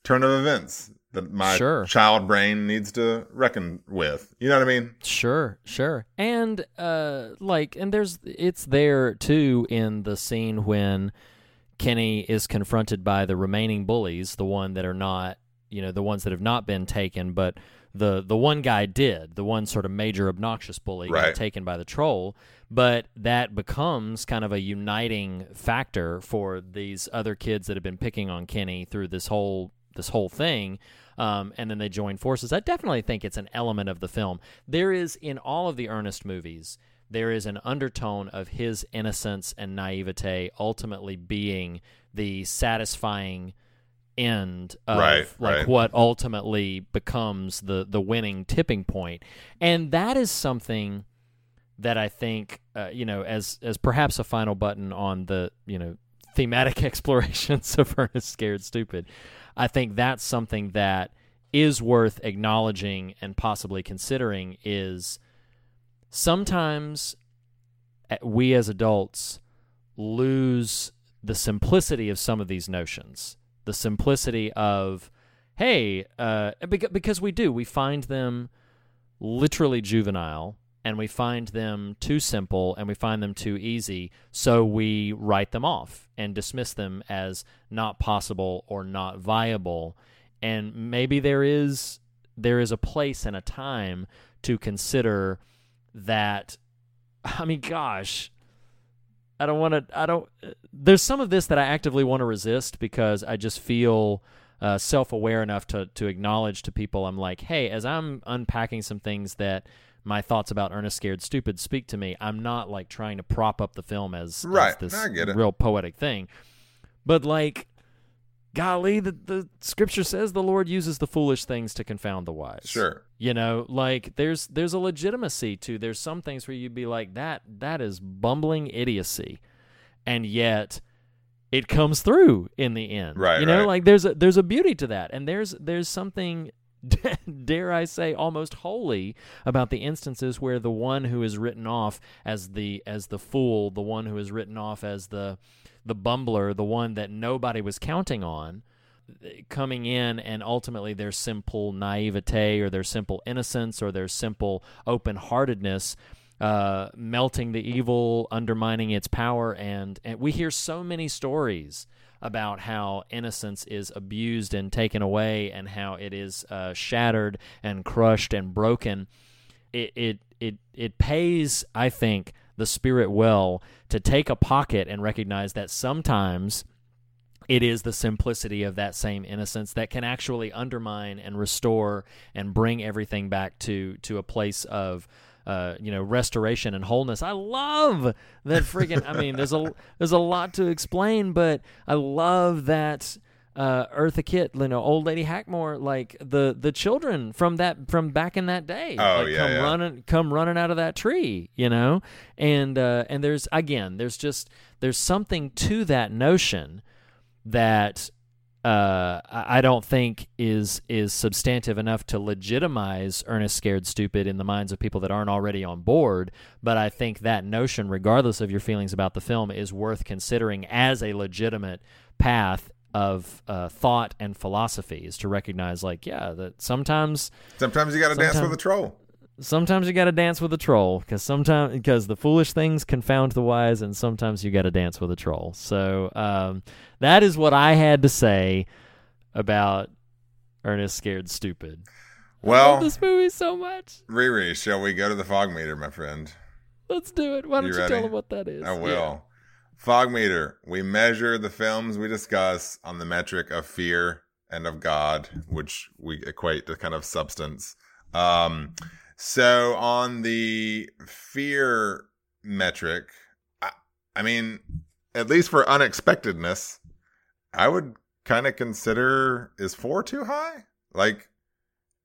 [0.04, 1.84] turn of events that my Sure.
[1.84, 4.94] child brain needs to reckon with." You know what I mean?
[5.02, 6.06] Sure, sure.
[6.16, 11.12] And uh like and there's it's there too in the scene when
[11.78, 15.36] Kenny is confronted by the remaining bullies, the one that are not,
[15.68, 17.58] you know, the ones that have not been taken, but
[17.98, 21.26] the the one guy did, the one sort of major obnoxious bully Right.
[21.26, 22.36] got taken by the troll,
[22.70, 27.98] but that becomes kind of a uniting factor for these other kids that have been
[27.98, 30.78] picking on Kenny through this whole this whole thing.
[31.18, 32.52] Um, and then they join forces.
[32.52, 34.38] I definitely think it's an element of the film.
[34.68, 36.76] There is in all of the Ernest movies,
[37.10, 41.80] there is an undertone of his innocence and naivete ultimately being
[42.12, 43.54] the satisfying
[44.18, 45.68] end of Right, like right.
[45.68, 49.22] what ultimately becomes the the winning tipping point
[49.60, 51.04] and that is something
[51.78, 55.78] that i think uh, you know as as perhaps a final button on the you
[55.78, 55.96] know
[56.34, 59.06] thematic explorations of ernest scared stupid
[59.56, 61.12] i think that's something that
[61.52, 65.18] is worth acknowledging and possibly considering is
[66.10, 67.16] sometimes
[68.10, 69.40] uh, we as adults
[69.96, 73.36] lose the simplicity of some of these notions
[73.66, 75.10] the simplicity of
[75.56, 78.48] hey uh, because we do we find them
[79.20, 80.56] literally juvenile
[80.86, 85.50] and we find them too simple and we find them too easy so we write
[85.50, 89.96] them off and dismiss them as not possible or not viable.
[90.40, 91.98] And maybe there is
[92.36, 94.06] there is a place and a time
[94.42, 95.40] to consider
[95.94, 96.56] that
[97.24, 98.30] i mean gosh
[99.38, 99.98] I don't want to.
[99.98, 100.28] I don't.
[100.72, 104.22] There's some of this that I actively want to resist because I just feel
[104.60, 107.06] uh, self-aware enough to to acknowledge to people.
[107.06, 109.66] I'm like, hey, as I'm unpacking some things that
[110.04, 112.16] my thoughts about Ernest Scared Stupid speak to me.
[112.20, 114.78] I'm not like trying to prop up the film as, as Right.
[114.78, 116.28] this I get real poetic thing,
[117.04, 117.66] but like,
[118.56, 122.62] golly, the the scripture says the Lord uses the foolish things to confound the wise.
[122.64, 123.02] Sure.
[123.18, 127.14] You know, like there's there's a legitimacy to there's some things where you'd be like
[127.14, 129.38] that that is bumbling idiocy,
[130.04, 130.80] and yet
[131.52, 133.16] it comes through in the end.
[133.18, 133.66] Right, You know, right.
[133.66, 136.50] like there's a there's a beauty to that, and there's there's something.
[137.44, 141.98] Dare I say, almost holy about the instances where the one who is written off
[142.24, 145.36] as the as the fool, the one who is written off as the
[145.86, 148.62] the bumbler, the one that nobody was counting on,
[149.48, 155.16] coming in and ultimately their simple naivete or their simple innocence or their simple open
[155.16, 155.96] heartedness
[156.40, 159.54] uh, melting the evil, undermining its power.
[159.54, 161.86] And, and we hear so many stories
[162.20, 167.84] about how innocence is abused and taken away and how it is uh, shattered and
[167.84, 169.06] crushed and broken.
[169.72, 175.02] It, it, it, it pays, I think, the spirit well to take a pocket and
[175.02, 176.64] recognize that sometimes
[177.48, 182.04] it is the simplicity of that same innocence that can actually undermine and restore
[182.34, 185.06] and bring everything back to to a place of
[185.46, 187.22] uh, you know restoration and wholeness.
[187.22, 188.14] I love
[188.44, 193.16] that friggin' I mean there's a there's a lot to explain, but I love that
[193.56, 198.10] uh, Eartha Kitt, you know, old lady Hackmore, like the the children from that from
[198.10, 199.62] back in that day, Oh, like, yeah, come yeah.
[199.62, 202.02] running come running out of that tree, you know,
[202.36, 204.50] and uh, and there's again there's just
[204.80, 206.82] there's something to that notion
[207.46, 208.10] that
[208.64, 214.36] uh, I I don't think is is substantive enough to legitimize Ernest Scared Stupid in
[214.38, 216.30] the minds of people that aren't already on board.
[216.62, 220.66] But I think that notion, regardless of your feelings about the film, is worth considering
[220.66, 221.80] as a legitimate
[222.18, 224.96] path of uh, thought and philosophy.
[225.06, 228.96] Is to recognize, like, yeah, that sometimes Sometimes you got to dance with a troll.
[229.38, 233.32] sometimes you got to dance with a troll because sometimes because the foolish things confound
[233.32, 235.52] the wise, and sometimes you got to dance with a troll.
[235.54, 236.62] So um,
[237.00, 238.66] that is what I had to say
[239.34, 239.90] about
[240.64, 241.82] Ernest Scared Stupid.
[242.42, 244.02] Well, this movie so much.
[244.08, 246.32] Riri, shall we go to the fog meter, my friend?
[246.88, 247.46] Let's do it.
[247.46, 248.62] Why don't You you, tell them what that is?
[248.64, 249.18] I Yeah.
[249.76, 250.58] Fog meter.
[250.66, 255.88] We measure the films we discuss on the metric of fear and of God, which
[255.98, 257.76] we equate to kind of substance.
[258.14, 258.74] Um,
[259.16, 262.06] so on the fear
[262.42, 263.08] metric,
[263.60, 263.70] I,
[264.14, 264.60] I mean,
[265.14, 266.80] at least for unexpectedness,
[267.52, 270.64] I would kind of consider is four too high?
[270.92, 271.28] Like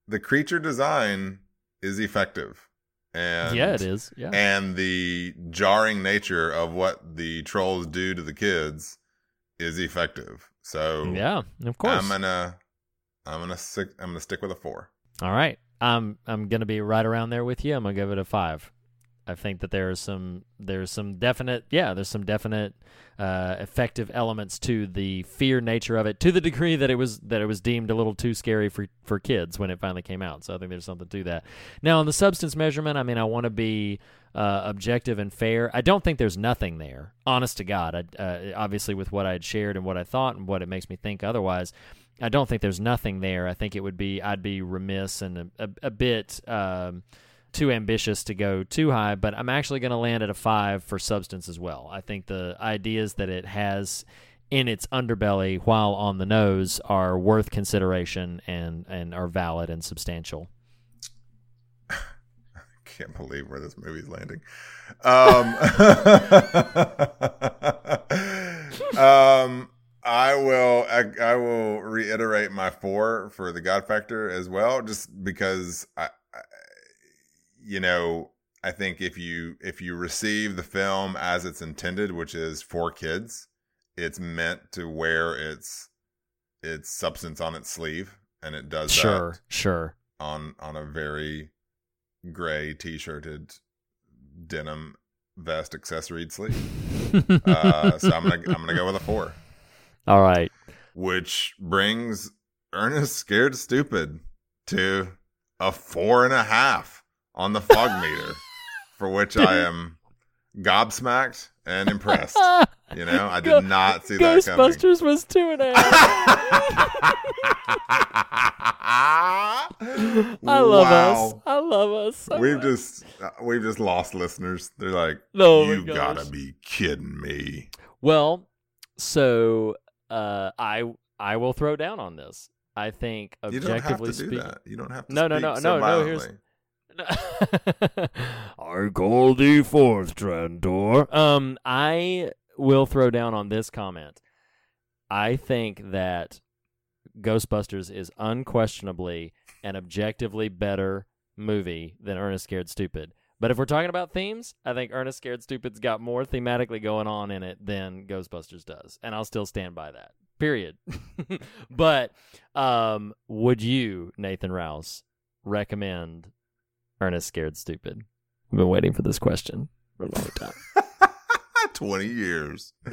[0.07, 1.39] the creature design
[1.81, 2.69] is effective.
[3.13, 4.13] And yeah, it is.
[4.15, 4.31] Yeah.
[4.33, 8.97] and the jarring nature of what the trolls do to the kids
[9.59, 10.49] is effective.
[10.61, 12.01] So yeah, of course.
[12.01, 12.57] I'm gonna
[13.25, 14.89] I'm gonna stick I'm gonna stick with a four.
[15.21, 15.59] All right.
[15.81, 17.75] I'm I'm gonna be right around there with you.
[17.75, 18.71] I'm gonna give it a five.
[19.31, 22.73] I think that there are some there's some definite yeah there's some definite
[23.17, 27.19] uh, effective elements to the fear nature of it to the degree that it was
[27.19, 30.21] that it was deemed a little too scary for for kids when it finally came
[30.21, 30.43] out.
[30.43, 31.43] So I think there's something to that.
[31.81, 33.99] Now on the substance measurement, I mean I want to be
[34.33, 35.69] uh, objective and fair.
[35.73, 37.13] I don't think there's nothing there.
[37.25, 40.35] Honest to God, I, uh, obviously with what I had shared and what I thought
[40.35, 41.73] and what it makes me think otherwise.
[42.21, 43.47] I don't think there's nothing there.
[43.47, 47.03] I think it would be I'd be remiss and a, a, a bit um,
[47.51, 50.83] too ambitious to go too high, but I'm actually going to land at a five
[50.83, 51.89] for substance as well.
[51.91, 54.05] I think the ideas that it has
[54.49, 59.83] in its underbelly while on the nose are worth consideration and, and are valid and
[59.83, 60.49] substantial.
[61.89, 61.95] I
[62.85, 64.41] can't believe where this movie's landing.
[65.03, 65.55] Um,
[68.97, 69.69] um,
[70.03, 70.85] I will.
[70.89, 76.05] I, I will reiterate my four for the God Factor as well, just because I,
[76.05, 76.09] I,
[77.63, 78.31] you know,
[78.63, 82.91] I think if you if you receive the film as it's intended, which is for
[82.91, 83.47] kids,
[83.97, 85.89] it's meant to wear its
[86.63, 89.95] its substance on its sleeve, and it does Sure, that sure.
[90.19, 91.49] on on a very
[92.31, 93.51] gray t-shirted
[94.47, 94.95] denim
[95.37, 96.55] vest accessoried sleeve.
[97.47, 99.33] uh, so I'm gonna I'm gonna go with a four,
[100.07, 100.51] All right.
[100.93, 102.31] which brings
[102.73, 104.19] Ernest Scared Stupid
[104.67, 105.09] to
[105.59, 107.00] a four and a half
[107.35, 108.33] on the fog meter,
[108.97, 109.97] for which I am
[110.57, 112.37] gobsmacked and impressed.
[112.95, 114.71] You know, I did not see that coming.
[114.71, 117.15] Ghostbusters was two and a half.
[119.81, 121.33] I love us.
[121.45, 122.15] I love us.
[122.17, 122.63] so We've much.
[122.63, 124.71] just uh, we've just lost listeners.
[124.77, 127.69] They're like, Oh you gotta be kidding me.
[128.01, 128.47] Well,
[128.97, 129.75] so
[130.09, 130.83] uh, I
[131.19, 132.49] I will throw down on this.
[132.75, 134.61] I think objectively You don't have to do that.
[134.65, 135.13] You don't have to.
[135.13, 136.27] No, no, no, so no, no, here's-.
[138.59, 141.13] I call thee forth, Trantor.
[141.13, 144.21] Um, I will throw down on this comment.
[145.09, 146.39] I think that
[147.19, 151.05] Ghostbusters is unquestionably an objectively better
[151.35, 153.13] movie than Ernest Scared Stupid.
[153.39, 157.07] But if we're talking about themes, I think Ernest Scared Stupid's got more thematically going
[157.07, 160.11] on in it than Ghostbusters does, and I'll still stand by that.
[160.39, 160.77] Period.
[161.69, 162.11] but
[162.53, 165.03] um, would you, Nathan Rouse,
[165.43, 166.31] recommend
[167.01, 168.03] Ernest Scared Stupid?
[168.51, 171.09] I've been waiting for this question for a long time.
[171.73, 172.73] Twenty years.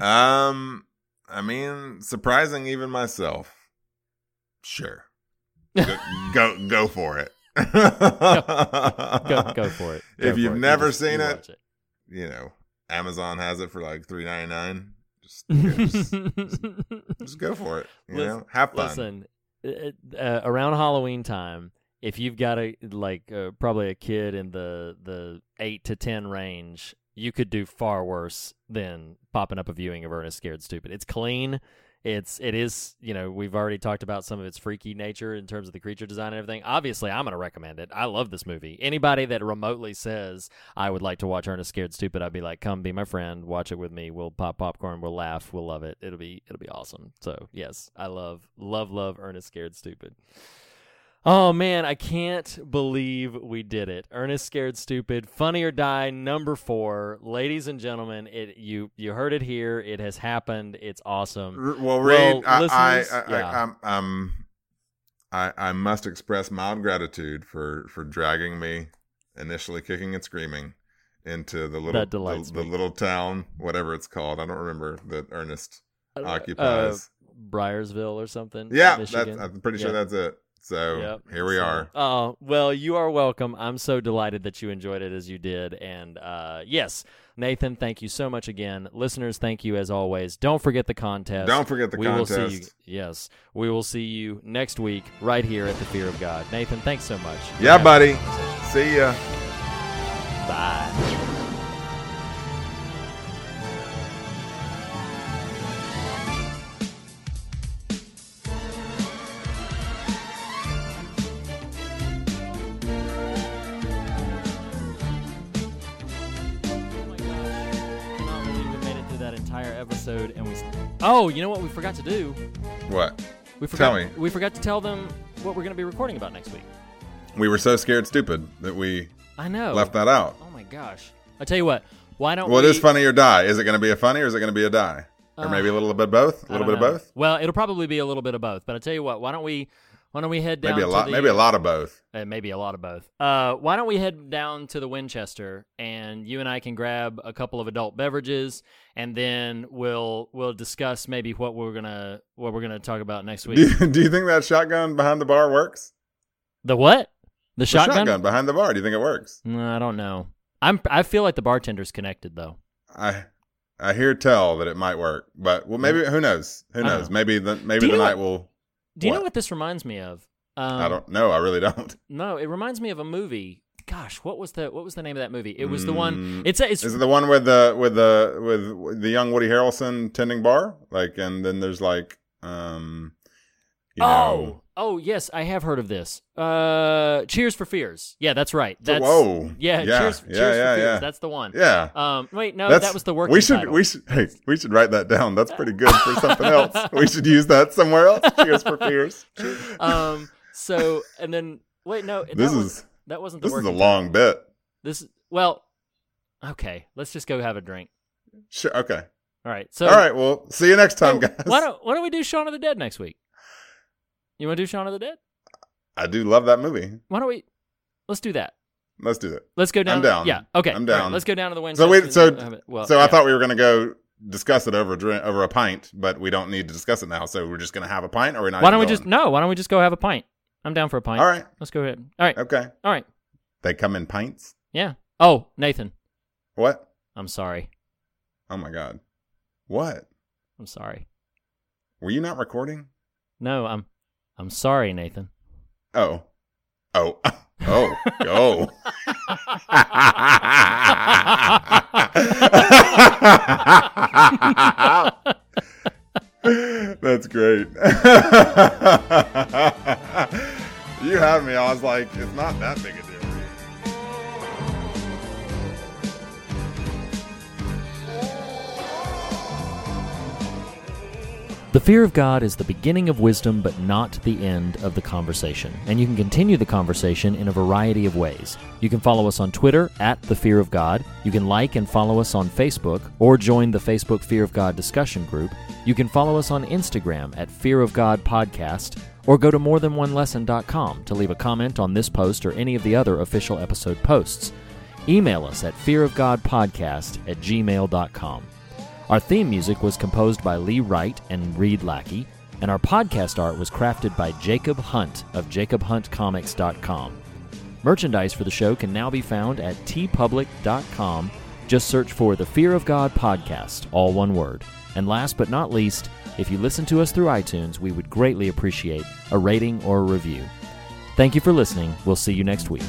[0.00, 0.84] Um,
[1.28, 3.54] I mean, surprising even myself.
[4.64, 5.04] Sure.
[5.76, 5.96] Go
[6.34, 7.32] go, go for it.
[7.56, 10.02] go, go for it.
[10.18, 10.54] Go if you've it.
[10.56, 11.58] You never just- seen you it, it.
[12.08, 12.52] you know,
[12.90, 14.92] Amazon has it for like three ninety nine.
[15.22, 16.14] Just, just,
[17.20, 17.86] just go for it.
[18.08, 18.86] You Listen- know, have fun.
[18.86, 19.24] Listen,
[19.64, 21.70] uh, uh, around Halloween time,
[22.02, 26.26] if you've got a like uh, probably a kid in the the eight to ten
[26.26, 30.90] range, you could do far worse than popping up a viewing of Ernest Scared Stupid.
[30.90, 31.60] It's clean.
[32.04, 35.46] It's it is you know we've already talked about some of its freaky nature in
[35.46, 36.64] terms of the creature design and everything.
[36.64, 37.90] Obviously, I'm going to recommend it.
[37.94, 38.76] I love this movie.
[38.82, 42.60] Anybody that remotely says I would like to watch Ernest Scared Stupid, I'd be like,
[42.60, 44.10] come be my friend, watch it with me.
[44.10, 45.96] We'll pop popcorn, we'll laugh, we'll love it.
[46.00, 47.12] It'll be it'll be awesome.
[47.20, 50.16] So yes, I love love love Ernest Scared Stupid.
[51.24, 54.08] Oh man, I can't believe we did it.
[54.10, 57.18] Ernest Scared Stupid, Funny or Die, number four.
[57.22, 59.78] Ladies and gentlemen, it you you heard it here.
[59.78, 60.78] It has happened.
[60.82, 61.76] It's awesome.
[61.80, 63.50] Well, Reed, I, I, I, yeah.
[63.50, 64.32] I, I'm, um,
[65.30, 68.88] I, I must express mild gratitude for for dragging me,
[69.38, 70.74] initially kicking and screaming,
[71.24, 74.40] into the little the, the little town, whatever it's called.
[74.40, 75.82] I don't remember that Ernest
[76.16, 77.10] Uh, occupies.
[77.48, 78.70] Bryersville or something.
[78.72, 79.92] yeah, that's, I'm pretty sure Yeah.
[80.04, 80.38] that's it.
[80.64, 81.20] So Yep.
[81.32, 81.90] here we are.
[81.92, 83.56] Oh, well, you are welcome.
[83.58, 85.74] I'm so delighted that you enjoyed it as you did.
[85.74, 87.02] And uh, yes,
[87.36, 88.88] Nathan, thank you so much again.
[88.92, 90.36] Listeners, thank you as always.
[90.36, 91.48] Don't forget the contest.
[91.48, 92.74] Don't forget the we Will see you, contest.
[92.84, 96.46] yes, we will see you next week right here at the Fear of God.
[96.52, 97.40] Nathan, thanks so much.
[97.60, 98.16] Yeah, buddy.
[98.70, 99.12] See ya.
[100.46, 101.18] Bye.
[121.02, 122.32] Oh, you know what we forgot to do?
[122.88, 123.20] What?
[123.60, 124.08] We forgot Tell me.
[124.16, 125.08] we forgot to tell them
[125.42, 126.62] what we're going to be recording about next week.
[127.36, 129.08] We were so scared stupid that we
[129.38, 129.72] I know.
[129.72, 130.36] left that out.
[130.42, 131.10] Oh my gosh.
[131.40, 131.84] I tell you what.
[132.18, 133.44] Why don't Well, it we is funny or die.
[133.44, 135.06] Is it going to be a funny or is it going to be a die?
[135.36, 136.48] Or Uh, maybe a little bit of both?
[136.48, 137.10] A little bit of both?
[137.14, 138.64] Well, it'll probably be a little bit of both.
[138.66, 139.20] But I tell you what.
[139.20, 139.68] Why don't we?
[140.12, 140.72] Why don't we head down?
[140.72, 142.02] Maybe a to lot the- maybe a lot of both.
[142.14, 143.08] Uh, maybe a lot of both.
[143.18, 147.18] Uh, why don't we head down to the Winchester and you and I can grab
[147.24, 148.62] a couple of adult beverages
[148.94, 153.46] and then we'll we'll discuss maybe what we're gonna what we're gonna talk about next
[153.46, 153.56] week.
[153.56, 155.92] Do you, do you think that shotgun behind the bar works?
[156.64, 157.10] the what?
[157.56, 158.22] The The shotgun?
[158.22, 158.72] behind the bar.
[158.72, 159.40] Do you think it works?
[159.44, 160.28] No, I don't know.
[160.60, 162.58] I'm I feel like the bartender's connected though.
[162.94, 163.24] I
[163.80, 166.64] I hear tell that it might work, but well, maybe who knows?
[166.74, 167.08] Who knows?
[167.08, 167.14] know.
[167.14, 168.50] Maybe the maybe the night will.
[168.98, 169.24] Do you know What?
[169.24, 170.26] what this reminds me of?
[170.56, 171.30] Um, I don't know.
[171.30, 171.96] I really don't.
[172.08, 173.62] No, it reminds me of a movie.
[173.86, 175.56] Gosh, what was the what was the name of that movie?
[175.58, 176.16] It was the one.
[176.16, 178.38] Mm, It's a, it's Is it the one with the with the
[178.78, 180.76] with the young Woody Harrelson tending bar?
[180.90, 183.12] Like, and then there's like, um,
[183.96, 186.22] you oh know, oh yes, I have heard of this.
[186.36, 188.16] Uh, Cheers for Fears.
[188.18, 188.76] Yeah, that's right.
[188.80, 189.50] That's whoa.
[189.58, 191.00] Yeah, Yeah, Cheers, yeah, Cheers yeah, for Fears.
[191.00, 191.52] That's the one.
[191.54, 191.88] yeah.
[191.94, 193.72] Um, wait, no, That's- that was the working We should title.
[193.74, 195.34] we should hey we should write that down.
[195.34, 196.76] That's pretty good for something else.
[196.92, 198.24] We should use that somewhere else.
[198.36, 199.26] Cheers for fears.
[199.80, 200.28] um.
[200.52, 203.66] So and then wait, no, that This was, is- that wasn't the This is a
[203.68, 204.32] working long title.
[204.32, 204.42] bit.
[204.84, 205.64] This well,
[206.44, 206.86] okay.
[206.96, 207.90] Let's just go have a drink.
[208.48, 208.74] Sure.
[208.76, 209.02] Okay.
[209.44, 209.66] All right.
[209.74, 210.14] So All right.
[210.14, 211.34] Well, see you next time, Oh, guys.
[211.46, 213.16] Why don't Why don't we do Shaun of the Dead next week?
[214.42, 215.18] You want to do Shaun of the Dead?
[215.96, 216.98] I do love that movie.
[217.06, 217.44] Why don't we?
[218.08, 218.54] Let's do that.
[219.00, 219.42] Let's do that.
[219.56, 219.98] Let's go down.
[219.98, 220.26] I'm down.
[220.26, 220.40] Yeah.
[220.52, 220.70] Okay.
[220.70, 221.12] I'm All right, down.
[221.12, 221.84] let's go down to the Winchester.
[221.84, 222.12] So wait.
[222.12, 223.94] So well, so I thought we were gonna go
[224.28, 227.08] discuss it over a drink, over a pint, but we don't need to discuss it
[227.08, 227.24] now.
[227.24, 228.64] So we're just gonna have a pint, or we're not.
[228.64, 229.30] Why don't we even just no?
[229.30, 230.24] Why don't we just go have a pint?
[230.64, 231.20] I'm down for a pint.
[231.20, 231.44] All right.
[231.60, 232.04] Let's go ahead.
[232.18, 232.36] All right.
[232.36, 232.66] Okay.
[232.82, 233.06] All right.
[233.62, 234.56] They come in pints.
[234.72, 234.94] Yeah.
[235.20, 235.92] Oh, Nathan.
[236.56, 236.92] What?
[237.14, 237.70] I'm sorry.
[238.50, 238.98] Oh my god.
[239.68, 240.08] What?
[240.58, 241.06] I'm sorry.
[242.00, 242.86] Were you not recording?
[243.38, 243.86] No, I'm.
[244.42, 245.28] I'm sorry, Nathan.
[245.94, 246.24] Oh.
[246.94, 247.20] Oh.
[247.64, 247.94] Oh.
[248.22, 248.68] Oh.
[257.00, 257.68] That's great.
[261.04, 261.54] you had me.
[261.54, 263.11] I was like, it's not that big a deal.
[271.72, 275.00] The fear of God is the beginning of wisdom, but not the end of the
[275.00, 275.72] conversation.
[275.86, 278.58] And you can continue the conversation in a variety of ways.
[278.80, 281.02] You can follow us on Twitter at The Fear of God.
[281.24, 284.76] You can like and follow us on Facebook or join the Facebook Fear of God
[284.76, 285.50] discussion group.
[285.86, 291.04] You can follow us on Instagram at Fear of God Podcast or go to morethanonelesson.com
[291.04, 294.52] to leave a comment on this post or any of the other official episode posts.
[295.08, 298.42] Email us at fearofgodpodcast at gmail.com.
[299.12, 302.26] Our theme music was composed by Lee Wright and Reed Lackey,
[302.62, 307.20] and our podcast art was crafted by Jacob Hunt of jacobhuntcomics.com.
[307.82, 311.30] Merchandise for the show can now be found at teepublic.com.
[311.68, 314.64] Just search for the Fear of God podcast, all one word.
[314.96, 316.08] And last but not least,
[316.38, 320.04] if you listen to us through iTunes, we would greatly appreciate a rating or a
[320.04, 320.42] review.
[321.16, 321.94] Thank you for listening.
[322.06, 322.82] We'll see you next week.